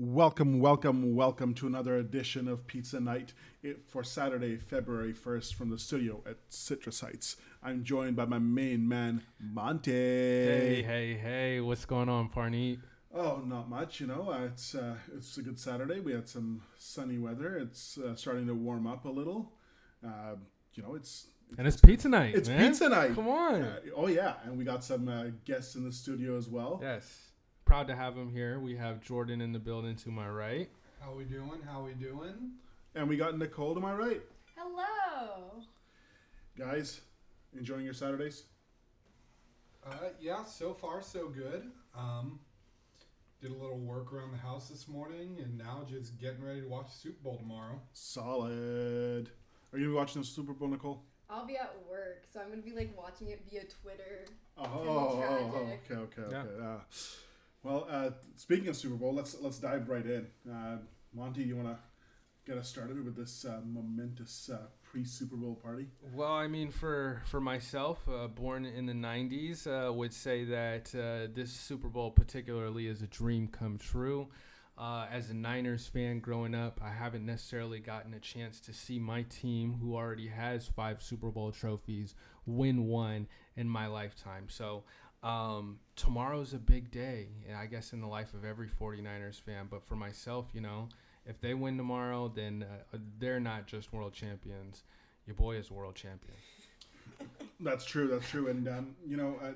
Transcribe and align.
Welcome, 0.00 0.60
welcome, 0.60 1.16
welcome 1.16 1.54
to 1.54 1.66
another 1.66 1.96
edition 1.96 2.46
of 2.46 2.68
Pizza 2.68 3.00
Night 3.00 3.32
for 3.88 4.04
Saturday, 4.04 4.56
February 4.56 5.12
1st 5.12 5.54
from 5.54 5.70
the 5.70 5.78
studio 5.80 6.22
at 6.24 6.36
Citrus 6.50 7.00
Heights. 7.00 7.34
I'm 7.64 7.82
joined 7.82 8.14
by 8.14 8.26
my 8.26 8.38
main 8.38 8.86
man, 8.86 9.22
Monte. 9.40 9.90
Hey, 9.90 10.84
hey, 10.86 11.14
hey, 11.14 11.60
what's 11.60 11.84
going 11.84 12.08
on, 12.08 12.28
Parneet? 12.28 12.78
Oh, 13.12 13.42
not 13.44 13.68
much, 13.68 13.98
you 13.98 14.06
know. 14.06 14.30
Uh, 14.30 14.44
it's 14.44 14.76
uh, 14.76 14.94
it's 15.16 15.36
a 15.36 15.42
good 15.42 15.58
Saturday. 15.58 15.98
We 15.98 16.12
had 16.12 16.28
some 16.28 16.62
sunny 16.78 17.18
weather. 17.18 17.58
It's 17.58 17.98
uh, 17.98 18.14
starting 18.14 18.46
to 18.46 18.54
warm 18.54 18.86
up 18.86 19.04
a 19.04 19.10
little. 19.10 19.50
Uh, 20.06 20.36
you 20.74 20.84
know, 20.84 20.94
it's 20.94 21.26
and 21.58 21.66
it's 21.66 21.80
pizza 21.80 22.08
night. 22.08 22.36
It's 22.36 22.48
man. 22.48 22.68
pizza 22.68 22.88
night. 22.88 23.16
Come 23.16 23.26
on. 23.26 23.62
Uh, 23.62 23.80
oh 23.96 24.06
yeah, 24.06 24.34
and 24.44 24.56
we 24.56 24.64
got 24.64 24.84
some 24.84 25.08
uh, 25.08 25.24
guests 25.44 25.74
in 25.74 25.82
the 25.82 25.92
studio 25.92 26.36
as 26.36 26.48
well. 26.48 26.78
Yes 26.80 27.27
proud 27.68 27.86
to 27.86 27.94
have 27.94 28.16
him 28.16 28.30
here. 28.32 28.58
We 28.58 28.74
have 28.76 29.02
Jordan 29.02 29.42
in 29.42 29.52
the 29.52 29.58
building 29.58 29.94
to 29.96 30.08
my 30.08 30.26
right. 30.26 30.70
How 31.00 31.12
we 31.12 31.24
doing? 31.24 31.60
How 31.70 31.82
we 31.82 31.92
doing? 31.92 32.52
And 32.94 33.06
we 33.06 33.18
got 33.18 33.36
Nicole 33.36 33.74
to 33.74 33.80
my 33.80 33.92
right. 33.92 34.22
Hello. 34.56 35.50
Guys, 36.56 37.02
enjoying 37.54 37.84
your 37.84 37.92
Saturdays? 37.92 38.44
Uh, 39.86 39.96
yeah, 40.18 40.44
so 40.44 40.72
far 40.72 41.02
so 41.02 41.28
good. 41.28 41.70
Um, 41.94 42.40
did 43.42 43.50
a 43.50 43.54
little 43.54 43.76
work 43.76 44.14
around 44.14 44.32
the 44.32 44.38
house 44.38 44.70
this 44.70 44.88
morning, 44.88 45.36
and 45.42 45.58
now 45.58 45.84
just 45.86 46.18
getting 46.18 46.42
ready 46.42 46.62
to 46.62 46.68
watch 46.68 46.86
the 46.86 46.98
Super 46.98 47.22
Bowl 47.22 47.36
tomorrow. 47.36 47.78
Solid. 47.92 49.28
Are 49.74 49.78
you 49.78 49.84
gonna 49.84 49.92
be 49.92 49.94
watching 49.94 50.22
the 50.22 50.26
Super 50.26 50.54
Bowl, 50.54 50.68
Nicole? 50.68 51.02
I'll 51.28 51.46
be 51.46 51.58
at 51.58 51.74
work, 51.86 52.24
so 52.32 52.40
I'm 52.40 52.48
gonna 52.48 52.62
be 52.62 52.72
like 52.72 52.96
watching 52.96 53.28
it 53.28 53.42
via 53.50 53.64
Twitter. 53.82 54.24
Oh, 54.56 54.64
oh, 54.64 55.24
oh 55.28 55.56
okay, 55.84 55.94
okay, 55.94 56.22
okay. 56.22 56.28
Yeah. 56.32 56.64
Uh, 56.66 56.78
well, 57.68 57.86
uh, 57.90 58.10
speaking 58.36 58.68
of 58.68 58.76
Super 58.76 58.94
Bowl, 58.94 59.14
let's 59.14 59.36
let's 59.40 59.58
dive 59.58 59.88
right 59.88 60.04
in. 60.04 60.26
Uh, 60.50 60.78
Monty, 61.14 61.42
you 61.42 61.56
want 61.56 61.68
to 61.68 61.78
get 62.46 62.56
us 62.56 62.68
started 62.68 63.04
with 63.04 63.14
this 63.14 63.44
uh, 63.44 63.60
momentous 63.64 64.48
uh, 64.50 64.68
pre 64.82 65.04
Super 65.04 65.36
Bowl 65.36 65.54
party? 65.54 65.88
Well, 66.14 66.32
I 66.32 66.48
mean, 66.48 66.70
for 66.70 67.22
for 67.26 67.40
myself, 67.40 67.98
uh, 68.08 68.26
born 68.28 68.64
in 68.64 68.86
the 68.86 68.94
'90s, 68.94 69.66
uh, 69.66 69.92
would 69.92 70.14
say 70.14 70.44
that 70.44 70.86
this 71.34 71.52
Super 71.52 71.88
Bowl 71.88 72.10
particularly 72.10 72.86
is 72.86 73.02
a 73.02 73.06
dream 73.06 73.48
come 73.48 73.76
true. 73.76 74.28
as 74.78 75.28
a 75.28 75.34
Niners 75.34 75.86
fan 75.86 76.20
growing 76.20 76.54
up, 76.54 76.80
I 76.82 76.90
haven't 76.90 77.26
necessarily 77.26 77.80
gotten 77.80 78.14
a 78.14 78.20
chance 78.20 78.60
to 78.60 78.72
see 78.72 78.98
my 78.98 79.22
team, 79.24 79.78
who 79.82 79.94
already 79.94 80.28
has 80.28 80.66
five 80.68 81.02
Super 81.02 81.30
Bowl 81.30 81.52
trophies, 81.52 82.14
win 82.46 82.86
one 82.86 83.26
in 83.56 83.68
my 83.68 83.88
lifetime. 83.88 84.46
So 84.48 84.84
um, 85.22 85.80
tomorrow's 85.96 86.52
a 86.54 86.58
big 86.58 86.90
day, 86.90 87.28
I 87.56 87.66
guess, 87.66 87.92
in 87.92 88.00
the 88.00 88.06
life 88.06 88.34
of 88.34 88.44
every 88.44 88.68
49ers 88.68 89.40
fan. 89.40 89.66
But 89.70 89.84
for 89.84 89.96
myself, 89.96 90.46
you 90.52 90.60
know, 90.60 90.88
if 91.26 91.40
they 91.40 91.54
win 91.54 91.76
tomorrow, 91.76 92.30
then 92.34 92.64
uh, 92.94 92.98
they're 93.18 93.40
not 93.40 93.66
just 93.66 93.92
world 93.92 94.12
champions. 94.12 94.84
Your 95.26 95.34
boy 95.34 95.56
is 95.56 95.70
world 95.70 95.94
champion. 95.94 96.36
That's 97.60 97.84
true. 97.84 98.08
That's 98.08 98.28
true. 98.28 98.48
And, 98.48 98.68
um, 98.68 98.96
you 99.06 99.16
know, 99.16 99.36
uh, 99.42 99.52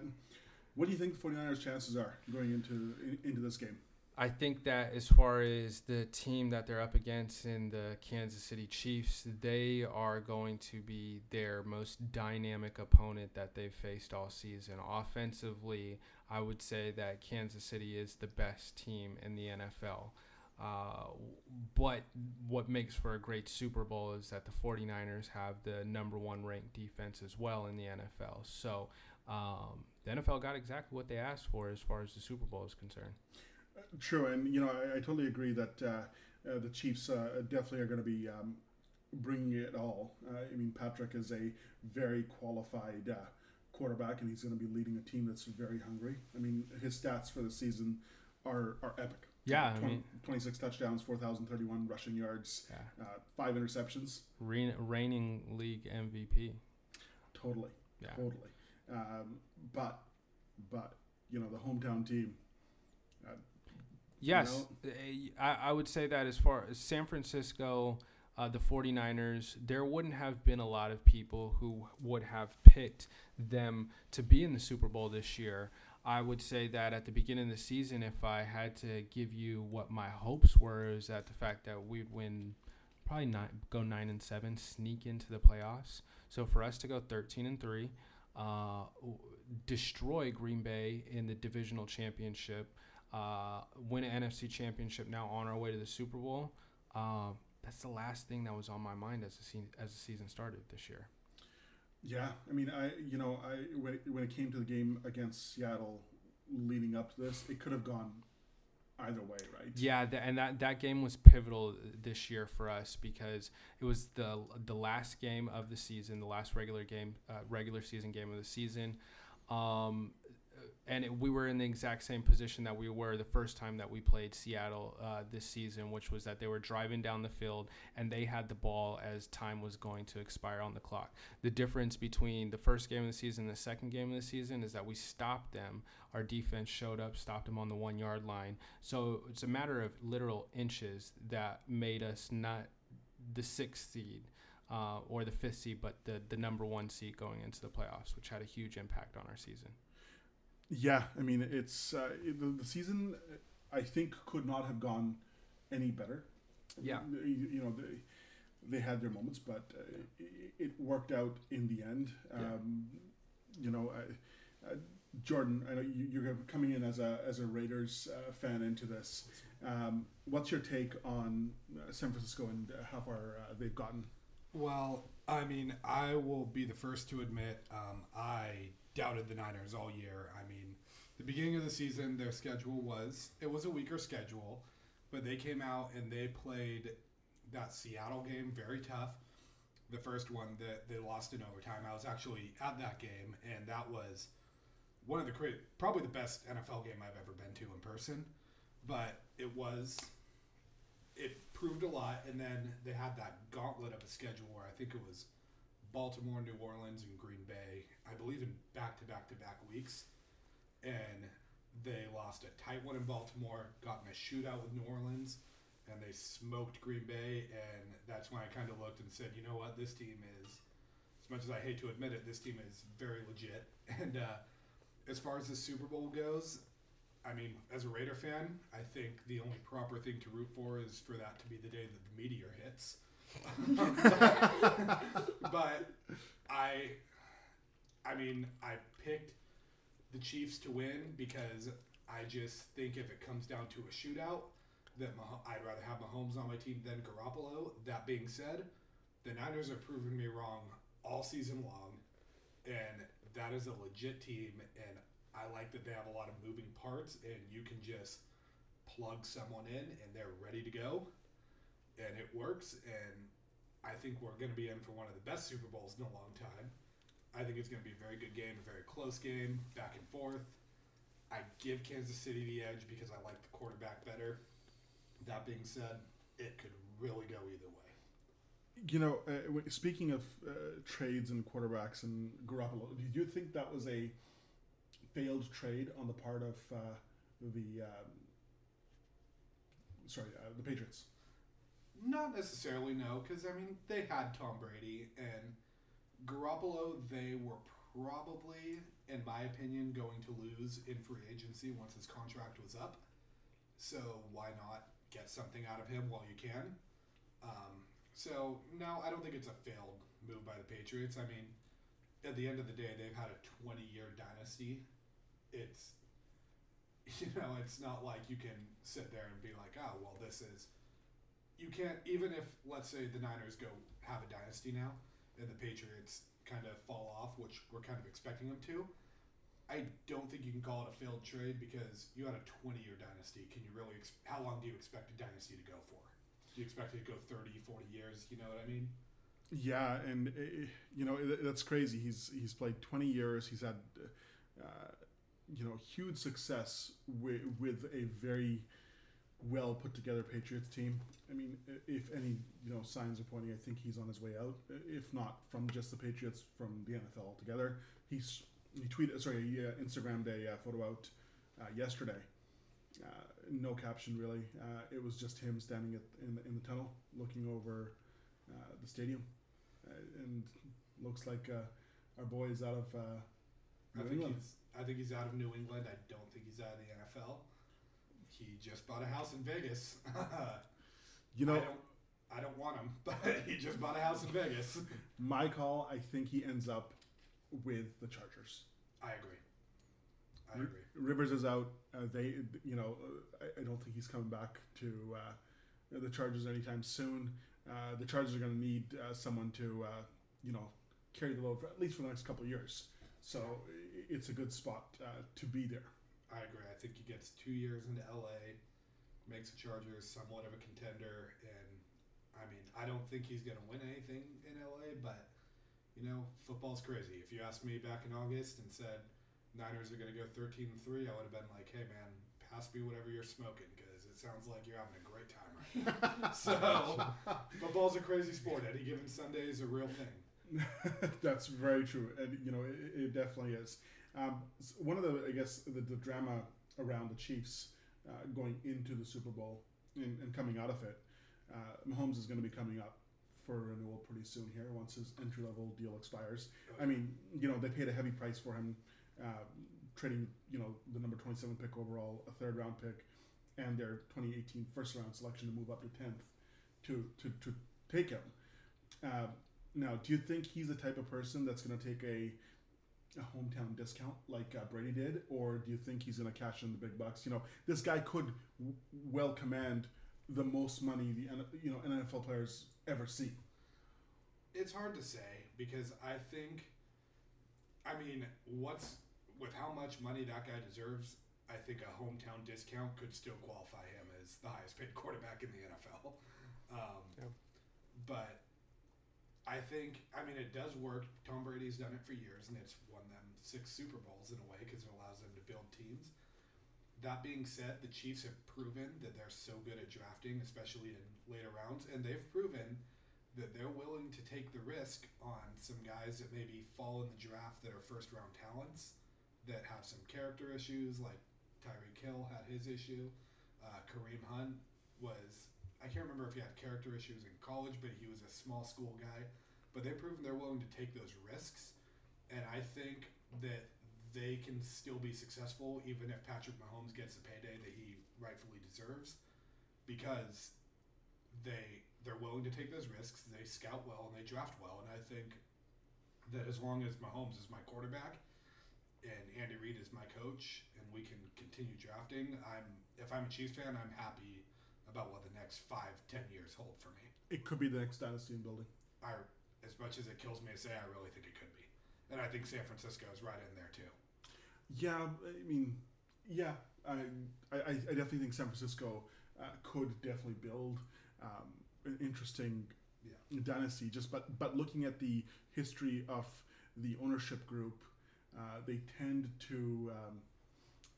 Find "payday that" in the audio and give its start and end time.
527.27-527.75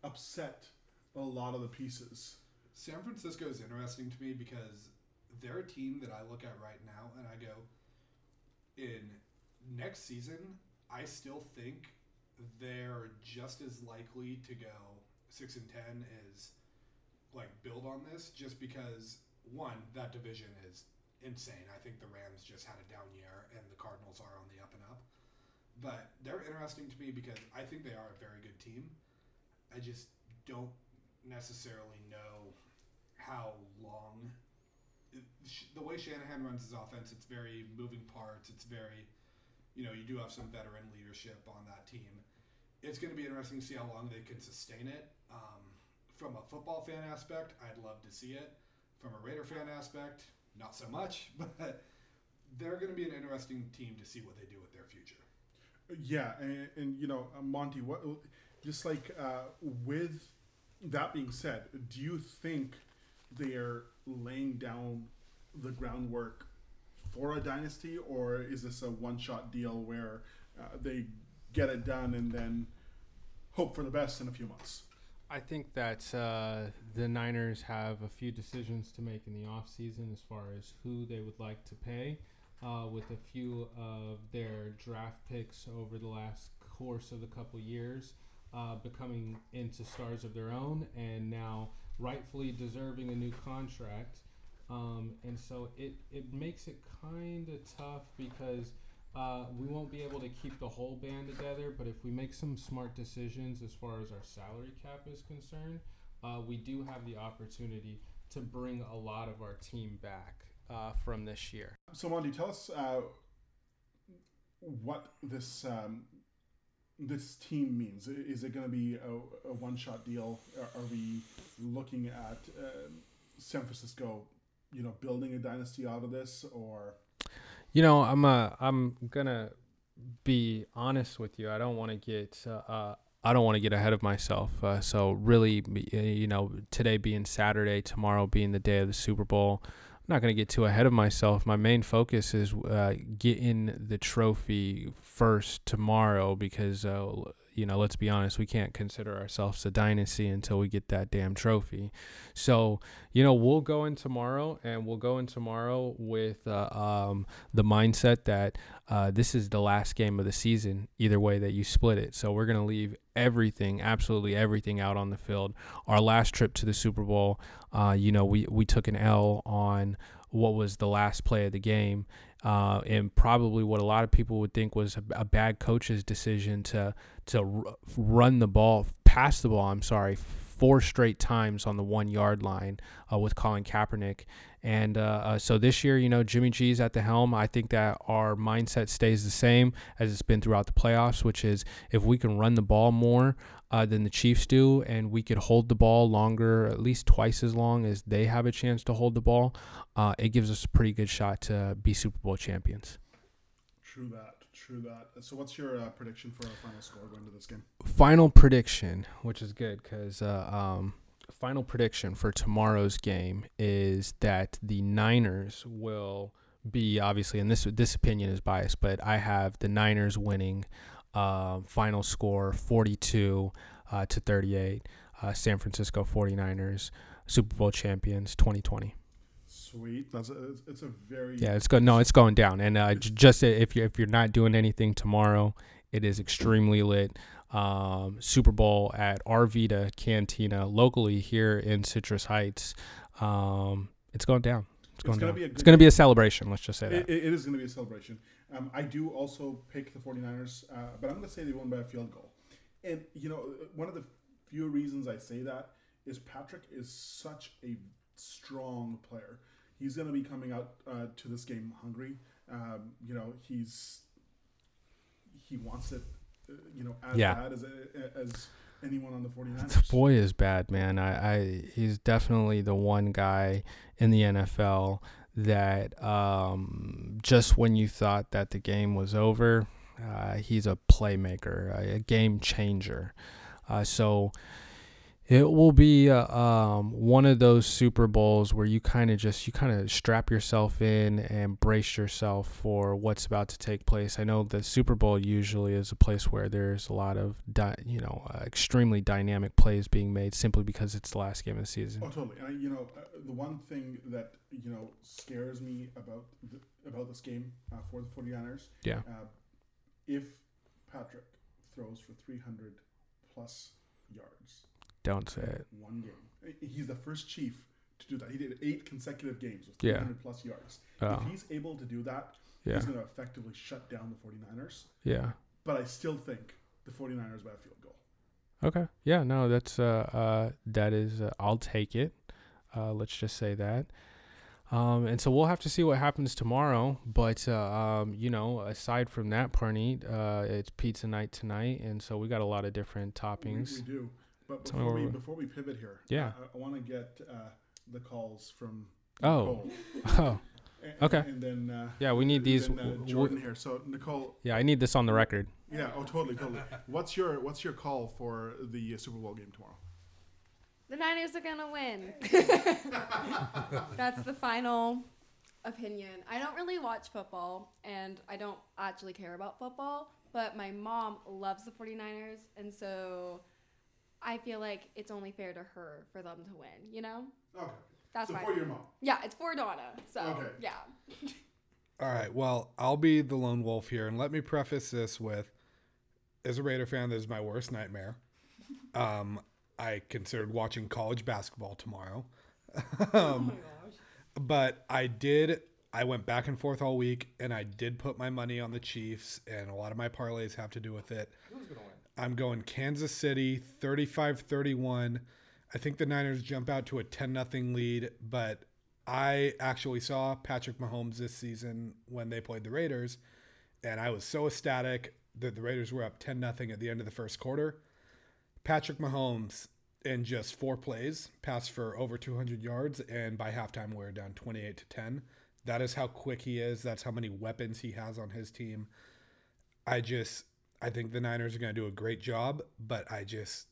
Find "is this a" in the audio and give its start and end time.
68.42-68.90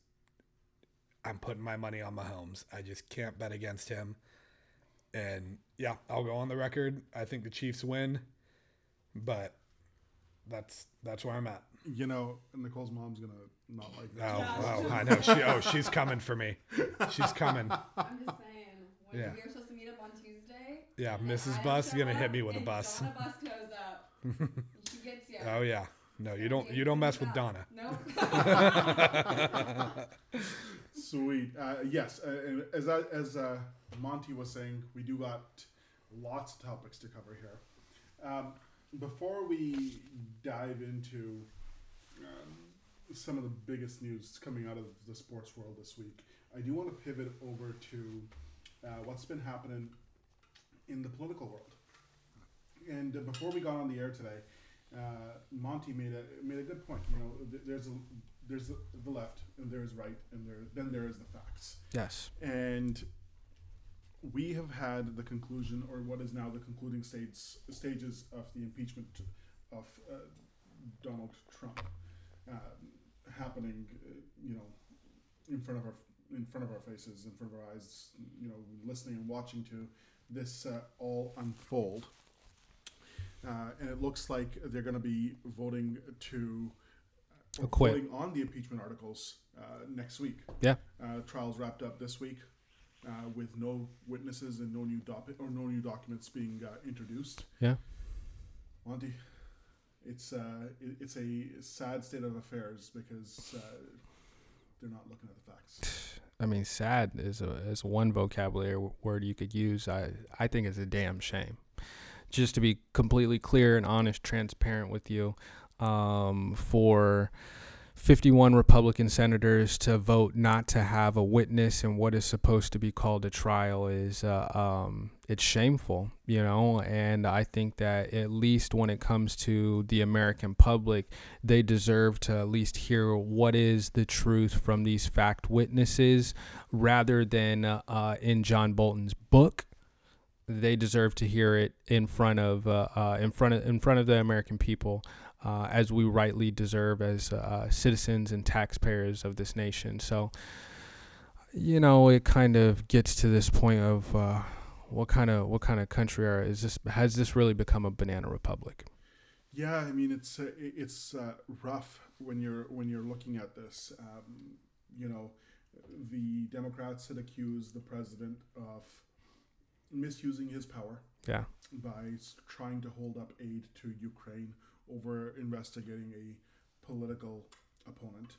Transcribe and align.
I'm 1.23 1.37
putting 1.37 1.61
my 1.61 1.77
money 1.77 2.01
on 2.01 2.15
Mahomes. 2.15 2.65
I 2.73 2.81
just 2.81 3.07
can't 3.09 3.37
bet 3.37 3.51
against 3.51 3.87
him. 3.87 4.15
And 5.13 5.59
yeah, 5.77 5.95
I'll 6.09 6.23
go 6.23 6.33
on 6.35 6.49
the 6.49 6.57
record. 6.57 7.03
I 7.15 7.25
think 7.25 7.43
the 7.43 7.51
Chiefs 7.51 7.83
win, 7.83 8.19
but 9.15 9.53
that's 10.49 10.87
that's 11.03 11.23
where 11.23 11.35
I'm 11.35 11.45
at. 11.45 11.61
You 11.85 12.07
know, 12.07 12.39
Nicole's 12.57 12.89
mom's 12.89 13.19
gonna 13.19 13.33
not 13.69 13.91
like 13.95 14.09
Oh, 14.15 14.39
that. 14.39 14.57
oh 14.59 14.89
I 14.89 15.03
know. 15.03 15.21
She 15.21 15.31
oh 15.43 15.59
she's 15.59 15.89
coming 15.89 16.17
for 16.19 16.35
me. 16.35 16.57
She's 17.11 17.31
coming. 17.33 17.69
I'm 17.97 18.17
just 18.25 18.37
saying, 18.39 18.87
when 19.11 19.21
Yeah. 19.21 19.29
we 19.35 19.41
were 19.43 19.49
supposed 19.49 19.67
to 19.69 19.75
meet 19.75 19.89
up 19.89 20.01
on 20.01 20.09
Tuesday, 20.19 20.79
Yeah, 20.97 21.17
Mrs. 21.19 21.63
Bus 21.63 21.89
is 21.89 21.93
gonna 21.93 22.15
hit 22.15 22.31
me 22.31 22.41
with 22.41 22.55
a 22.55 22.57
and 22.57 22.65
bus. 22.65 23.01
Donna 23.01 23.13
Bus 23.19 23.33
goes 23.43 23.71
up. 23.71 24.11
she 24.91 24.97
gets 24.97 25.29
you. 25.29 25.37
Oh 25.47 25.61
yeah. 25.61 25.85
No, 26.23 26.33
you 26.35 26.47
don't 26.47 26.71
you 26.71 26.85
don't 26.85 26.99
mess 26.99 27.19
with 27.19 27.33
Donna. 27.33 27.65
Nope. 27.75 27.99
Sweet. 30.93 31.51
Uh, 31.59 31.75
yes, 31.89 32.21
uh, 32.25 32.29
and 32.47 32.63
as 32.73 32.87
I, 32.87 33.01
as 33.11 33.35
uh, 33.35 33.57
Monty 33.99 34.31
was 34.31 34.49
saying, 34.49 34.83
we 34.95 35.01
do 35.03 35.17
got 35.17 35.65
lots 36.21 36.55
of 36.55 36.61
topics 36.61 36.97
to 36.99 37.07
cover 37.07 37.37
here. 37.41 37.59
Um, 38.23 38.53
before 38.99 39.45
we 39.45 39.99
dive 40.43 40.81
into 40.81 41.41
um, 42.19 42.53
some 43.11 43.37
of 43.37 43.43
the 43.43 43.49
biggest 43.49 44.01
news 44.01 44.39
coming 44.41 44.65
out 44.67 44.77
of 44.77 44.85
the 45.05 45.13
sports 45.13 45.57
world 45.57 45.75
this 45.77 45.97
week, 45.97 46.23
I 46.55 46.61
do 46.61 46.73
want 46.73 46.87
to 46.87 46.95
pivot 46.95 47.33
over 47.45 47.73
to 47.91 48.21
uh, 48.85 48.89
what's 49.03 49.25
been 49.25 49.41
happening 49.41 49.89
in 50.87 51.01
the 51.01 51.09
political 51.09 51.47
world. 51.47 51.75
And 52.89 53.13
uh, 53.15 53.19
before 53.19 53.51
we 53.51 53.59
got 53.59 53.75
on 53.75 53.93
the 53.93 53.99
air 53.99 54.11
today, 54.11 54.39
uh, 54.95 55.37
Monty 55.51 55.93
made 55.93 56.13
a 56.13 56.45
made 56.45 56.59
a 56.59 56.63
good 56.63 56.85
point. 56.87 57.01
You 57.11 57.17
know, 57.19 57.31
th- 57.49 57.63
there's 57.65 57.87
a 57.87 57.91
there's 58.47 58.67
the, 58.67 58.77
the 59.03 59.09
left 59.09 59.39
and 59.57 59.71
there's 59.71 59.93
right 59.95 60.17
and 60.31 60.45
there 60.47 60.67
then 60.73 60.91
there 60.91 61.07
is 61.07 61.17
the 61.17 61.25
facts. 61.25 61.77
Yes. 61.93 62.29
And 62.41 63.03
we 64.31 64.53
have 64.53 64.71
had 64.71 65.17
the 65.17 65.23
conclusion, 65.23 65.83
or 65.91 65.97
what 65.97 66.21
is 66.21 66.33
now 66.33 66.49
the 66.49 66.59
concluding 66.59 67.03
stage 67.03 67.35
stages 67.69 68.25
of 68.31 68.45
the 68.55 68.61
impeachment 68.61 69.07
of 69.71 69.85
uh, 70.09 70.15
Donald 71.01 71.35
Trump 71.59 71.81
uh, 72.49 72.55
happening. 73.37 73.85
Uh, 74.05 74.13
you 74.41 74.55
know, 74.55 74.67
in 75.49 75.61
front 75.61 75.79
of 75.79 75.85
our 75.85 75.93
in 76.35 76.45
front 76.45 76.63
of 76.65 76.71
our 76.71 76.79
faces, 76.79 77.25
in 77.25 77.31
front 77.31 77.51
of 77.53 77.59
our 77.59 77.75
eyes. 77.75 78.09
You 78.39 78.49
know, 78.49 78.55
listening 78.85 79.15
and 79.15 79.27
watching 79.27 79.63
to 79.65 79.87
this 80.29 80.65
uh, 80.65 80.81
all 80.99 81.33
unfold. 81.37 82.07
Uh, 83.47 83.71
and 83.79 83.89
it 83.89 84.01
looks 84.01 84.29
like 84.29 84.57
they're 84.65 84.81
going 84.81 84.93
to 84.93 84.99
be 84.99 85.33
voting 85.57 85.97
to 86.19 86.71
Acquit. 87.61 87.91
voting 87.91 88.09
on 88.11 88.33
the 88.33 88.41
impeachment 88.41 88.81
articles 88.81 89.35
uh, 89.57 89.85
next 89.93 90.19
week. 90.19 90.37
Yeah. 90.61 90.75
Uh, 91.03 91.19
trials 91.27 91.57
wrapped 91.59 91.83
up 91.83 91.99
this 91.99 92.19
week 92.19 92.37
uh, 93.07 93.29
with 93.35 93.49
no 93.57 93.87
witnesses 94.07 94.59
and 94.59 94.73
no 94.73 94.83
new 94.83 94.99
doc- 94.99 95.29
or 95.39 95.49
no 95.49 95.67
new 95.67 95.81
documents 95.81 96.29
being 96.29 96.61
uh, 96.65 96.77
introduced. 96.87 97.45
Yeah. 97.59 97.75
Monty, 98.85 99.13
it's 100.05 100.33
uh, 100.33 100.67
it, 100.81 100.97
it's 100.99 101.17
a 101.17 101.45
sad 101.61 102.03
state 102.03 102.23
of 102.23 102.35
affairs 102.35 102.91
because 102.93 103.55
uh, 103.57 103.59
they're 104.81 104.91
not 104.91 105.03
looking 105.09 105.29
at 105.29 105.35
the 105.35 105.51
facts. 105.51 106.19
I 106.39 106.45
mean, 106.45 106.65
sad 106.65 107.11
is 107.15 107.41
a 107.41 107.51
is 107.69 107.83
one 107.83 108.11
vocabulary 108.11 108.89
word 109.03 109.23
you 109.23 109.33
could 109.35 109.53
use. 109.53 109.87
I 109.87 110.11
I 110.39 110.47
think 110.47 110.67
it's 110.67 110.77
a 110.77 110.85
damn 110.85 111.19
shame. 111.19 111.57
Just 112.33 112.55
to 112.55 112.61
be 112.61 112.79
completely 112.93 113.37
clear 113.37 113.77
and 113.77 113.85
honest, 113.85 114.23
transparent 114.23 114.89
with 114.89 115.11
you, 115.11 115.35
um, 115.79 116.55
for 116.55 117.31
51 117.93 118.55
Republican 118.55 119.07
senators 119.07 119.77
to 119.77 119.99
vote 119.99 120.33
not 120.35 120.67
to 120.69 120.81
have 120.81 121.15
a 121.15 121.23
witness 121.23 121.83
in 121.83 121.95
what 121.95 122.15
is 122.15 122.25
supposed 122.25 122.73
to 122.73 122.79
be 122.79 122.91
called 122.91 123.23
a 123.23 123.29
trial 123.29 123.87
is 123.87 124.23
uh, 124.23 124.49
um, 124.55 125.11
it's 125.29 125.43
shameful, 125.43 126.09
you 126.25 126.41
know. 126.41 126.81
And 126.81 127.27
I 127.27 127.43
think 127.43 127.77
that 127.77 128.11
at 128.13 128.31
least 128.31 128.73
when 128.73 128.89
it 128.89 128.99
comes 128.99 129.35
to 129.37 129.83
the 129.83 130.01
American 130.01 130.55
public, 130.55 131.11
they 131.43 131.61
deserve 131.61 132.19
to 132.21 132.39
at 132.39 132.49
least 132.49 132.77
hear 132.77 133.15
what 133.15 133.55
is 133.55 133.91
the 133.91 134.05
truth 134.05 134.55
from 134.55 134.83
these 134.83 135.05
fact 135.05 135.49
witnesses 135.49 136.33
rather 136.71 137.23
than 137.23 137.63
uh, 137.63 138.15
in 138.21 138.41
John 138.41 138.73
Bolton's 138.73 139.13
book. 139.13 139.65
They 140.47 140.75
deserve 140.75 141.15
to 141.15 141.27
hear 141.27 141.55
it 141.55 141.73
in 141.87 142.07
front 142.07 142.39
of 142.39 142.67
uh, 142.67 142.87
uh, 142.95 143.17
in 143.19 143.31
front 143.31 143.53
of 143.53 143.65
in 143.65 143.79
front 143.79 143.99
of 143.99 144.07
the 144.07 144.19
American 144.19 144.57
people, 144.57 145.03
uh, 145.43 145.67
as 145.71 145.91
we 145.91 146.03
rightly 146.03 146.51
deserve 146.51 147.01
as 147.01 147.31
uh, 147.31 147.69
citizens 147.69 148.31
and 148.31 148.45
taxpayers 148.45 149.23
of 149.23 149.35
this 149.35 149.55
nation. 149.55 149.99
So, 149.99 150.31
you 151.53 151.79
know, 151.79 152.09
it 152.09 152.23
kind 152.23 152.55
of 152.55 152.87
gets 152.87 153.15
to 153.17 153.27
this 153.27 153.49
point 153.49 153.81
of 153.81 154.15
uh, 154.15 154.41
what 154.89 155.07
kind 155.07 155.29
of 155.29 155.47
what 155.47 155.61
kind 155.61 155.79
of 155.79 155.89
country 155.89 156.27
are 156.27 156.41
is 156.41 156.61
this? 156.61 156.77
Has 156.87 157.15
this 157.15 157.35
really 157.35 157.53
become 157.53 157.85
a 157.85 157.91
banana 157.91 158.29
republic? 158.29 158.85
Yeah, 159.53 159.77
I 159.77 159.91
mean 159.91 160.11
it's 160.11 160.39
uh, 160.39 160.51
it's 160.57 161.15
rough 161.61 162.09
when 162.17 162.39
you're 162.39 162.65
when 162.69 162.89
you're 162.89 163.03
looking 163.03 163.37
at 163.37 163.55
this. 163.55 163.93
Um, 163.99 164.57
you 164.97 165.09
know, 165.09 165.31
the 166.11 166.47
Democrats 166.51 167.07
had 167.07 167.17
accused 167.17 167.73
the 167.73 167.79
president 167.79 168.37
of 168.55 168.83
misusing 169.93 170.47
his 170.49 170.65
power 170.65 171.01
Yeah, 171.27 171.43
by 171.71 172.13
trying 172.47 172.81
to 172.81 172.89
hold 172.89 173.17
up 173.17 173.31
aid 173.39 173.67
to 173.81 173.93
Ukraine 174.01 174.53
over 174.93 175.33
investigating 175.39 176.13
a 176.15 176.35
political 176.85 177.45
opponent. 177.87 178.31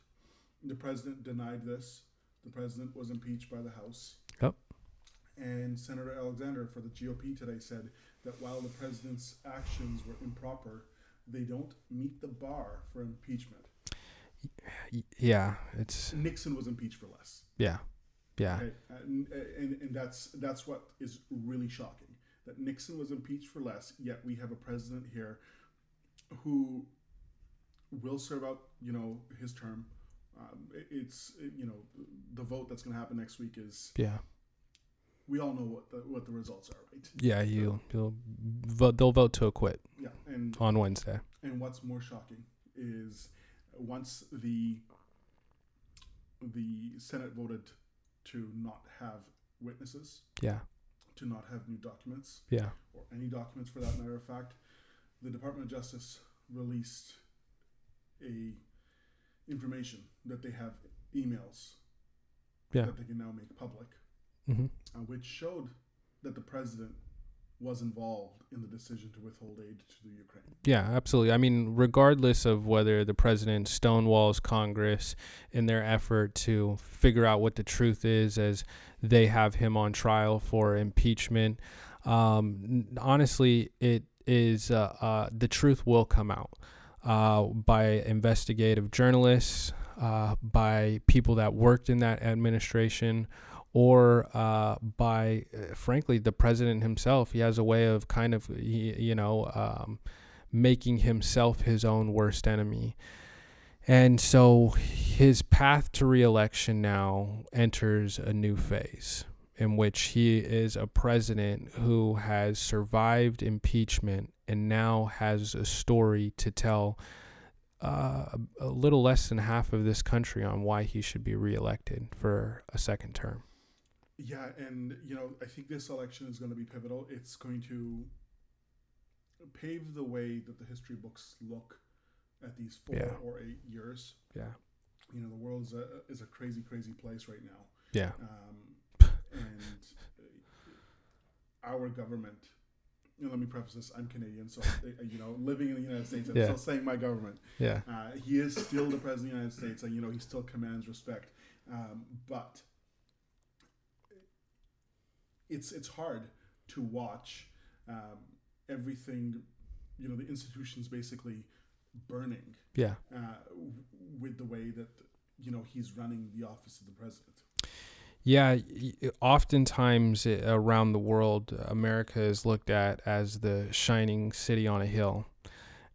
The 0.62 0.74
president 0.74 1.22
denied 1.24 1.64
this. 1.64 2.02
The 2.44 2.50
president 2.50 2.94
was 2.96 3.10
impeached 3.10 3.50
by 3.50 3.62
the 3.62 3.70
House. 3.70 4.16
Yep. 4.42 4.54
And 5.36 5.78
Senator 5.78 6.14
Alexander 6.18 6.66
for 6.66 6.80
the 6.80 6.88
GOP 6.90 7.36
today 7.38 7.58
said 7.58 7.88
that 8.24 8.40
while 8.40 8.60
the 8.60 8.68
president's 8.68 9.36
actions 9.46 10.06
were 10.06 10.16
improper, 10.22 10.84
they 11.26 11.40
don't 11.40 11.72
meet 11.90 12.20
the 12.20 12.28
bar 12.28 12.80
for 12.92 13.00
impeachment. 13.02 13.64
Yeah, 15.18 15.54
it's 15.78 16.12
Nixon 16.12 16.54
was 16.54 16.66
impeached 16.66 16.96
for 16.96 17.06
less. 17.06 17.42
yeah, 17.56 17.78
yeah. 18.38 18.56
Okay, 18.56 18.72
and, 18.90 19.26
and, 19.58 19.82
and 19.82 19.94
that's 19.94 20.26
that's 20.34 20.66
what 20.66 20.82
is 21.00 21.20
really 21.30 21.68
shocking. 21.68 22.08
That 22.46 22.58
Nixon 22.58 22.98
was 22.98 23.10
impeached 23.10 23.48
for 23.48 23.60
less, 23.60 23.92
yet 23.98 24.20
we 24.24 24.34
have 24.36 24.50
a 24.52 24.56
president 24.56 25.06
here 25.12 25.38
who 26.42 26.84
will 28.02 28.18
serve 28.18 28.44
out, 28.44 28.60
you 28.82 28.92
know, 28.92 29.18
his 29.40 29.52
term. 29.52 29.86
Um, 30.38 30.68
it- 30.74 30.88
it's 30.90 31.32
you 31.58 31.64
know 31.66 31.76
the 32.34 32.42
vote 32.42 32.68
that's 32.68 32.82
going 32.82 32.92
to 32.94 32.98
happen 33.00 33.16
next 33.16 33.38
week 33.38 33.54
is 33.56 33.92
Yeah, 33.96 34.18
we 35.28 35.38
all 35.38 35.52
know 35.54 35.62
what 35.62 35.90
the 35.90 35.98
what 35.98 36.26
the 36.26 36.32
results 36.32 36.70
are, 36.70 36.76
right? 36.92 37.08
yeah. 37.20 37.40
You, 37.42 37.78
you'll 37.92 38.14
vote. 38.66 38.96
They'll 38.98 39.12
vote 39.12 39.32
to 39.34 39.46
acquit 39.46 39.80
Yeah, 39.96 40.08
and 40.26 40.56
on 40.60 40.76
Wednesday. 40.78 41.20
and 41.44 41.60
what's 41.60 41.84
more 41.84 42.00
shocking 42.00 42.42
is 42.76 43.28
once 43.78 44.24
the 44.32 44.80
the 46.42 46.98
Senate 46.98 47.32
voted 47.32 47.62
to 48.24 48.48
not 48.56 48.82
have 49.00 49.20
witnesses, 49.60 50.22
Yeah, 50.40 50.58
to 51.16 51.26
not 51.26 51.44
have 51.50 51.68
new 51.68 51.76
documents, 51.78 52.42
yeah, 52.50 52.68
or 52.92 53.02
any 53.12 53.26
documents 53.26 53.70
for 53.70 53.80
that 53.80 53.98
matter 53.98 54.14
of 54.14 54.24
fact, 54.24 54.54
the 55.22 55.30
Department 55.30 55.70
of 55.70 55.76
Justice 55.76 56.20
released 56.52 57.14
a 58.22 58.52
information 59.48 60.00
that 60.24 60.42
they 60.42 60.50
have 60.50 60.72
emails 61.14 61.74
yeah. 62.72 62.86
that 62.86 62.96
they 62.96 63.04
can 63.04 63.18
now 63.18 63.32
make 63.32 63.54
public, 63.56 63.88
hmm 64.46 64.66
uh, 64.94 64.98
which 65.00 65.24
showed 65.24 65.68
that 66.22 66.34
the 66.34 66.40
president 66.40 66.92
was 67.60 67.82
involved 67.82 68.42
in 68.52 68.60
the 68.60 68.66
decision 68.68 69.10
to 69.12 69.20
withhold 69.20 69.58
aid 69.66 69.78
to 69.88 69.94
the 70.04 70.10
Ukraine. 70.10 70.44
Yeah, 70.64 70.88
absolutely. 70.92 71.32
I 71.32 71.36
mean, 71.36 71.74
regardless 71.74 72.44
of 72.44 72.66
whether 72.66 73.04
the 73.04 73.14
president 73.14 73.68
stonewalls 73.68 74.42
Congress 74.42 75.16
in 75.52 75.66
their 75.66 75.84
effort 75.84 76.34
to 76.36 76.78
figure 76.82 77.24
out 77.24 77.40
what 77.40 77.56
the 77.56 77.62
truth 77.62 78.04
is 78.04 78.38
as 78.38 78.64
they 79.02 79.26
have 79.26 79.56
him 79.56 79.76
on 79.76 79.92
trial 79.92 80.38
for 80.38 80.76
impeachment, 80.76 81.60
um, 82.04 82.86
honestly, 82.98 83.70
it 83.80 84.04
is 84.26 84.70
uh, 84.70 84.94
uh, 85.00 85.28
the 85.36 85.48
truth 85.48 85.86
will 85.86 86.04
come 86.04 86.30
out 86.30 86.50
uh, 87.04 87.42
by 87.42 87.84
investigative 87.84 88.90
journalists, 88.90 89.72
uh, 90.00 90.34
by 90.42 91.00
people 91.06 91.34
that 91.36 91.54
worked 91.54 91.88
in 91.88 91.98
that 91.98 92.22
administration, 92.22 93.26
or 93.74 94.28
uh, 94.32 94.76
by, 94.80 95.44
uh, 95.52 95.74
frankly, 95.74 96.16
the 96.16 96.32
president 96.32 96.82
himself. 96.82 97.32
He 97.32 97.40
has 97.40 97.58
a 97.58 97.64
way 97.64 97.86
of 97.86 98.08
kind 98.08 98.32
of, 98.32 98.48
you 98.56 99.14
know, 99.14 99.50
um, 99.52 99.98
making 100.50 100.98
himself 100.98 101.62
his 101.62 101.84
own 101.84 102.12
worst 102.12 102.46
enemy. 102.46 102.96
And 103.86 104.18
so 104.20 104.68
his 104.68 105.42
path 105.42 105.92
to 105.92 106.06
reelection 106.06 106.80
now 106.80 107.44
enters 107.52 108.18
a 108.18 108.32
new 108.32 108.56
phase 108.56 109.24
in 109.56 109.76
which 109.76 110.00
he 110.00 110.38
is 110.38 110.76
a 110.76 110.86
president 110.86 111.70
who 111.74 112.14
has 112.14 112.58
survived 112.58 113.42
impeachment 113.42 114.32
and 114.48 114.68
now 114.68 115.06
has 115.06 115.54
a 115.54 115.64
story 115.64 116.32
to 116.36 116.50
tell 116.50 116.98
uh, 117.80 118.26
a 118.60 118.66
little 118.66 119.02
less 119.02 119.28
than 119.28 119.38
half 119.38 119.72
of 119.72 119.84
this 119.84 120.00
country 120.00 120.42
on 120.42 120.62
why 120.62 120.84
he 120.84 121.00
should 121.00 121.24
be 121.24 121.34
reelected 121.34 122.08
for 122.16 122.62
a 122.72 122.78
second 122.78 123.14
term. 123.14 123.42
Yeah, 124.16 124.46
and 124.58 124.96
you 125.04 125.14
know, 125.14 125.30
I 125.42 125.46
think 125.46 125.68
this 125.68 125.88
election 125.88 126.28
is 126.28 126.38
going 126.38 126.50
to 126.50 126.56
be 126.56 126.64
pivotal. 126.64 127.06
It's 127.10 127.34
going 127.36 127.62
to 127.62 128.04
pave 129.52 129.94
the 129.94 130.04
way 130.04 130.38
that 130.38 130.58
the 130.58 130.64
history 130.64 130.96
books 130.96 131.34
look 131.48 131.78
at 132.42 132.56
these 132.56 132.78
four 132.84 132.96
Yeah. 132.96 133.10
or 133.24 133.40
eight 133.40 133.58
years. 133.68 134.14
Yeah. 134.36 134.44
You 135.12 135.20
know, 135.20 135.28
the 135.28 135.34
world 135.36 135.64
is 135.64 135.74
a, 135.74 135.84
is 136.08 136.20
a 136.22 136.26
crazy, 136.26 136.62
crazy 136.62 136.92
place 136.92 137.28
right 137.28 137.42
now. 137.42 137.66
Yeah. 137.92 138.12
Um, 138.20 139.08
and 139.32 139.50
our 141.64 141.88
government, 141.88 142.48
you 143.18 143.24
know, 143.26 143.30
let 143.32 143.40
me 143.40 143.46
preface 143.46 143.74
this 143.74 143.92
I'm 143.96 144.06
Canadian, 144.06 144.48
so, 144.48 144.60
uh, 144.62 144.88
you 145.08 145.18
know, 145.18 145.34
living 145.38 145.68
in 145.70 145.74
the 145.74 145.80
United 145.80 146.06
States, 146.06 146.28
I'm 146.28 146.36
Yeah. 146.36 146.44
still 146.44 146.56
saying 146.56 146.84
my 146.84 146.96
government. 146.96 147.36
Yeah. 147.58 147.80
Uh, 147.88 148.12
he 148.12 148.38
is 148.38 148.54
still 148.56 148.88
the 148.88 148.96
president 148.98 149.16
of 149.16 149.22
the 149.22 149.28
United 149.38 149.52
States, 149.52 149.82
and 149.82 149.94
you 149.94 150.00
know 150.00 150.10
he 150.10 150.18
still 150.18 150.42
commands 150.42 150.86
respect. 150.88 151.32
Um, 151.72 152.04
but 152.28 152.62
it's 155.48 155.72
it's 155.72 155.88
hard 155.88 156.28
to 156.68 156.82
watch 156.82 157.48
um, 157.88 158.18
everything, 158.70 159.42
you 159.98 160.08
know, 160.08 160.16
the 160.16 160.26
institutions 160.28 160.88
basically 160.88 161.44
burning 162.08 162.54
Yeah. 162.74 162.94
uh, 163.14 163.18
w- 163.50 163.72
with 164.20 164.38
the 164.38 164.44
way 164.44 164.70
that 164.70 164.88
you 165.38 165.50
know 165.52 165.62
he's 165.72 165.96
running 165.96 166.30
the 166.36 166.44
office 166.46 166.80
of 166.80 166.86
the 166.86 166.92
president. 166.92 167.36
Yeah, 168.26 168.56
oftentimes 169.20 170.26
uh, 170.26 170.40
around 170.46 170.92
the 170.92 170.98
world, 170.98 171.54
America 171.66 172.20
is 172.22 172.46
looked 172.46 172.70
at 172.70 173.00
as 173.04 173.40
the 173.40 173.68
shining 173.70 174.32
city 174.32 174.66
on 174.66 174.80
a 174.80 174.86
hill. 174.86 175.26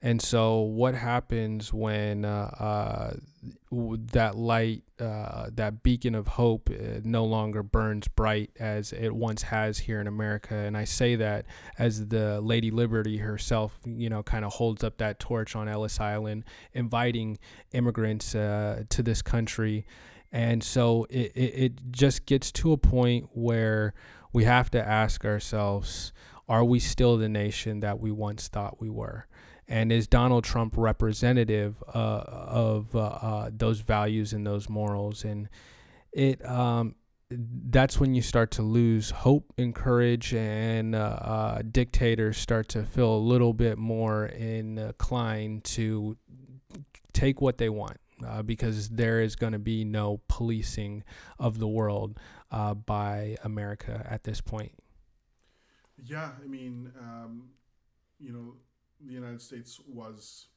And 0.02 0.22
so, 0.22 0.62
what 0.62 0.96
happens 0.96 1.74
when 1.74 2.24
uh, 2.24 2.30
uh, 2.58 3.14
that 4.14 4.36
light, 4.38 4.84
uh, 4.98 5.50
that 5.54 5.84
beacon 5.84 6.16
of 6.16 6.26
hope, 6.26 6.70
uh, 6.72 7.02
no 7.04 7.26
longer 7.26 7.64
burns 7.64 8.08
bright 8.08 8.52
as 8.60 8.94
it 8.94 9.14
once 9.14 9.42
has 9.44 9.78
here 9.78 10.00
in 10.00 10.08
America? 10.08 10.56
And 10.56 10.78
I 10.78 10.86
say 10.86 11.18
that 11.18 11.48
as 11.78 12.08
the 12.08 12.40
Lady 12.40 12.72
Liberty 12.72 13.18
herself, 13.18 13.78
you 13.84 14.10
know, 14.10 14.24
kind 14.24 14.46
of 14.46 14.54
holds 14.54 14.86
up 14.86 15.00
that 15.00 15.20
torch 15.20 15.54
on 15.58 15.68
Ellis 15.68 16.00
Island, 16.00 16.46
inviting 16.72 17.38
immigrants 17.74 18.36
uh, 18.36 18.84
to 18.88 19.04
this 19.04 19.22
country. 19.22 19.86
And 20.32 20.64
so 20.64 21.08
it, 21.10 21.34
it, 21.36 21.54
it 21.56 21.92
just 21.92 22.26
gets 22.26 22.54
to 22.54 22.72
a 22.72 22.78
point 22.78 23.30
where 23.34 23.94
we 24.32 24.46
have 24.46 24.72
to 24.72 24.88
ask 24.88 25.26
ourselves 25.26 26.14
are 26.48 26.64
we 26.64 26.80
still 26.80 27.16
the 27.18 27.30
nation 27.30 27.82
that 27.82 28.00
we 28.00 28.12
once 28.12 28.48
thought 28.48 28.82
we 28.82 28.90
were? 28.90 29.28
And 29.70 29.92
is 29.92 30.08
Donald 30.08 30.44
Trump 30.44 30.74
representative 30.76 31.82
uh, 31.94 32.24
of 32.28 32.96
uh, 32.96 33.00
uh, 33.00 33.50
those 33.56 33.82
values 33.82 34.34
and 34.34 34.46
those 34.46 34.68
morals? 34.68 35.24
And 35.24 35.48
it 36.12 36.44
um, 36.46 36.96
that's 37.30 38.00
when 38.00 38.16
you 38.16 38.24
start 38.24 38.50
to 38.52 38.64
lose 38.64 39.12
hope 39.12 39.54
and 39.60 39.74
courage, 39.74 40.34
and 40.34 40.96
uh, 40.96 40.98
uh, 40.98 41.62
dictators 41.72 42.38
start 42.38 42.68
to 42.70 42.84
feel 42.84 43.14
a 43.14 43.18
little 43.18 43.54
bit 43.54 43.78
more 43.78 44.26
inclined 44.26 45.64
to 45.66 46.18
take 47.14 47.40
what 47.40 47.60
they 47.60 47.70
want. 47.70 47.98
Uh, 48.28 48.42
because 48.42 48.90
there 48.90 49.22
is 49.22 49.38
going 49.38 49.54
to 49.54 49.60
be 49.60 49.86
no 49.86 50.20
policing 50.28 51.06
of 51.40 51.58
the 51.58 51.68
world 51.70 52.20
by 52.86 53.38
America 53.46 54.06
at 54.10 54.26
this 54.26 54.42
point. 54.42 54.74
Yeah, 56.04 56.32
I 56.44 56.46
mean, 56.46 56.92
um, 57.00 57.52
you 58.20 58.34
know, 58.34 58.56
the 59.06 59.14
United 59.14 59.42
States 59.42 59.80
was 59.88 60.48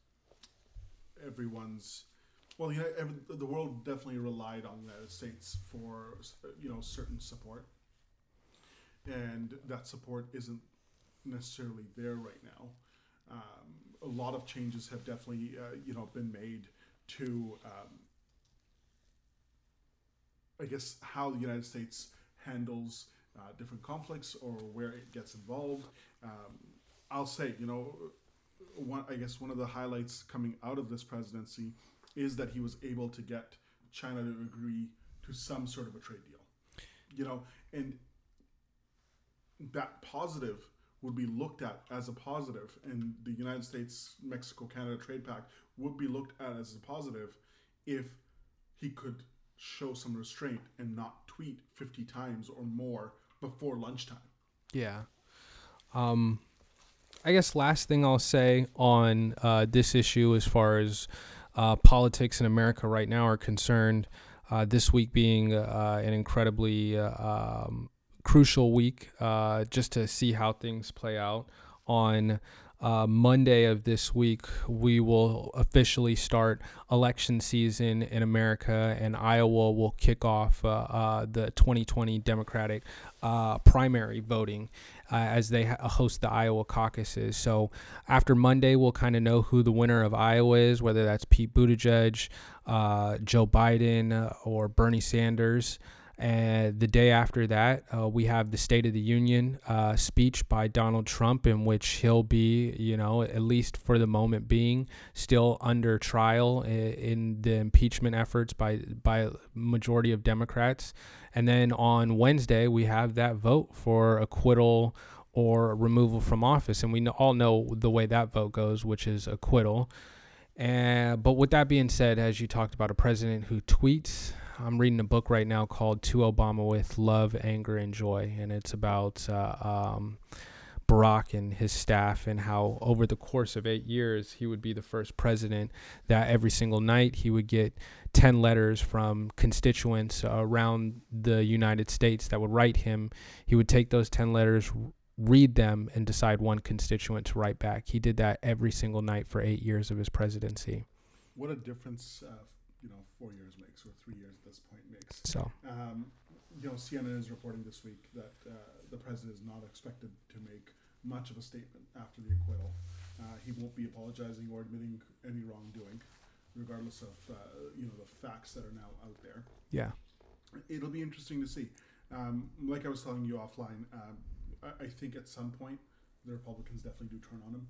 everyone's. 1.27 2.05
Well, 2.59 2.73
you 2.73 2.81
know, 2.81 2.87
every, 2.99 3.15
the 3.29 3.47
world 3.47 3.85
definitely 3.85 4.19
relied 4.19 4.67
on 4.67 4.79
the 4.83 4.93
United 4.93 5.11
States 5.11 5.57
for 5.71 6.19
you 6.61 6.69
know 6.69 6.81
certain 6.81 7.21
support, 7.21 7.67
and 9.07 9.55
that 9.69 9.87
support 9.87 10.29
isn't 10.33 10.61
necessarily 11.25 11.85
there 11.97 12.17
right 12.17 12.43
now. 12.45 12.69
Um, 13.31 13.69
a 14.03 14.07
lot 14.07 14.35
of 14.35 14.47
changes 14.47 14.89
have 14.89 15.05
definitely 15.05 15.53
uh, 15.59 15.77
you 15.85 15.95
know 15.95 16.09
been 16.13 16.33
made 16.33 16.69
to, 17.09 17.59
um, 17.65 17.99
I 20.61 20.67
guess, 20.67 20.97
how 21.01 21.31
the 21.31 21.39
United 21.39 21.65
States 21.65 22.09
handles 22.45 23.07
uh, 23.39 23.53
different 23.59 23.83
conflicts 23.83 24.37
or 24.41 24.53
where 24.53 24.89
it 24.91 25.13
gets 25.13 25.35
involved. 25.35 25.87
Um, 26.23 26.59
I'll 27.11 27.27
say, 27.27 27.55
you 27.59 27.67
know, 27.67 27.97
one 28.75 29.05
I 29.09 29.15
guess 29.15 29.41
one 29.41 29.51
of 29.51 29.57
the 29.57 29.67
highlights 29.67 30.23
coming 30.23 30.57
out 30.63 30.79
of 30.79 30.89
this 30.89 31.05
presidency 31.05 31.73
is 32.17 32.37
that 32.37 32.51
he 32.51 32.61
was 32.61 32.77
able 32.83 33.09
to 33.09 33.23
get 33.23 33.57
China 33.93 34.23
to 34.23 34.31
agree 34.43 34.89
to 35.27 35.33
some 35.33 35.67
sort 35.67 35.89
of 35.89 35.95
a 35.95 35.99
trade 35.99 36.21
deal. 36.29 36.39
You 37.15 37.25
know, 37.25 37.43
and 37.73 37.99
that 39.73 40.03
positive 40.03 40.67
would 41.03 41.15
be 41.17 41.27
looked 41.27 41.63
at 41.63 41.83
as 41.91 42.09
a 42.09 42.13
positive, 42.13 42.77
and 42.85 43.13
the 43.25 43.33
United 43.33 43.65
States 43.65 44.15
Mexico 44.23 44.67
Canada 44.67 44.97
Trade 44.97 45.25
Pact 45.25 45.51
would 45.77 45.97
be 45.97 46.07
looked 46.07 46.41
at 46.41 46.57
as 46.57 46.75
a 46.75 46.79
positive 46.79 47.37
if 47.87 48.07
he 48.81 48.91
could 48.91 49.23
show 49.57 49.95
some 49.95 50.17
restraint 50.17 50.61
and 50.79 50.95
not 50.95 51.27
tweet 51.27 51.61
50 51.75 52.05
times 52.05 52.49
or 52.49 52.65
more 52.65 53.15
before 53.41 53.77
lunchtime. 53.77 54.19
Yeah. 54.73 55.03
Um, 55.95 56.41
I 57.25 57.33
guess 57.33 57.55
last 57.55 57.89
thing 57.89 58.05
I'll 58.05 58.19
say 58.19 58.67
on 58.75 59.35
uh, 59.43 59.67
this 59.69 59.95
issue, 59.95 60.35
as 60.35 60.45
far 60.45 60.79
as 60.79 61.07
uh, 61.55 61.77
politics 61.77 62.41
in 62.41 62.47
America 62.47 62.89
right 62.89 63.09
now 63.09 63.27
are 63.27 63.37
concerned, 63.37 64.09
uh, 64.51 64.65
this 64.65 64.93
week 64.93 65.13
being 65.13 65.55
uh, 65.55 66.03
an 66.05 66.13
incredibly 66.13 66.99
uh, 66.99 67.13
um, 67.17 67.91
crucial 68.25 68.73
week, 68.73 69.11
uh, 69.21 69.65
just 69.71 69.93
to 69.93 70.09
see 70.09 70.33
how 70.33 70.53
things 70.53 70.91
play 70.91 71.17
out. 71.17 71.47
On 71.87 72.41
Monday 72.81 73.65
of 73.65 73.85
this 73.85 74.13
week, 74.15 74.43
we 74.67 74.99
will 74.99 75.51
officially 75.55 76.17
start 76.17 76.61
election 76.91 77.41
season 77.41 78.03
in 78.03 78.23
America, 78.23 78.97
and 79.01 79.17
Iowa 79.17 79.71
will 79.73 79.93
kick 79.93 80.25
off 80.25 80.63
the 80.63 81.53
2020 81.55 82.19
Democratic 82.19 82.85
primary 83.65 84.21
voting 84.21 84.71
uh, 85.13 85.17
as 85.17 85.51
they 85.51 85.65
ha- 85.65 85.89
host 85.89 86.23
the 86.23 86.31
Iowa 86.31 86.65
caucuses. 86.65 87.37
So 87.37 87.71
after 88.09 88.35
Monday, 88.35 88.77
we'll 88.77 88.93
kind 88.93 89.15
of 89.15 89.23
know 89.23 89.43
who 89.43 89.63
the 89.63 89.73
winner 89.73 90.03
of 90.03 90.15
Iowa 90.15 90.57
is, 90.57 90.81
whether 90.81 91.05
that's 91.05 91.27
Pete 91.27 91.53
Buttigieg, 91.53 92.29
uh, 92.67 93.19
Joe 93.19 93.47
Biden, 93.47 94.35
or 94.45 94.69
Bernie 94.69 95.01
Sanders. 95.01 95.79
And 96.23 96.79
the 96.79 96.87
day 96.87 97.11
after 97.11 97.49
that, 97.49 97.83
uh, 97.93 98.09
we 98.09 98.27
have 98.27 98.53
the 98.53 98.57
State 98.57 98.87
of 98.87 98.93
the 98.93 99.01
Union 99.01 99.59
uh, 99.67 99.97
speech 99.97 100.49
by 100.49 100.69
Donald 100.69 101.05
Trump, 101.05 101.49
in 101.49 101.65
which 101.65 101.85
he'll 101.95 102.23
be, 102.23 102.77
you 102.79 102.97
know, 102.97 103.23
at 103.23 103.43
least 103.43 103.77
for 103.77 103.99
the 103.99 104.07
moment 104.07 104.47
being, 104.47 104.89
still 105.15 105.59
under 105.61 105.99
trial 105.99 106.63
in, 106.63 106.93
in 106.93 107.43
the 107.43 107.57
impeachment 107.57 108.15
efforts 108.15 108.53
by 108.53 108.77
by 109.03 109.31
majority 109.53 110.13
of 110.13 110.23
Democrats. 110.23 110.95
And 111.35 111.49
then 111.49 111.73
on 111.73 112.17
Wednesday, 112.17 112.69
we 112.69 112.85
have 112.85 113.17
that 113.17 113.35
vote 113.35 113.71
for 113.73 114.21
acquittal 114.21 114.95
or 115.33 115.75
removal 115.75 116.21
from 116.21 116.45
office, 116.45 116.85
and 116.85 116.93
we 116.93 117.05
all 117.09 117.35
know 117.35 117.75
the 117.77 117.91
way 117.91 118.07
that 118.07 118.33
vote 118.33 118.53
goes, 118.53 118.85
which 118.85 119.09
is 119.09 119.27
acquittal. 119.27 119.91
And 120.57 121.21
but 121.21 121.33
with 121.33 121.51
that 121.51 121.67
being 121.67 121.89
said, 121.89 122.21
as 122.21 122.41
you 122.41 122.47
talked 122.47 122.75
about, 122.75 122.93
a 122.93 122.95
president 122.95 123.47
who 123.47 123.61
tweets 123.63 124.35
I'm 124.59 124.79
reading 124.79 125.01
a 125.01 125.05
book 125.05 125.31
right 125.31 125.47
now 125.47 125.67
called 125.67 126.03
To 126.03 126.19
Obama 126.19 126.67
with 126.67 126.99
Love, 126.99 127.37
Anger, 127.43 127.77
and 127.77 127.95
Joy, 127.95 128.35
and 128.39 128.53
it's 128.53 128.73
about 128.73 129.27
uh, 129.29 129.57
um, 129.61 130.19
Barack 130.87 131.33
and 131.33 131.55
his 131.55 131.73
staff 131.73 132.27
and 132.27 132.41
how 132.41 132.79
over 132.83 133.07
the 133.07 133.17
course 133.17 133.57
of 133.57 133.67
eight 133.67 133.87
years 133.87 134.33
he 134.33 134.47
would 134.47 134.61
be 134.61 134.73
the 134.73 134.83
first 134.83 135.17
president 135.17 135.71
that 136.09 136.29
every 136.29 136.51
single 136.51 136.81
night 136.81 137.17
he 137.17 137.31
would 137.31 137.47
get 137.47 137.79
10 138.13 138.43
letters 138.43 138.81
from 138.81 139.31
constituents 139.37 140.23
around 140.25 141.01
the 141.11 141.45
United 141.45 141.89
States 141.91 142.29
that 142.29 142.41
would 142.41 142.51
write 142.51 142.79
him. 142.79 143.11
He 143.47 143.55
would 143.55 143.69
take 143.69 143.91
those 143.91 144.11
10 144.11 144.33
letters, 144.33 144.71
read 145.17 145.55
them, 145.55 145.89
and 145.95 146.07
decide 146.07 146.41
one 146.41 146.59
constituent 146.59 147.27
to 147.27 147.39
write 147.39 147.59
back. 147.59 147.85
He 147.87 147.99
did 147.99 148.19
that 148.19 148.39
every 148.43 148.73
single 148.73 149.03
night 149.03 149.29
for 149.29 149.41
eight 149.41 149.63
years 149.63 149.91
of 149.91 149.97
his 149.97 150.11
presidency. 150.11 150.87
What 151.35 151.51
a 151.51 151.57
difference 151.57 152.23
uh, 152.29 152.35
you 152.83 152.91
know 152.91 152.97
four 153.19 153.33
years 153.33 153.55
makes 153.59 153.87
or 153.87 153.91
three 154.05 154.15
years 154.19 154.35
at 154.35 154.45
this 154.45 154.61
point 154.71 154.83
makes. 154.91 155.12
So 155.25 155.51
um, 155.69 156.07
you 156.61 156.69
know 156.69 156.75
CNN 156.75 157.19
is 157.19 157.31
reporting 157.31 157.63
this 157.63 157.85
week 157.85 158.09
that 158.15 158.35
uh, 158.47 158.55
the 158.91 158.97
president 158.97 159.35
is 159.35 159.43
not 159.45 159.63
expected 159.65 160.11
to 160.31 160.37
make 160.51 160.73
much 161.05 161.31
of 161.31 161.37
a 161.37 161.43
statement 161.43 161.87
after 162.01 162.21
the 162.21 162.35
acquittal. 162.35 162.73
Uh, 163.21 163.37
he 163.45 163.53
won't 163.53 163.75
be 163.75 163.85
apologizing 163.85 164.49
or 164.53 164.63
admitting 164.63 165.01
any 165.27 165.43
wrongdoing, 165.45 166.01
regardless 166.57 167.03
of 167.03 167.17
uh, 167.31 167.35
you 167.77 167.85
know 167.85 167.93
the 167.99 168.27
facts 168.27 168.55
that 168.55 168.65
are 168.65 168.75
now 168.75 168.91
out 169.05 169.17
there. 169.23 169.45
Yeah, 169.71 169.91
it'll 170.69 170.91
be 170.91 171.03
interesting 171.03 171.41
to 171.43 171.49
see. 171.49 171.69
Um, 172.15 172.51
like 172.67 172.85
I 172.85 172.89
was 172.89 173.03
telling 173.03 173.25
you 173.25 173.35
offline, 173.37 173.85
um, 173.93 174.19
I, 174.63 174.85
I, 174.85 174.89
think 174.89 175.17
at 175.17 175.27
some 175.27 175.51
point 175.51 175.79
the 176.27 176.33
Republicans 176.33 176.83
definitely 176.83 177.17
do 177.17 177.25
turn 177.27 177.41
on 177.47 177.55
him 177.55 177.67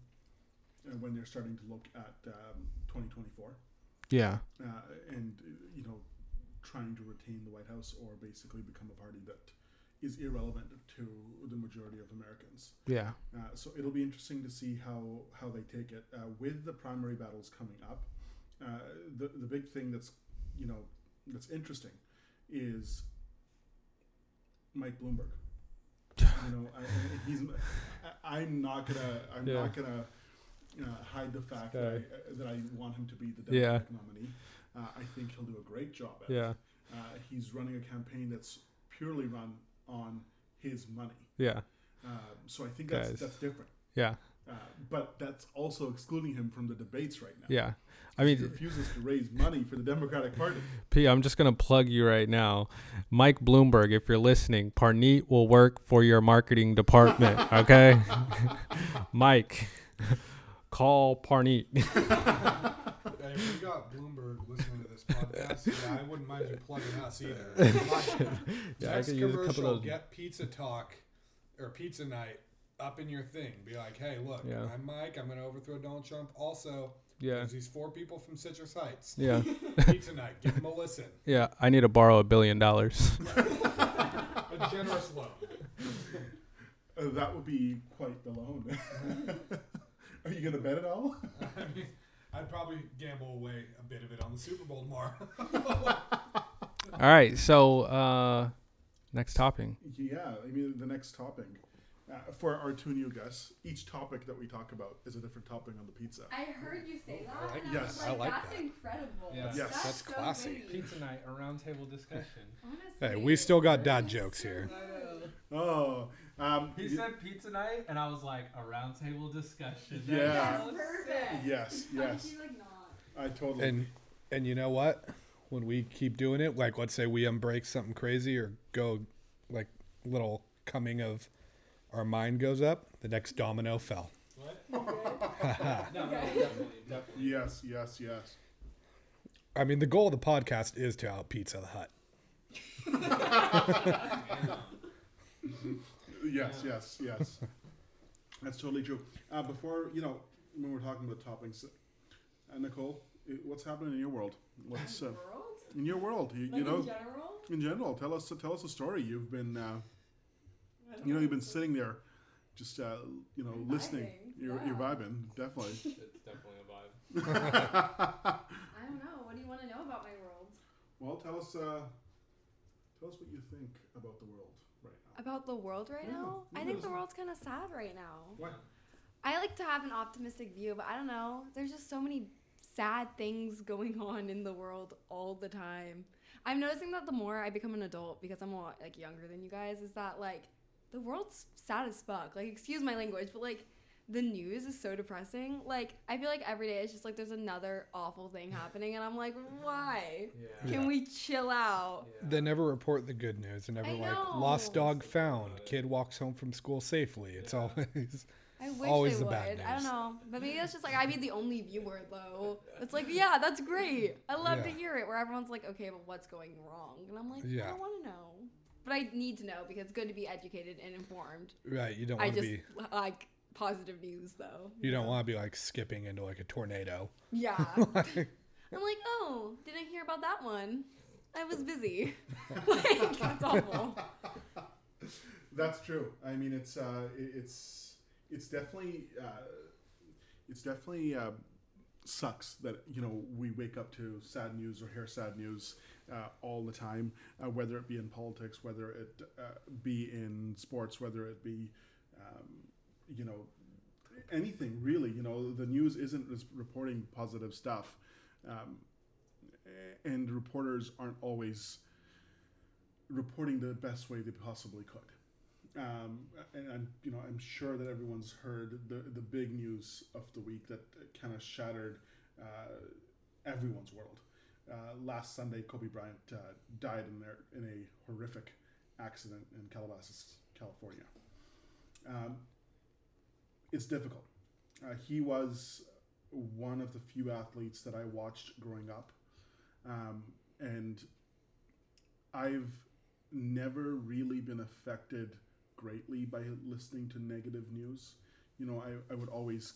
uh, 0.88 0.96
when 0.98 1.14
they're 1.14 1.24
starting 1.24 1.56
to 1.56 1.62
look 1.70 1.86
at 1.94 2.14
um, 2.26 2.66
2024. 2.88 3.54
Yeah. 4.10 4.38
Uh, 4.60 4.66
and 5.10 5.34
you 5.74 5.84
know, 5.84 6.00
trying 6.62 6.94
to 6.96 7.02
retain 7.02 7.42
the 7.44 7.50
White 7.50 7.66
House 7.68 7.94
or 8.00 8.08
basically 8.20 8.62
become 8.62 8.88
a 8.90 9.00
party 9.00 9.18
that 9.26 9.52
is 10.02 10.18
irrelevant 10.18 10.66
to 10.96 11.06
the 11.48 11.56
majority 11.56 11.98
of 11.98 12.06
Americans. 12.12 12.72
Yeah. 12.86 13.10
Uh, 13.34 13.54
so 13.54 13.70
it'll 13.78 13.90
be 13.90 14.02
interesting 14.02 14.42
to 14.42 14.50
see 14.50 14.78
how 14.84 15.02
how 15.32 15.48
they 15.48 15.62
take 15.62 15.92
it 15.92 16.04
uh, 16.14 16.26
with 16.38 16.64
the 16.64 16.72
primary 16.72 17.14
battles 17.14 17.50
coming 17.56 17.76
up. 17.88 18.02
Uh, 18.60 18.78
the 19.18 19.30
the 19.34 19.46
big 19.46 19.68
thing 19.68 19.90
that's 19.90 20.12
you 20.58 20.66
know 20.66 20.78
that's 21.28 21.50
interesting 21.50 21.92
is 22.50 23.02
Mike 24.74 25.00
Bloomberg. 25.00 25.30
you 26.18 26.50
know, 26.50 26.68
I, 26.76 26.82
he's 27.28 27.40
I'm 28.24 28.60
not 28.60 28.86
gonna 28.86 29.20
I'm 29.34 29.46
yeah. 29.46 29.54
not 29.54 29.76
gonna 29.76 30.04
uh, 30.82 31.04
hide 31.04 31.32
the 31.32 31.40
fact 31.40 31.72
that 31.74 31.84
I, 31.84 32.34
that 32.36 32.46
I 32.46 32.58
want 32.76 32.96
him 32.96 33.06
to 33.06 33.14
be 33.14 33.26
the 33.30 33.42
Democratic 33.42 33.88
yeah. 33.90 33.96
nominee. 33.96 34.28
Uh, 34.76 34.80
I 34.96 35.02
think 35.14 35.30
he'll 35.34 35.44
do 35.44 35.58
a 35.58 35.70
great 35.70 35.92
job 35.92 36.22
at 36.24 36.30
yeah. 36.30 36.50
it. 36.50 36.56
Uh, 36.92 36.96
he's 37.30 37.54
running 37.54 37.76
a 37.76 37.92
campaign 37.92 38.30
that's 38.30 38.58
purely 38.90 39.26
run 39.26 39.54
on 39.88 40.20
his 40.60 40.86
money. 40.94 41.10
Yeah. 41.38 41.60
Um, 42.04 42.18
so 42.46 42.64
I 42.64 42.68
think 42.68 42.90
that's 42.90 43.10
Guys. 43.10 43.20
that's 43.20 43.36
different. 43.36 43.68
Yeah. 43.94 44.14
Uh, 44.48 44.54
but 44.90 45.14
that's 45.18 45.46
also 45.54 45.88
excluding 45.88 46.34
him 46.34 46.50
from 46.50 46.66
the 46.66 46.74
debates 46.74 47.22
right 47.22 47.34
now. 47.40 47.46
Yeah. 47.48 47.72
I 48.18 48.24
mean, 48.24 48.36
he 48.36 48.42
refuses 48.42 48.86
to 48.92 49.00
raise 49.00 49.30
money 49.32 49.64
for 49.64 49.76
the 49.76 49.82
Democratic 49.82 50.36
Party. 50.36 50.60
P, 50.90 51.06
I'm 51.06 51.22
just 51.22 51.38
gonna 51.38 51.52
plug 51.52 51.88
you 51.88 52.06
right 52.06 52.28
now, 52.28 52.68
Mike 53.10 53.40
Bloomberg. 53.40 53.90
If 53.90 54.06
you're 54.08 54.18
listening, 54.18 54.70
Parneet 54.72 55.30
will 55.30 55.48
work 55.48 55.80
for 55.86 56.02
your 56.04 56.20
marketing 56.20 56.74
department. 56.74 57.40
Okay, 57.52 58.00
Mike 59.12 59.68
call 60.70 61.16
Parneet. 61.16 61.66
Hey, 63.04 63.32
if 63.34 63.54
we 63.54 63.66
got 63.66 63.92
Bloomberg 63.92 64.38
listening 64.48 64.82
to 64.82 64.88
this 64.88 65.04
podcast, 65.04 65.66
yeah, 65.66 65.98
I 65.98 66.08
wouldn't 66.08 66.28
mind 66.28 66.46
you 66.50 66.58
plugging 66.66 66.94
us 67.04 67.20
either. 67.22 67.52
yeah, 67.58 67.64
Next 67.64 69.08
I 69.08 69.12
could 69.12 69.16
use 69.16 69.34
a 69.34 69.46
couple 69.46 69.66
of 69.66 69.76
those. 69.76 69.84
Get 69.84 70.10
Pizza 70.10 70.46
Talk 70.46 70.94
or 71.58 71.70
Pizza 71.70 72.04
Night 72.04 72.40
up 72.80 73.00
in 73.00 73.08
your 73.08 73.22
thing. 73.22 73.52
Be 73.64 73.76
like, 73.76 73.98
hey, 73.98 74.18
look, 74.24 74.44
yeah. 74.48 74.66
I'm 74.72 74.84
Mike. 74.84 75.16
I'm 75.18 75.26
going 75.26 75.38
to 75.38 75.44
overthrow 75.44 75.78
Donald 75.78 76.04
Trump. 76.04 76.30
Also, 76.34 76.92
yeah. 77.18 77.34
There's 77.34 77.52
these 77.52 77.68
four 77.68 77.90
people 77.90 78.18
from 78.18 78.36
Citrus 78.36 78.74
Heights. 78.74 79.14
Yeah. 79.16 79.42
Pizza 79.86 80.12
night. 80.12 80.40
Give 80.42 80.54
them 80.54 80.64
a 80.64 80.74
listen. 80.74 81.04
Yeah. 81.24 81.48
I 81.60 81.70
need 81.70 81.82
to 81.82 81.88
borrow 81.88 82.18
a 82.18 82.24
billion 82.24 82.58
dollars. 82.58 83.12
a 83.36 84.68
generous 84.72 85.12
loan. 85.14 85.28
Uh, 86.98 87.08
that 87.12 87.32
would 87.34 87.46
be 87.46 87.80
quite 87.96 88.22
the 88.24 88.30
loan. 88.30 88.76
Are 90.24 90.30
you 90.30 90.40
gonna 90.40 90.62
bet 90.62 90.78
it 90.78 90.84
all? 90.84 91.16
I 91.40 91.60
mean, 91.74 91.86
I'd 92.34 92.48
probably 92.50 92.78
gamble 92.98 93.34
away 93.34 93.64
a 93.78 93.82
bit 93.82 94.02
of 94.02 94.12
it 94.12 94.22
on 94.22 94.32
the 94.32 94.38
Super 94.38 94.64
Bowl 94.64 94.82
tomorrow. 94.82 95.12
All 96.94 97.08
right, 97.08 97.36
so 97.38 97.82
uh, 97.82 98.48
next 99.12 99.34
topping. 99.34 99.76
yeah, 99.98 100.34
I 100.42 100.46
mean 100.48 100.74
the 100.78 100.86
next 100.86 101.14
topping. 101.14 101.46
Uh, 102.12 102.16
for 102.38 102.56
our 102.56 102.72
two 102.72 102.90
new 102.90 103.10
guests, 103.10 103.52
each 103.64 103.86
topic 103.86 104.26
that 104.26 104.38
we 104.38 104.46
talk 104.46 104.72
about 104.72 104.98
is 105.06 105.16
a 105.16 105.18
different 105.20 105.46
topping 105.48 105.74
on 105.78 105.86
the 105.86 105.92
pizza. 105.92 106.22
I 106.30 106.44
heard 106.60 106.82
you 106.86 106.98
say 107.06 107.26
that. 107.26 107.62
Yes, 107.72 108.02
I 108.02 108.12
like 108.14 108.32
and 108.34 108.70
I 108.84 108.90
that. 108.90 109.00
was 109.00 109.12
Yes. 109.32 109.32
like, 109.32 109.32
I 109.32 109.32
like 109.32 109.32
that's 109.32 109.32
that. 109.32 109.32
incredible. 109.32 109.32
Yeah. 109.34 109.44
Yes. 109.44 109.56
That's, 109.56 109.82
That's 109.84 109.96
so 110.04 110.12
classy. 110.12 110.50
witty. 110.66 110.80
Pizza 110.82 110.98
night, 110.98 111.20
a 111.26 111.30
roundtable 111.30 111.88
discussion. 111.90 112.42
Honestly. 112.64 113.08
hey, 113.08 113.16
we 113.16 113.36
still 113.36 113.60
got 113.62 113.82
dad 113.82 114.08
jokes 114.08 114.42
here. 114.42 114.70
Oh, 115.54 116.08
um, 116.38 116.72
He 116.76 116.82
y- 116.84 116.88
said 116.94 117.20
pizza 117.22 117.50
night, 117.50 117.84
and 117.88 117.98
I 117.98 118.08
was 118.10 118.22
like, 118.22 118.46
a 118.56 118.60
roundtable 118.62 119.32
discussion. 119.32 120.02
Yeah. 120.06 120.16
That's 120.26 120.70
perfect. 120.72 121.46
yes, 121.46 121.84
How 121.94 122.02
yes, 122.02 122.32
you, 122.32 122.38
like, 122.40 122.58
not? 122.58 123.24
I 123.24 123.28
totally. 123.28 123.68
And 123.68 123.86
and 124.30 124.46
you 124.46 124.54
know 124.54 124.70
what? 124.70 125.04
When 125.50 125.66
we 125.66 125.82
keep 125.82 126.16
doing 126.16 126.40
it, 126.40 126.56
like 126.56 126.78
let's 126.78 126.94
say 126.94 127.06
we 127.06 127.22
unbreak 127.24 127.66
something 127.66 127.92
crazy 127.94 128.38
or 128.38 128.52
go 128.72 129.00
like 129.50 129.68
little 130.06 130.42
coming 130.64 131.00
of 131.02 131.28
our 131.92 132.04
mind 132.06 132.40
goes 132.40 132.62
up, 132.62 132.86
the 133.02 133.08
next 133.08 133.32
domino 133.36 133.76
fell. 133.78 134.10
What? 134.36 134.64
no, 135.92 136.06
no, 136.06 136.10
definitely, 136.10 136.66
definitely. 136.88 137.24
yes, 137.28 137.60
yes, 137.62 138.00
yes. 138.00 138.36
I 139.54 139.64
mean, 139.64 139.78
the 139.78 139.86
goal 139.86 140.06
of 140.06 140.12
the 140.12 140.18
podcast 140.18 140.78
is 140.78 140.96
to 140.96 141.10
out 141.10 141.28
Pizza 141.28 141.58
the 141.60 141.66
Hut. 141.66 141.90
Yes, 146.24 146.62
yes, 146.64 146.98
yes. 147.02 147.38
That's 148.42 148.58
totally 148.58 148.82
true. 148.82 149.00
Uh, 149.30 149.42
before 149.42 149.90
you 149.94 150.02
know, 150.02 150.16
when 150.58 150.72
we're 150.72 150.80
talking 150.80 151.06
about 151.10 151.20
toppings, 151.24 151.64
uh, 151.64 152.58
Nicole, 152.58 153.02
i- 153.30 153.38
what's 153.44 153.64
happening 153.64 153.94
in 153.94 154.00
your 154.00 154.08
world? 154.10 154.36
What's 154.68 155.02
uh, 155.02 155.06
World? 155.32 155.44
in 155.76 155.84
your 155.86 155.98
world? 155.98 156.32
You, 156.36 156.46
Like 156.46 156.56
you 156.58 156.64
know, 156.64 156.76
in 156.76 156.82
general? 156.82 157.32
in 157.50 157.60
general, 157.62 157.94
tell 157.94 158.14
us 158.14 158.32
tell 158.40 158.52
us 158.54 158.64
a 158.64 158.68
story. 158.68 159.02
You've 159.02 159.30
been, 159.30 159.56
uh, 159.56 159.80
I 160.92 160.98
don't 160.98 161.06
you 161.06 161.14
know, 161.14 161.20
you've 161.20 161.30
been 161.30 161.38
It's 161.38 161.46
sitting 161.46 161.72
there, 161.72 161.96
just 162.54 162.80
uh, 162.80 162.96
you 163.36 163.44
know, 163.44 163.54
listening. 163.68 164.06
vibing, 164.06 164.42
You're, 164.42 164.62
you're 164.64 164.76
yeah. 164.76 164.94
vibing, 164.94 165.16
definitely. 165.36 165.72
It's 165.72 165.84
definitely 166.24 166.60
a 166.62 166.70
vibe. 166.72 167.26
I 167.26 168.84
don't 168.86 168.98
know. 168.98 169.22
What 169.24 169.34
do 169.34 169.40
you 169.40 169.48
want 169.48 169.60
to 169.62 169.66
know 169.66 169.82
about 169.86 170.02
my 170.04 170.14
world? 170.22 170.48
well, 171.00 171.16
tell 171.16 171.38
us, 171.38 171.54
uh, 171.56 171.80
tell 172.98 173.08
us 173.10 173.16
what 173.20 173.30
you 173.30 173.40
think 173.50 173.70
about 173.96 174.18
the 174.20 174.26
world 174.26 174.48
right 174.48 174.54
now. 174.56 174.61
About 175.18 175.46
the 175.46 175.54
world 175.54 175.90
right 175.90 176.04
Yeah, 176.06 176.14
now? 176.14 176.42
I 176.54 176.64
think 176.64 176.82
the 176.82 176.88
world's 176.88 177.14
kind 177.14 177.30
of 177.30 177.36
sad 177.36 177.70
right 177.74 177.94
now. 177.94 178.34
Why? 178.36 178.50
I 179.24 179.38
like 179.38 179.54
to 179.56 179.64
have 179.64 179.84
an 179.84 179.92
optimistic 179.92 180.54
view, 180.54 180.74
but 180.76 180.86
I 180.88 180.96
don't 180.96 181.06
know. 181.06 181.44
There's 181.54 181.70
just 181.70 181.88
so 181.88 182.00
many 182.00 182.28
sad 182.74 183.08
things 183.16 183.60
going 183.60 184.00
on 184.00 184.30
in 184.30 184.42
the 184.42 184.52
world 184.52 184.94
all 185.08 185.34
the 185.34 185.48
time. 185.48 186.04
I'm 186.44 186.58
noticing 186.58 186.90
that 186.92 187.06
the 187.06 187.12
more 187.12 187.38
I 187.38 187.50
become 187.50 187.74
an 187.74 187.82
adult, 187.82 188.20
because 188.20 188.42
I'm 188.42 188.52
a 188.52 188.60
lot 188.60 188.78
like 188.80 188.98
younger 188.98 189.28
than 189.28 189.42
you 189.42 189.50
guys, 189.50 189.80
is 189.80 189.92
that 189.92 190.18
like 190.18 190.44
the 190.92 191.00
world's 191.00 191.46
sad 191.54 191.88
as 191.88 192.02
fuck. 192.02 192.32
Like, 192.34 192.48
excuse 192.48 192.82
my 192.82 192.96
language, 192.96 193.28
but 193.32 193.42
like 193.42 193.66
the 194.08 194.22
news 194.22 194.64
is 194.66 194.80
so 194.80 194.94
depressing. 194.96 195.60
Like, 195.64 195.94
I 196.08 196.18
feel 196.18 196.28
like 196.28 196.42
every 196.46 196.66
day 196.68 196.78
it's 196.78 196.92
just 196.92 197.04
like 197.04 197.16
there's 197.16 197.30
another 197.30 197.86
awful 197.94 198.28
thing 198.28 198.50
happening, 198.62 198.94
and 198.96 199.04
I'm 199.04 199.16
like, 199.16 199.34
why? 199.62 200.28
Yeah. 200.40 200.70
Can 200.70 200.86
we 200.86 201.06
chill 201.06 201.50
out? 201.50 202.06
They 202.28 202.40
never 202.40 202.66
report 202.66 203.06
the 203.06 203.14
good 203.14 203.40
news. 203.40 203.66
They're 203.66 203.74
never 203.74 203.88
I 203.88 203.92
like 203.92 204.34
lost 204.34 204.74
dog 204.74 205.02
found, 205.02 205.52
kid 205.64 205.86
walks 205.86 206.18
home 206.18 206.34
from 206.34 206.52
school 206.52 206.80
safely. 206.80 207.32
It's 207.32 207.52
Yeah. 207.52 207.60
always 207.60 208.26
I 208.64 208.70
wish 208.70 208.88
Always 208.90 209.14
they 209.14 209.18
the 209.20 209.24
would. 209.24 209.30
bad 209.32 209.60
I 209.66 209.72
don't 209.72 209.82
news. 209.82 209.84
know, 209.84 210.14
but 210.30 210.40
maybe 210.40 210.56
that's 210.56 210.72
just 210.72 210.84
like 210.84 210.94
I'd 210.94 211.08
be 211.08 211.16
the 211.16 211.32
only 211.32 211.62
viewer 211.62 212.00
though. 212.10 212.60
It's 212.80 212.92
like, 212.94 213.06
yeah, 213.08 213.38
that's 213.40 213.60
great. 213.60 214.18
I 214.28 214.36
love 214.36 214.62
to 214.62 214.70
hear 214.70 214.96
it. 214.98 215.08
Where 215.08 215.16
everyone's 215.16 215.50
like, 215.50 215.68
okay, 215.70 215.90
but 215.90 216.06
what's 216.06 216.28
going 216.28 216.54
wrong? 216.64 216.98
And 217.08 217.18
I'm 217.18 217.28
like, 217.28 217.44
I 217.44 217.48
Yeah. 217.48 217.66
don't 217.70 217.80
want 217.80 218.04
to 218.04 218.08
know, 218.08 218.30
but 218.84 218.92
I 218.94 219.08
need 219.12 219.38
to 219.38 219.46
know 219.46 219.64
because 219.66 219.82
it's 219.86 219.92
good 219.92 220.06
to 220.06 220.14
be 220.14 220.28
educated 220.28 220.76
and 220.84 220.94
informed. 220.94 221.54
right. 221.68 221.96
You 221.96 222.06
don't 222.06 222.20
I 222.20 222.26
want 222.26 222.36
to 222.36 222.40
just 222.42 222.52
be 222.52 222.62
like 222.92 223.26
positive 223.54 224.02
news 224.02 224.32
though. 224.38 224.70
you 224.80 224.90
don't 224.90 225.06
want 225.06 225.26
to 225.26 225.32
be 225.32 225.38
like 225.38 225.56
skipping 225.56 226.04
into 226.04 226.22
like 226.24 226.38
a 226.38 226.44
tornado. 226.44 227.08
Yeah. 227.30 227.56
I'm 227.76 228.82
like, 228.82 228.98
oh, 229.06 229.52
didn't 229.64 229.88
hear 229.88 230.02
about 230.02 230.22
that 230.22 230.42
one. 230.42 230.84
I 231.34 231.44
was 231.44 231.62
busy. 231.62 232.14
like 232.66 233.18
that's 233.18 233.44
awful. 233.44 233.96
That's 235.54 235.80
true. 235.80 236.12
I 236.24 236.32
mean, 236.32 236.52
it's 236.52 236.76
uh, 236.76 237.08
it's 237.16 237.96
it's 238.30 238.48
definitely 238.48 239.04
uh, 239.20 239.44
it's 240.48 240.62
definitely 240.62 241.14
uh, 241.14 241.30
sucks 242.04 242.54
that 242.62 242.82
you 242.90 243.00
know 243.02 243.22
we 243.36 243.50
wake 243.50 243.76
up 243.76 243.94
to 243.96 244.20
sad 244.22 244.58
news 244.58 244.82
or 244.82 244.88
hear 244.92 245.06
sad 245.06 245.36
news 245.36 245.76
uh, 246.12 246.28
all 246.40 246.64
the 246.64 246.72
time, 246.72 247.12
uh, 247.42 247.48
whether 247.48 247.76
it 247.76 247.88
be 247.88 247.96
in 247.96 248.08
politics, 248.08 248.58
whether 248.62 248.90
it 248.90 249.22
uh, 249.38 249.58
be 249.82 250.10
in 250.12 250.54
sports, 250.56 251.00
whether 251.00 251.26
it 251.26 251.42
be 251.44 251.70
um, 252.20 252.48
you 253.14 253.24
know 253.24 253.46
anything 254.30 254.78
really. 254.82 255.10
You 255.10 255.22
know, 255.22 255.52
the 255.52 255.66
news 255.66 255.96
isn't 255.96 256.26
reporting 256.54 257.06
positive 257.14 257.54
stuff, 257.54 257.94
um, 258.48 258.76
and 260.04 260.30
reporters 260.30 260.92
aren't 260.98 261.16
always 261.20 261.78
reporting 263.10 263.60
the 263.60 263.74
best 263.74 264.10
way 264.10 264.20
they 264.20 264.30
possibly 264.30 264.84
could. 264.84 265.00
Um, 265.74 266.20
and 266.54 266.70
I'm, 266.70 266.88
you 267.02 267.10
know, 267.10 267.18
I'm 267.26 267.38
sure 267.38 267.78
that 267.78 267.88
everyone's 267.88 268.34
heard 268.42 268.78
the 268.88 269.02
the 269.14 269.20
big 269.20 269.54
news 269.54 270.04
of 270.14 270.22
the 270.34 270.40
week 270.40 270.68
that 270.68 270.80
kind 271.20 271.34
of 271.34 271.42
shattered 271.42 272.00
uh, 272.40 272.80
everyone's 273.46 273.92
world. 273.92 274.18
Uh, 274.70 274.94
last 275.04 275.34
Sunday, 275.34 275.62
Kobe 275.62 275.86
Bryant 275.86 276.16
uh, 276.32 276.36
died 276.78 277.04
in 277.08 277.20
there 277.20 277.38
in 277.56 277.64
a 277.64 278.10
horrific 278.10 278.52
accident 279.00 279.44
in 279.56 279.68
Calabasas, 279.70 280.36
California. 280.58 281.02
Um, 282.08 282.36
it's 283.72 283.86
difficult. 283.86 284.24
Uh, 284.84 284.94
he 285.06 285.20
was 285.20 285.82
one 286.30 286.80
of 286.80 286.92
the 286.92 287.00
few 287.00 287.30
athletes 287.30 287.82
that 287.82 287.94
I 287.94 288.04
watched 288.04 288.58
growing 288.60 288.90
up, 288.90 289.10
um, 289.86 290.22
and 290.60 291.02
I've 292.34 292.70
never 293.32 293.94
really 293.94 294.40
been 294.40 294.60
affected 294.60 295.30
greatly 295.76 296.24
by 296.24 296.42
listening 296.68 297.08
to 297.10 297.22
negative 297.22 297.64
news. 297.72 298.14
You 298.58 298.66
know, 298.66 298.82
I, 298.84 299.12
I 299.12 299.16
would 299.16 299.28
always 299.28 299.74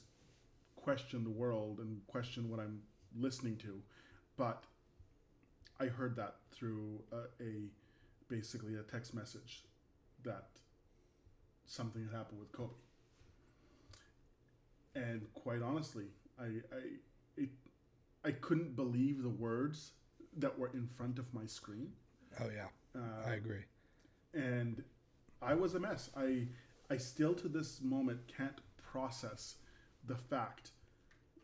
question 0.76 1.24
the 1.24 1.30
world 1.30 1.78
and 1.80 2.00
question 2.06 2.50
what 2.50 2.60
I'm 2.60 2.80
listening 3.18 3.56
to, 3.58 3.80
but 4.36 4.64
I 5.80 5.86
heard 5.86 6.16
that 6.16 6.36
through 6.52 7.02
a, 7.12 7.42
a 7.42 7.68
basically 8.28 8.76
a 8.76 8.82
text 8.82 9.14
message 9.14 9.64
that 10.24 10.46
something 11.66 12.02
had 12.02 12.16
happened 12.16 12.40
with 12.40 12.52
Kobe. 12.52 12.85
And 14.96 15.26
quite 15.34 15.62
honestly, 15.62 16.06
I 16.40 16.44
I 16.44 16.82
it, 17.36 17.50
I 18.24 18.32
couldn't 18.32 18.76
believe 18.76 19.22
the 19.22 19.28
words 19.46 19.92
that 20.38 20.58
were 20.58 20.70
in 20.74 20.88
front 20.88 21.18
of 21.18 21.32
my 21.34 21.46
screen. 21.46 21.92
Oh 22.40 22.50
yeah, 22.54 22.68
Uh, 22.94 23.22
I 23.26 23.34
agree. 23.34 23.64
and 24.34 24.82
I 25.42 25.54
was 25.54 25.74
a 25.74 25.80
mess. 25.80 26.10
I 26.16 26.48
I 26.90 26.96
still 26.98 27.34
to 27.34 27.48
this 27.48 27.80
moment 27.82 28.20
can't 28.28 28.60
process 28.78 29.56
the 30.06 30.16
fact 30.16 30.70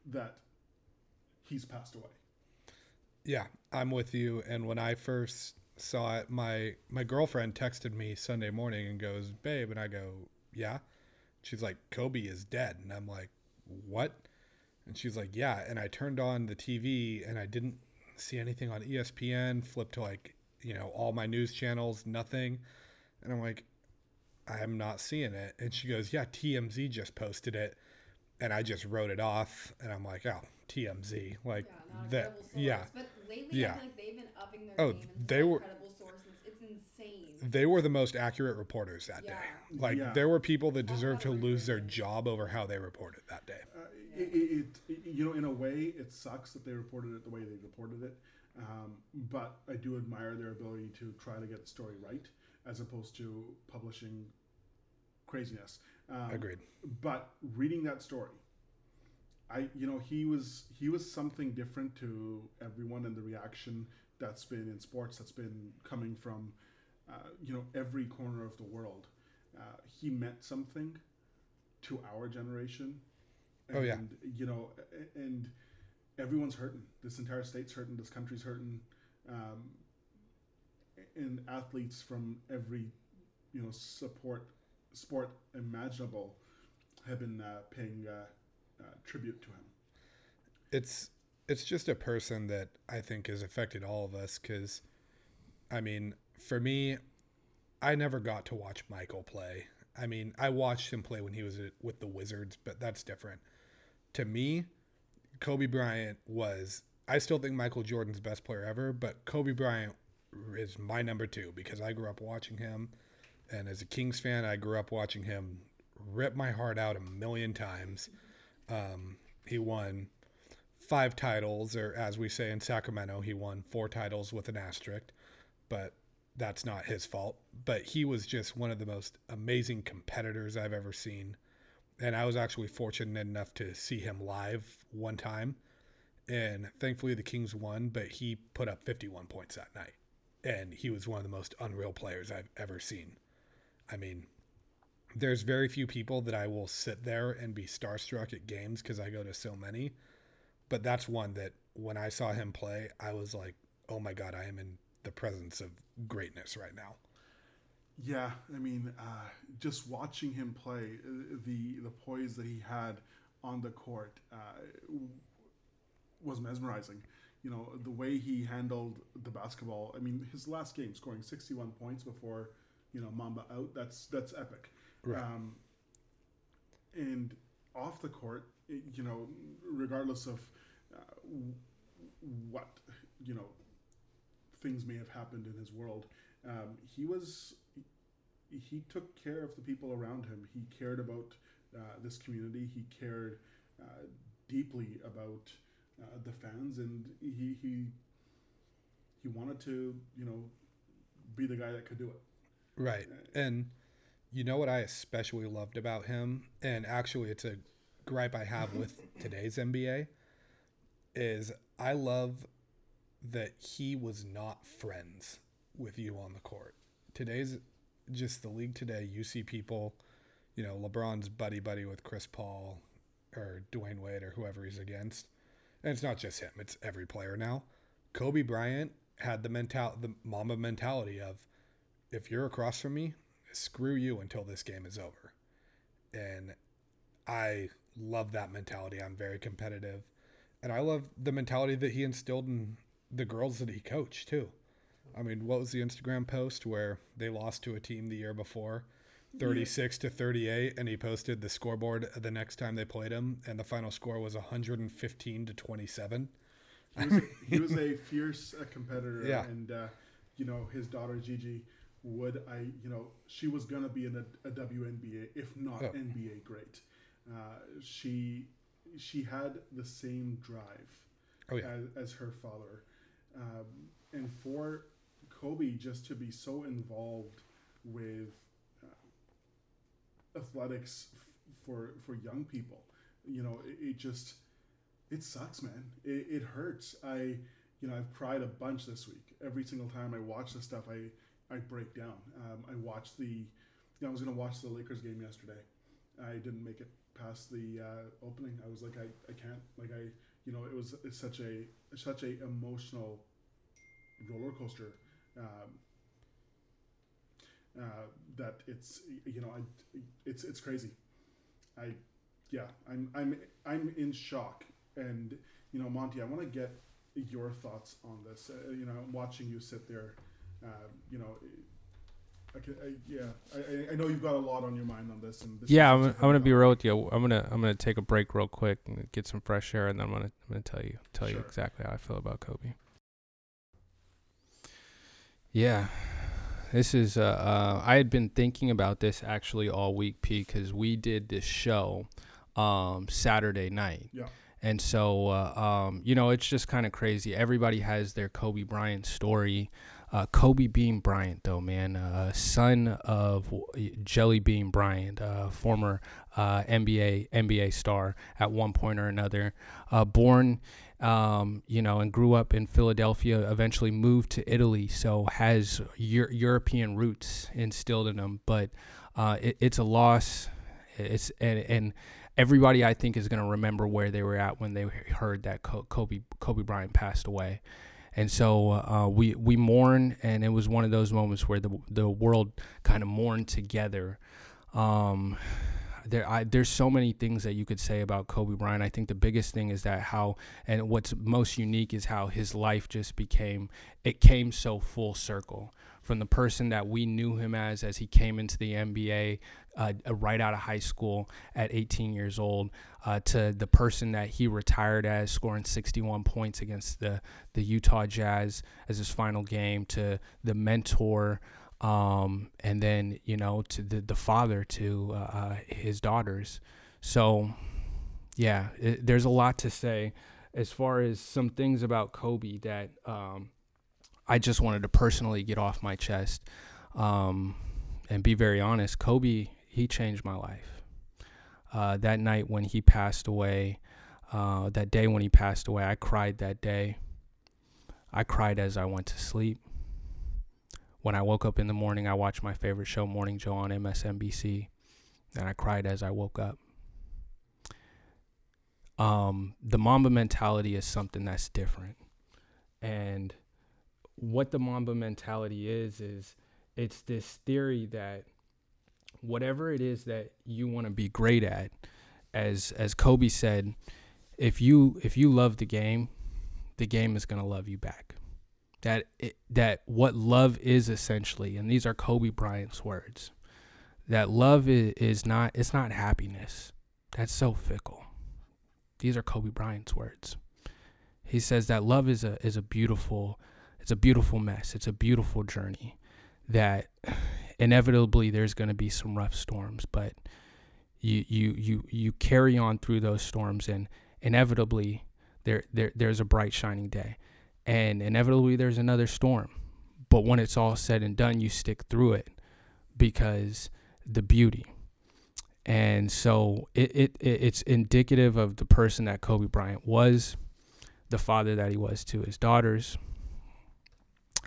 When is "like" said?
11.62-11.78, 13.08-13.30, 15.16-15.34, 20.02-20.34, 23.40-23.64, 30.04-30.26, 31.44-31.66, 33.74-33.96, 39.76-39.98, 153.34-153.54, 298.82-298.96, 299.76-299.90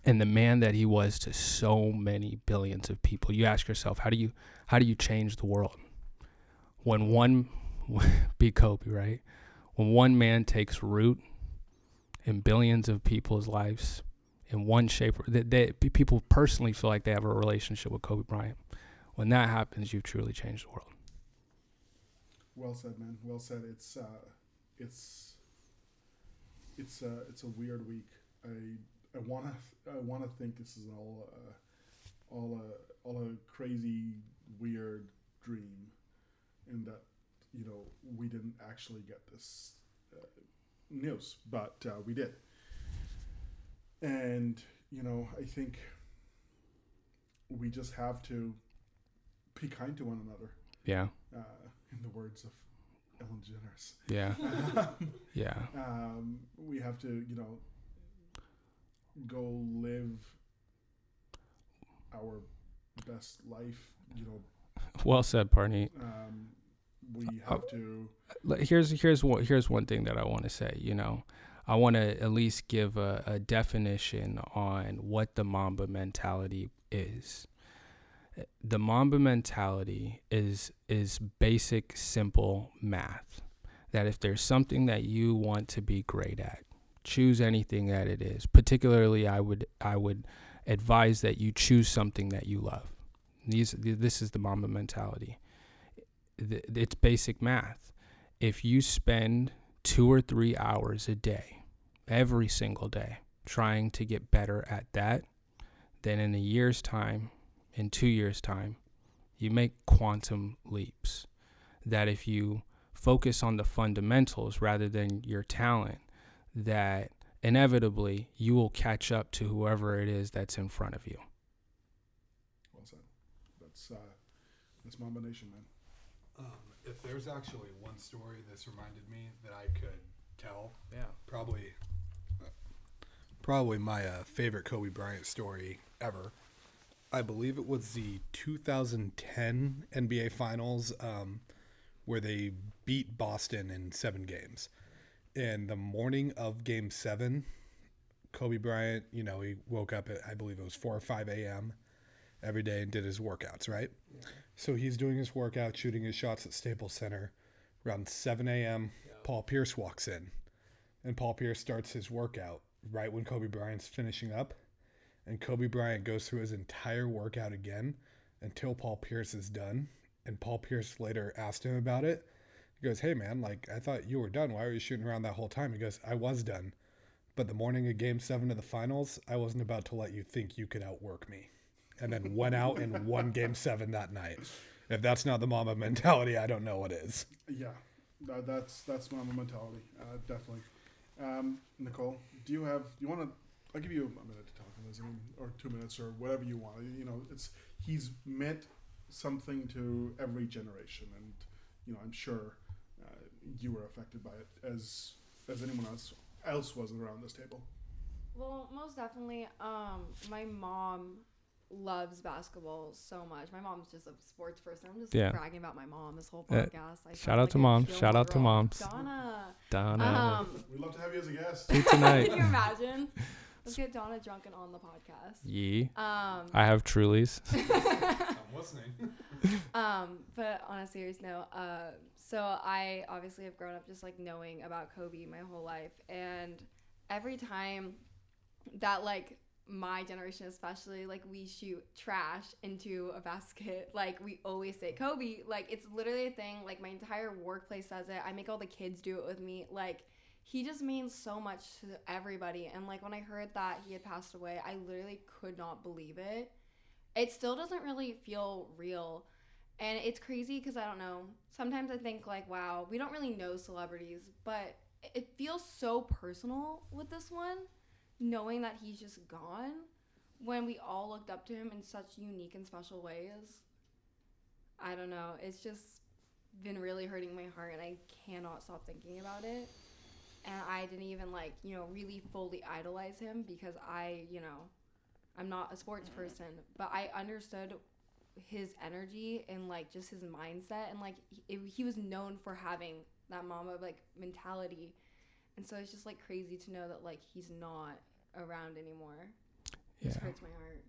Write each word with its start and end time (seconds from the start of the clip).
and 0.06 0.22
the 0.22 0.26
man 0.26 0.60
that 0.60 0.76
he 0.76 0.86
was 0.86 1.18
to 1.20 1.34
so 1.34 1.91
many 1.91 2.38
billions 2.45 2.89
of 2.89 3.01
people. 3.01 3.34
You 3.34 3.45
ask 3.45 3.68
yourself, 3.68 3.99
how 3.99 4.10
do 4.10 4.18
you 4.18 4.32
how 4.68 4.80
do 4.80 4.86
you 4.86 4.95
change 4.95 5.38
the 5.38 5.45
world? 5.45 5.78
When 6.84 7.08
one 7.08 7.49
be 8.38 8.51
Kobe, 8.51 8.89
right? 8.89 9.20
When 9.76 9.89
one 9.89 10.18
man 10.18 10.45
takes 10.45 10.82
root 10.82 11.20
in 12.24 12.39
billions 12.39 12.88
of 12.88 13.03
people's 13.03 13.47
lives 13.47 14.03
in 14.49 14.66
one 14.66 14.88
shape, 14.88 15.16
that 15.28 15.49
they, 15.49 15.72
people 15.74 16.24
personally 16.30 16.72
feel 16.72 16.89
like 16.89 17.03
they 17.03 17.12
have 17.12 17.26
a 17.26 17.34
relationship 17.34 17.91
with 17.91 18.01
Kobe 18.01 18.24
Bryant. 18.24 18.58
When 19.16 19.30
that 19.30 19.49
happens, 19.49 19.91
you've 19.91 20.03
truly 20.03 20.34
changed 20.34 20.66
the 20.66 20.70
world. 20.70 20.88
Well 22.56 22.74
said, 22.74 22.97
man. 22.97 23.18
Well 23.24 23.39
said. 23.39 23.64
It's 23.70 23.97
uh, 23.97 24.06
it's 24.80 25.34
it's 26.78 27.01
uh, 27.01 27.24
it's 27.30 27.43
a 27.43 27.47
weird 27.47 27.88
week. 27.88 28.08
I 28.45 28.78
I 29.16 29.20
wanna 29.20 29.53
I 29.89 29.97
wanna 29.99 30.28
think 30.38 30.57
this 30.57 30.78
is 30.78 30.88
all 30.89 31.30
uh, 31.34 32.36
all 32.36 32.61
a 32.61 33.07
all 33.07 33.18
a 33.24 33.51
crazy 33.51 34.13
weird 34.59 35.07
dream, 35.43 35.88
and 36.72 36.86
that 36.86 37.01
you 37.53 37.66
know 37.66 37.84
we 38.18 38.28
didn't 38.28 38.53
actually 38.70 39.01
get 39.01 39.20
this 39.32 39.74
uh, 40.13 40.26
news, 40.89 41.36
but 41.49 41.76
uh, 41.86 42.01
we 42.05 42.13
did. 42.13 42.34
And 44.01 44.61
you 44.91 45.03
know 45.03 45.28
I 45.39 45.43
think 45.45 45.80
we 47.49 47.70
just 47.70 47.93
have 47.93 48.22
to 48.24 48.53
be 49.59 49.68
kind 49.68 49.95
to 49.97 50.05
one 50.05 50.22
another. 50.26 50.51
Yeah. 50.86 51.07
Uh, 51.36 51.68
in 51.91 52.01
the 52.01 52.09
words 52.09 52.43
of 52.43 52.51
Ellen 53.22 53.41
DeGeneres. 53.41 53.93
Yeah. 54.07 54.86
yeah. 55.34 55.55
Um, 55.76 56.39
we 56.57 56.80
have 56.80 56.99
to, 56.99 57.07
you 57.30 57.36
know, 57.36 57.57
go 59.28 59.63
live 59.74 60.20
our 62.13 62.41
best 63.07 63.39
life, 63.49 63.91
you 64.16 64.26
know. 64.26 64.41
Well 65.03 65.24
said, 65.24 65.51
Parney. 65.51 65.89
Um, 65.99 66.47
we 67.13 67.26
have 67.47 67.59
uh, 67.59 67.72
to. 67.72 68.09
Here's 68.59 68.91
here's 69.01 69.24
one 69.24 69.43
here's 69.43 69.70
one 69.70 69.86
thing 69.86 70.03
that 70.05 70.18
I 70.18 70.26
want 70.26 70.43
to 70.43 70.49
say. 70.49 70.78
You 70.80 70.95
know, 70.95 71.24
I 71.68 71.76
want 71.76 71.95
to 71.95 72.22
at 72.22 72.32
least 72.32 72.68
give 72.68 72.97
a, 72.97 73.24
a 73.26 73.39
definition 73.39 74.39
on 74.53 74.95
what 74.95 75.36
the 75.36 75.43
Mamba 75.43 75.88
mentality 75.88 76.70
is. 76.91 77.47
The 78.63 78.80
Mamba 78.80 79.20
mentality 79.20 80.22
is 80.30 80.72
is 80.88 81.20
basic, 81.20 81.95
simple 81.95 82.72
math. 82.82 83.41
That 83.91 84.07
if 84.07 84.20
there's 84.20 84.41
something 84.41 84.88
that 84.88 85.03
you 85.03 85.36
want 85.36 85.70
to 85.70 85.82
be 85.82 86.03
great 86.03 86.39
at, 86.39 86.64
choose 87.06 87.39
anything 87.39 87.88
that 87.88 88.08
it 88.08 88.22
is. 88.22 88.45
Particularly, 88.45 89.28
I 89.28 89.39
would 89.39 89.66
I 89.80 89.95
would 89.95 90.28
advise 90.68 91.22
that 91.22 91.39
you 91.39 91.51
choose 91.51 91.88
something 91.88 92.30
that 92.30 92.47
you 92.47 92.60
love. 92.60 92.88
These 93.47 93.76
this 93.80 94.22
is 94.22 94.32
the 94.32 94.39
Mamba 94.39 94.68
mentality. 94.68 95.39
It's 96.38 96.95
basic 96.95 97.41
math. 97.41 97.93
If 98.41 98.66
you 98.66 98.82
spend 98.82 99.53
two 99.84 100.12
or 100.12 100.20
three 100.20 100.58
hours 100.58 101.08
a 101.08 101.16
day, 101.16 101.64
every 102.08 102.49
single 102.49 102.89
day, 102.89 103.20
trying 103.45 103.91
to 103.91 104.03
get 104.03 104.32
better 104.32 104.66
at 104.70 104.86
that, 104.93 105.24
then 106.01 106.20
in 106.20 106.36
a 106.36 106.39
year's 106.39 106.82
time, 106.82 107.32
in 107.74 107.89
two 107.89 108.08
years' 108.08 108.41
time, 108.41 108.78
you 109.38 109.49
make 109.51 109.74
quantum 109.86 110.58
leaps. 110.66 111.28
That 111.86 112.08
if 112.08 112.28
you 112.28 112.64
focus 112.93 113.43
on 113.43 113.58
the 113.58 113.64
fundamentals 113.64 114.60
rather 114.62 114.89
than 114.89 115.24
your 115.24 115.43
talent, 115.43 115.99
that 116.56 117.12
inevitably 117.43 118.30
you 118.38 118.56
will 118.56 118.70
catch 118.70 119.12
up 119.12 119.32
to 119.32 119.47
whoever 119.47 119.99
it 119.99 120.08
is 120.08 120.32
that's 120.32 120.58
in 120.58 120.70
front 120.70 120.95
of 120.95 121.06
you. 121.06 121.18
Well 122.74 122.84
said. 122.86 122.99
That's 123.62 123.91
uh, 123.91 124.12
that's 124.84 124.99
Mamba 124.99 125.22
Nation, 125.22 125.49
man. 125.51 125.64
Um, 126.39 126.51
if 126.86 127.01
there's 127.01 127.28
actually 127.28 127.70
one 127.82 127.97
story 127.97 128.38
that's 128.47 128.68
reminded 128.68 129.08
me 129.10 129.30
that 129.43 129.53
I 129.53 129.68
could 129.80 129.99
tell, 130.38 130.72
yeah, 130.91 131.06
probably, 131.28 131.74
probably 133.41 133.78
my 133.78 134.06
uh, 134.06 134.24
favorite 134.24 134.66
Kobe 134.66 134.89
Bryant 134.89 135.26
story 135.26 135.80
ever. 136.01 136.32
I 137.12 137.22
believe 137.22 137.58
it 137.58 137.68
was 137.68 137.93
the 137.93 138.20
2010 138.34 139.86
NBA 139.95 140.32
Finals 140.32 140.91
um, 140.99 141.39
where 142.06 142.20
they 142.20 142.51
beat 142.86 143.18
Boston 143.18 143.72
in 143.72 143.91
seven 143.91 144.24
games. 144.24 144.70
And 145.36 145.69
the 145.69 145.75
morning 145.75 146.31
of 146.38 146.63
Game 146.63 146.89
Seven, 146.89 147.43
Kobe 148.31 148.57
Bryant, 148.57 149.03
you 149.11 149.23
know, 149.23 149.41
he 149.41 149.55
woke 149.69 149.91
up 149.91 150.09
at 150.09 150.19
I 150.29 150.33
believe 150.33 150.59
it 150.59 150.63
was 150.63 150.75
four 150.75 150.95
or 150.95 151.01
five 151.01 151.27
a.m. 151.27 151.73
every 152.41 152.63
day 152.63 152.81
and 152.81 152.91
did 152.91 153.03
his 153.03 153.19
workouts, 153.19 153.67
right? 153.67 153.89
So 154.55 154.75
he's 154.75 154.95
doing 154.95 155.17
his 155.17 155.36
workout, 155.36 155.75
shooting 155.75 156.03
his 156.03 156.15
shots 156.15 156.45
at 156.45 156.53
Staples 156.53 156.93
Center. 156.93 157.33
Around 157.86 158.07
7 158.07 158.47
a.m., 158.47 158.91
Paul 159.23 159.43
Pierce 159.43 159.77
walks 159.77 160.07
in, 160.07 160.31
and 161.03 161.15
Paul 161.15 161.33
Pierce 161.36 161.59
starts 161.59 161.91
his 161.91 162.09
workout 162.09 162.61
right 162.91 163.11
when 163.11 163.25
Kobe 163.25 163.47
Bryant's 163.47 163.88
finishing 163.88 164.31
up. 164.31 164.53
And 165.27 165.41
Kobe 165.41 165.67
Bryant 165.67 166.03
goes 166.03 166.27
through 166.27 166.41
his 166.41 166.51
entire 166.51 167.07
workout 167.07 167.51
again 167.51 167.95
until 168.41 168.73
Paul 168.73 168.97
Pierce 168.97 169.33
is 169.33 169.49
done. 169.49 169.88
And 170.25 170.39
Paul 170.39 170.59
Pierce 170.59 170.99
later 170.99 171.33
asked 171.38 171.65
him 171.65 171.77
about 171.77 172.03
it. 172.03 172.25
Goes, 172.86 172.99
Hey, 172.99 173.15
man, 173.15 173.41
like, 173.41 173.67
I 173.75 173.79
thought 173.79 174.07
you 174.07 174.19
were 174.19 174.29
done. 174.29 174.53
Why 174.53 174.63
were 174.63 174.71
you 174.71 174.79
shooting 174.79 175.07
around 175.07 175.23
that 175.23 175.33
whole 175.33 175.49
time? 175.49 175.73
He 175.73 175.79
goes, 175.79 175.99
I 176.07 176.13
was 176.13 176.43
done. 176.43 176.71
But 177.36 177.47
the 177.47 177.55
morning 177.55 177.88
of 177.88 177.97
game 177.97 178.19
seven 178.19 178.51
of 178.51 178.57
the 178.57 178.63
finals, 178.63 179.19
I 179.27 179.38
wasn't 179.38 179.63
about 179.63 179.86
to 179.86 179.95
let 179.95 180.13
you 180.13 180.21
think 180.21 180.55
you 180.55 180.67
could 180.67 180.83
outwork 180.83 181.27
me. 181.27 181.49
And 181.99 182.13
then 182.13 182.36
went 182.36 182.53
out 182.53 182.77
and 182.77 183.07
won 183.07 183.31
game 183.31 183.55
seven 183.55 183.89
that 183.91 184.13
night. 184.13 184.38
If 184.88 185.01
that's 185.01 185.25
not 185.25 185.39
the 185.39 185.47
Mamba 185.47 185.75
mentality, 185.75 186.38
I 186.38 186.45
don't 186.45 186.63
know 186.63 186.77
what 186.77 186.91
is. 186.91 187.25
Yeah, 187.49 187.69
that, 188.27 188.45
that's 188.45 188.83
that's 188.83 189.11
Mamba 189.11 189.33
mentality, 189.33 189.81
uh, 189.99 190.17
definitely. 190.27 190.61
Um, 191.19 191.57
Nicole, 191.79 192.17
do 192.45 192.53
you 192.53 192.65
have? 192.65 192.83
Do 192.83 193.01
you 193.01 193.09
want 193.09 193.21
to? 193.21 193.29
I'll 193.73 193.81
give 193.81 193.91
you 193.91 194.03
a 194.03 194.27
minute 194.27 194.45
to 194.45 194.53
talk 194.53 194.71
on 194.77 194.88
this, 194.88 195.01
or 195.39 195.51
two 195.59 195.69
minutes, 195.69 195.99
or 195.99 196.13
whatever 196.19 196.43
you 196.43 196.57
want. 196.57 196.75
You 196.95 197.05
know, 197.05 197.21
it's 197.31 197.49
he's 197.81 198.11
meant 198.27 198.67
something 199.09 199.67
to 199.69 200.13
every 200.19 200.45
generation, 200.45 201.07
and 201.15 201.33
you 201.88 201.93
know, 201.93 201.99
I'm 202.03 202.11
sure 202.11 202.57
you 203.59 203.71
were 203.73 203.85
affected 203.85 204.23
by 204.23 204.31
it 204.31 204.47
as 204.67 205.13
as 205.49 205.61
anyone 205.63 205.85
else 205.87 206.13
else 206.45 206.75
was 206.75 206.91
around 206.91 207.21
this 207.23 207.33
table. 207.33 207.61
Well, 208.35 208.69
most 208.73 208.95
definitely. 208.97 209.47
Um, 209.61 210.05
my 210.29 210.43
mom 210.45 211.17
loves 211.71 212.21
basketball 212.21 212.91
so 212.93 213.25
much. 213.29 213.51
My 213.51 213.59
mom's 213.59 213.87
just 213.87 214.05
a 214.07 214.11
sports 214.27 214.59
person. 214.59 214.89
I'm 214.93 214.99
just 214.99 215.13
Yeah. 215.15 215.31
bragging 215.31 215.57
about 215.59 215.75
my 215.75 215.85
mom 215.85 216.15
this 216.15 216.29
whole 216.29 216.45
Uh, 216.49 216.53
podcast. 216.55 216.99
I 217.09 217.13
shout 217.15 217.39
out 217.39 217.43
like 217.43 217.49
to 217.51 217.57
a 217.57 217.61
moms. 217.61 217.85
Gilmore 217.87 217.99
Shout 217.99 218.15
out 218.15 218.27
to 218.27 218.33
girl. 218.33 218.41
moms. 218.43 218.79
Donna. 218.79 219.55
Donna. 219.69 220.03
Um, 220.05 220.63
We'd 220.71 220.79
love 220.81 220.93
to 220.95 221.01
have 221.01 221.13
you 221.13 221.19
as 221.21 221.27
a 221.27 221.31
guest. 221.33 221.69
Tonight. 221.69 222.25
Can 222.29 222.37
you 222.37 222.43
imagine? 222.45 223.07
Let's 223.66 223.78
get 223.78 223.91
Donna 223.91 224.20
drunk 224.20 224.45
and 224.45 224.53
on 224.53 224.72
the 224.72 224.78
podcast. 224.78 225.39
Yee. 225.43 225.89
Um, 225.95 226.45
I 226.53 226.66
have 226.66 226.84
Trulies. 226.84 227.41
I'm 227.51 228.38
listening. 228.55 228.93
um, 229.74 230.20
but 230.36 230.61
on 230.70 230.80
a 230.80 230.88
serious 230.88 231.20
note, 231.20 231.47
uh, 231.51 231.91
so 232.16 232.38
I 232.38 233.05
obviously 233.09 233.43
have 233.45 233.57
grown 233.57 233.74
up 233.74 233.88
just 233.88 234.03
like 234.03 234.20
knowing 234.20 234.61
about 234.61 234.95
Kobe 234.95 235.26
my 235.26 235.39
whole 235.39 235.63
life, 235.63 235.93
and 236.09 236.61
every 237.09 237.38
time 237.38 237.93
that 238.80 239.03
like 239.03 239.38
my 239.68 240.03
generation 240.03 240.45
especially 240.45 241.07
like 241.07 241.24
we 241.30 241.47
shoot 241.47 241.84
trash 241.97 242.45
into 242.61 243.11
a 243.16 243.20
basket 243.20 243.89
like 243.95 244.24
we 244.24 244.39
always 244.45 244.80
say 244.80 244.91
kobe 244.91 245.39
like 245.47 245.66
it's 245.72 245.88
literally 245.91 246.28
a 246.28 246.32
thing 246.32 246.57
like 246.63 246.80
my 246.80 246.89
entire 246.89 247.32
workplace 247.32 247.88
says 247.89 248.07
it 248.07 248.22
i 248.24 248.32
make 248.32 248.47
all 248.47 248.59
the 248.59 248.66
kids 248.68 249.01
do 249.01 249.18
it 249.18 249.26
with 249.26 249.39
me 249.39 249.66
like 249.72 250.03
he 250.47 250.63
just 250.63 250.81
means 250.81 251.13
so 251.13 251.39
much 251.39 251.79
to 251.81 251.87
everybody 252.07 252.71
and 252.73 252.87
like 252.87 253.01
when 253.03 253.13
i 253.13 253.19
heard 253.19 253.49
that 253.53 253.81
he 253.85 253.93
had 253.93 254.03
passed 254.03 254.33
away 254.33 254.59
i 254.65 254.75
literally 254.87 255.19
could 255.41 255.57
not 255.57 255.83
believe 255.83 256.17
it 256.17 256.51
it 257.15 257.31
still 257.31 257.55
doesn't 257.55 257.83
really 257.83 258.13
feel 258.25 258.67
real 258.77 259.25
and 259.79 259.99
it's 260.03 260.19
crazy 260.19 260.59
because 260.59 260.77
i 260.77 260.85
don't 260.85 260.99
know 260.99 261.21
sometimes 261.49 261.89
i 261.91 261.97
think 261.97 262.27
like 262.27 262.49
wow 262.49 262.87
we 262.89 262.97
don't 262.97 263.11
really 263.11 263.31
know 263.31 263.57
celebrities 263.57 264.21
but 264.43 264.75
it 265.13 265.27
feels 265.37 265.63
so 265.63 266.01
personal 266.01 266.83
with 266.91 267.09
this 267.09 267.31
one 267.31 267.57
knowing 268.19 268.61
that 268.61 268.75
he's 268.81 268.99
just 268.99 269.27
gone 269.27 269.71
when 270.43 270.65
we 270.65 270.79
all 270.79 271.09
looked 271.09 271.29
up 271.29 271.45
to 271.47 271.53
him 271.53 271.71
in 271.75 271.83
such 271.83 272.17
unique 272.17 272.55
and 272.55 272.65
special 272.65 273.01
ways. 273.01 273.61
I 274.79 274.95
don't 274.95 275.09
know. 275.09 275.31
It's 275.41 275.59
just 275.59 276.01
been 276.63 276.79
really 276.79 277.05
hurting 277.05 277.35
my 277.35 277.45
heart 277.55 277.73
and 277.73 277.81
I 277.81 277.95
cannot 278.25 278.61
stop 278.61 278.85
thinking 278.85 279.19
about 279.19 279.43
it. 279.43 279.69
And 280.45 280.61
I 280.69 280.85
didn't 280.85 281.05
even 281.05 281.31
like, 281.31 281.53
you 281.63 281.75
know, 281.75 281.87
really 281.91 282.21
fully 282.31 282.63
idolize 282.63 283.19
him 283.19 283.43
because 283.47 283.73
I, 283.87 284.25
you 284.29 284.41
know, 284.41 284.69
I'm 285.37 285.49
not 285.49 285.73
a 285.73 285.77
sports 285.77 286.09
person, 286.09 286.45
but 286.77 286.91
I 286.93 287.09
understood 287.17 287.73
his 288.45 288.69
energy 288.85 289.45
and 289.49 289.67
like 289.67 289.91
just 289.91 290.09
his 290.09 290.21
mindset 290.21 290.91
and 290.91 290.99
like 290.99 291.15
he, 291.47 291.57
he 291.73 291.83
was 291.83 291.97
known 291.97 292.37
for 292.43 292.53
having 292.53 292.95
that 293.29 293.45
Mamba 293.45 293.77
like 293.81 293.97
mentality 294.19 294.93
and 295.57 295.67
so 295.67 295.77
it's 295.77 295.91
just 295.91 296.05
like 296.05 296.17
crazy 296.25 296.57
to 296.57 296.71
know 296.71 296.87
that 296.87 297.03
like 297.03 297.21
he's 297.33 297.49
not 297.49 297.99
around 298.37 298.77
anymore. 298.77 299.29
It 300.01 300.07
Yeah. 300.07 300.19
hurts 300.19 300.41
my 300.41 300.49
heart. 300.59 300.83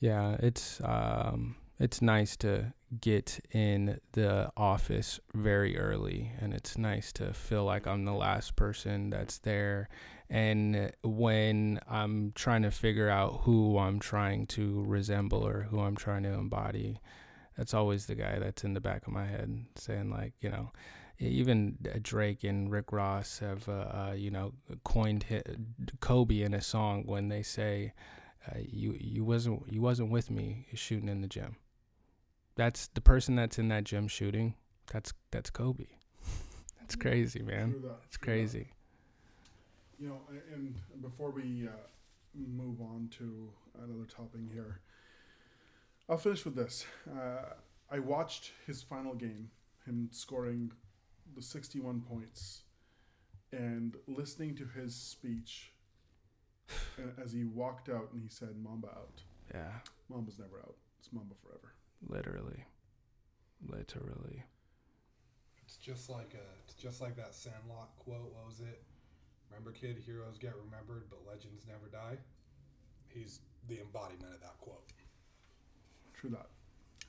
Yeah, 0.00 0.36
it's 0.40 0.80
um 0.82 1.56
it's 1.78 2.02
nice 2.02 2.36
to 2.38 2.72
get 3.00 3.38
in 3.52 4.00
the 4.12 4.50
office 4.56 5.20
very 5.34 5.78
early 5.78 6.32
and 6.40 6.54
it's 6.54 6.78
nice 6.78 7.12
to 7.12 7.32
feel 7.32 7.64
like 7.64 7.86
I'm 7.86 8.04
the 8.04 8.12
last 8.12 8.56
person 8.56 9.10
that's 9.10 9.38
there 9.38 9.88
and 10.30 10.92
when 11.02 11.80
I'm 11.88 12.32
trying 12.34 12.62
to 12.62 12.70
figure 12.70 13.08
out 13.08 13.42
who 13.42 13.78
I'm 13.78 13.98
trying 13.98 14.46
to 14.48 14.82
resemble 14.84 15.46
or 15.46 15.62
who 15.70 15.80
I'm 15.80 15.96
trying 15.96 16.22
to 16.22 16.30
embody 16.30 17.00
that's 17.56 17.74
always 17.74 18.06
the 18.06 18.14
guy 18.14 18.38
that's 18.38 18.64
in 18.64 18.74
the 18.74 18.80
back 18.80 19.06
of 19.06 19.12
my 19.12 19.26
head 19.26 19.66
saying 19.74 20.10
like, 20.10 20.32
you 20.40 20.48
know, 20.48 20.70
even 21.18 21.76
Drake 22.02 22.44
and 22.44 22.70
Rick 22.70 22.92
Ross 22.92 23.40
have 23.40 23.68
uh, 23.68 23.72
uh, 23.72 24.14
you 24.16 24.30
know 24.30 24.52
coined 24.84 25.24
Kobe 26.00 26.42
in 26.42 26.54
a 26.54 26.60
song 26.60 27.02
when 27.06 27.28
they 27.28 27.42
say 27.42 27.92
uh, 28.46 28.58
you 28.58 28.96
you 28.98 29.24
wasn't 29.24 29.64
you 29.72 29.80
wasn't 29.80 30.10
with 30.10 30.30
me 30.30 30.66
shooting 30.74 31.08
in 31.08 31.20
the 31.20 31.26
gym. 31.26 31.56
That's 32.58 32.88
the 32.88 33.00
person 33.00 33.36
that's 33.36 33.56
in 33.60 33.68
that 33.68 33.84
gym 33.84 34.08
shooting. 34.08 34.54
That's 34.92 35.12
that's 35.30 35.48
Kobe. 35.48 35.86
That's 36.80 36.96
crazy, 36.96 37.40
man. 37.40 37.84
It's 38.08 38.16
crazy. 38.16 38.72
You 40.00 40.08
know, 40.08 40.20
and 40.52 40.74
before 41.00 41.30
we 41.30 41.68
uh, 41.68 41.70
move 42.34 42.80
on 42.80 43.10
to 43.18 43.48
another 43.76 44.06
topic 44.06 44.40
here, 44.52 44.80
I'll 46.08 46.18
finish 46.18 46.44
with 46.44 46.56
this. 46.56 46.84
Uh, 47.08 47.54
I 47.92 48.00
watched 48.00 48.50
his 48.66 48.82
final 48.82 49.14
game, 49.14 49.50
him 49.86 50.08
scoring 50.10 50.72
the 51.36 51.42
61 51.42 52.00
points, 52.00 52.62
and 53.52 53.94
listening 54.08 54.56
to 54.56 54.66
his 54.66 54.96
speech 54.96 55.70
as 57.22 57.30
he 57.30 57.44
walked 57.44 57.88
out 57.88 58.08
and 58.12 58.20
he 58.20 58.28
said, 58.28 58.56
Mamba 58.60 58.88
out. 58.88 59.22
Yeah, 59.54 59.70
Mamba's 60.08 60.40
never 60.40 60.58
out. 60.58 60.74
It's 60.98 61.12
Mamba 61.12 61.36
forever. 61.40 61.74
Literally, 62.06 62.64
literally. 63.66 64.44
It's 65.64 65.76
just 65.76 66.08
like 66.08 66.34
a, 66.34 66.46
it's 66.64 66.74
just 66.74 67.00
like 67.00 67.16
that 67.16 67.34
Sandlot 67.34 67.90
quote. 67.98 68.32
What 68.34 68.46
was 68.46 68.60
it? 68.60 68.82
Remember, 69.50 69.72
kid, 69.72 70.02
heroes 70.04 70.38
get 70.38 70.54
remembered, 70.64 71.04
but 71.10 71.20
legends 71.26 71.66
never 71.66 71.88
die. 71.90 72.18
He's 73.08 73.40
the 73.68 73.80
embodiment 73.80 74.34
of 74.34 74.40
that 74.40 74.58
quote. 74.60 74.84
True 76.14 76.30
that. 76.30 76.46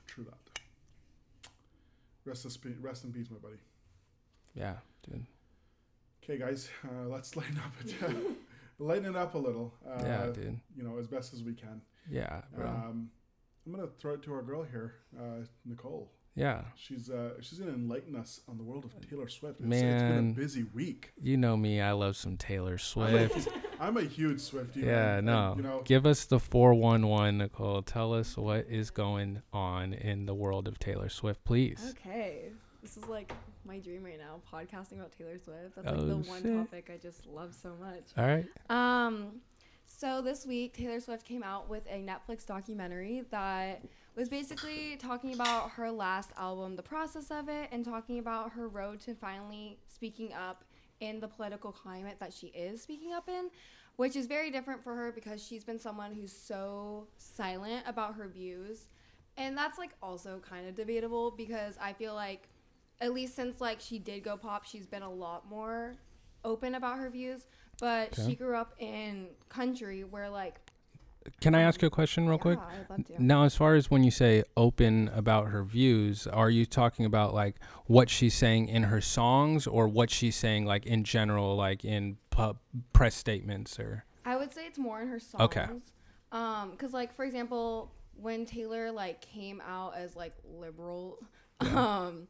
True 0.06 0.24
that. 0.24 0.60
Rest, 2.24 2.44
in 2.44 2.50
peace, 2.50 2.78
rest 2.80 3.04
in 3.04 3.12
peace, 3.12 3.30
my 3.30 3.38
buddy. 3.38 3.56
Yeah, 4.54 4.74
dude. 5.08 5.26
Okay, 6.22 6.38
guys, 6.38 6.68
uh, 6.84 7.08
let's 7.08 7.36
lighten 7.36 7.58
up 7.58 7.72
it. 7.80 8.16
lighten 8.78 9.06
it 9.06 9.16
up 9.16 9.34
a 9.34 9.38
little. 9.38 9.74
Uh, 9.86 10.02
yeah, 10.04 10.26
dude. 10.26 10.60
You 10.76 10.82
know, 10.82 10.98
as 10.98 11.06
best 11.06 11.32
as 11.34 11.42
we 11.42 11.54
can. 11.54 11.80
Yeah, 12.10 12.42
bro. 12.54 12.68
Um, 12.68 13.10
I'm 13.66 13.72
gonna 13.72 13.88
throw 13.98 14.14
it 14.14 14.22
to 14.24 14.32
our 14.34 14.42
girl 14.42 14.62
here, 14.64 14.94
uh, 15.18 15.44
Nicole. 15.64 16.10
yeah. 16.34 16.62
She's 16.76 17.10
uh, 17.10 17.34
she's 17.40 17.58
gonna 17.58 17.72
enlighten 17.72 18.16
us 18.16 18.40
on 18.48 18.56
the 18.56 18.64
world 18.64 18.84
of 18.84 19.08
Taylor 19.08 19.28
Swift. 19.28 19.60
It's, 19.60 19.66
it's 19.70 19.80
been 19.82 20.08
a 20.10 20.12
Man. 20.22 20.32
busy 20.32 20.64
week. 20.74 21.12
You 21.20 21.36
know 21.36 21.56
me. 21.56 21.80
I 21.80 21.92
love 21.92 22.16
some 22.16 22.36
Taylor 22.36 22.78
Swift. 22.78 23.48
I'm 23.78 23.96
a 23.96 24.02
huge 24.02 24.38
Swiftie. 24.38 24.76
Yeah, 24.76 24.84
man, 24.86 25.16
and, 25.18 25.26
no. 25.26 25.54
You 25.56 25.62
know, 25.62 25.82
Give 25.84 26.06
us 26.06 26.24
the 26.26 26.38
411, 26.38 27.38
Nicole. 27.38 27.82
Tell 27.82 28.12
us 28.14 28.36
what 28.36 28.66
is 28.68 28.90
going 28.90 29.42
on 29.52 29.92
in 29.94 30.26
the 30.26 30.34
world 30.34 30.66
of 30.68 30.78
Taylor 30.78 31.08
Swift, 31.08 31.44
please. 31.44 31.94
Okay. 31.98 32.50
This 32.82 32.96
is 32.96 33.06
like 33.08 33.32
my 33.66 33.78
dream 33.78 34.02
right 34.02 34.18
now, 34.18 34.40
podcasting 34.50 34.94
about 35.00 35.12
Taylor 35.12 35.38
Swift. 35.38 35.76
That's 35.76 35.86
Oh, 35.88 35.92
like 35.92 36.06
the 36.24 36.30
one 36.30 36.42
shit. 36.42 36.56
topic 36.56 36.90
I 36.92 36.96
just 36.96 37.26
love 37.26 37.54
so 37.54 37.74
much. 37.78 38.04
All 38.16 38.24
right. 38.26 38.46
Um, 38.70 39.40
so 40.00 40.22
this 40.22 40.46
week 40.46 40.72
Taylor 40.72 40.98
Swift 40.98 41.26
came 41.26 41.42
out 41.42 41.68
with 41.68 41.86
a 41.86 42.02
Netflix 42.02 42.46
documentary 42.46 43.22
that 43.30 43.82
was 44.16 44.30
basically 44.30 44.96
talking 44.96 45.34
about 45.34 45.72
her 45.72 45.90
last 45.90 46.30
album, 46.38 46.74
the 46.74 46.82
process 46.82 47.30
of 47.30 47.50
it, 47.50 47.68
and 47.70 47.84
talking 47.84 48.18
about 48.18 48.50
her 48.52 48.66
road 48.66 48.98
to 49.00 49.14
finally 49.14 49.78
speaking 49.86 50.32
up 50.32 50.64
in 51.00 51.20
the 51.20 51.28
political 51.28 51.70
climate 51.70 52.16
that 52.18 52.32
she 52.32 52.46
is 52.46 52.80
speaking 52.80 53.12
up 53.12 53.28
in, 53.28 53.50
which 53.96 54.16
is 54.16 54.26
very 54.26 54.50
different 54.50 54.82
for 54.82 54.94
her 54.94 55.12
because 55.12 55.46
she's 55.46 55.64
been 55.64 55.78
someone 55.78 56.14
who's 56.14 56.32
so 56.32 57.06
silent 57.18 57.84
about 57.86 58.14
her 58.14 58.26
views. 58.26 58.86
And 59.36 59.54
that's 59.54 59.76
like 59.76 59.90
also 60.02 60.40
kind 60.40 60.66
of 60.66 60.74
debatable 60.74 61.32
because 61.32 61.74
I 61.78 61.92
feel 61.92 62.14
like 62.14 62.48
at 63.02 63.12
least 63.12 63.36
since 63.36 63.60
like 63.60 63.80
she 63.80 63.98
did 63.98 64.24
go 64.24 64.38
pop, 64.38 64.64
she's 64.64 64.86
been 64.86 65.02
a 65.02 65.12
lot 65.12 65.46
more 65.50 65.98
open 66.42 66.74
about 66.74 66.98
her 66.98 67.10
views. 67.10 67.46
But 67.80 68.14
she 68.26 68.34
grew 68.36 68.56
up 68.56 68.74
in 68.78 69.28
country 69.48 70.04
where 70.04 70.28
like 70.28 70.60
Can 71.40 71.54
I 71.54 71.62
ask 71.62 71.82
you 71.82 71.88
a 71.88 71.90
question 71.90 72.28
real 72.28 72.38
quick? 72.38 72.58
Yeah, 72.58 72.80
I'd 72.80 72.90
love 72.90 73.06
to. 73.06 73.22
Now, 73.22 73.44
as 73.44 73.54
far 73.56 73.74
as 73.74 73.90
when 73.90 74.04
you 74.04 74.10
say 74.10 74.42
open 74.56 75.10
about 75.14 75.48
her 75.48 75.64
views, 75.64 76.26
are 76.26 76.50
you 76.50 76.66
talking 76.66 77.04
about 77.04 77.34
like 77.34 77.56
what 77.86 78.08
she's 78.10 78.34
saying 78.34 78.68
in 78.68 78.84
her 78.84 79.00
songs 79.00 79.66
or 79.66 79.88
what 79.88 80.10
she's 80.10 80.36
saying 80.36 80.66
like 80.66 80.86
in 80.86 81.04
general, 81.04 81.56
like 81.56 81.84
in 81.84 82.16
press 82.92 83.14
statements 83.14 83.78
or? 83.78 84.04
I 84.24 84.36
would 84.36 84.52
say 84.52 84.66
it's 84.66 84.78
more 84.78 85.00
in 85.00 85.08
her 85.08 85.18
songs. 85.20 85.42
Okay. 85.42 85.66
Um, 86.32 86.76
cause 86.76 86.92
like 86.92 87.14
for 87.14 87.24
example, 87.24 87.92
when 88.14 88.44
Taylor 88.44 88.90
like 88.92 89.20
came 89.20 89.62
out 89.66 89.96
as 89.96 90.14
like 90.14 90.34
liberal, 90.44 91.18
um, 91.60 92.28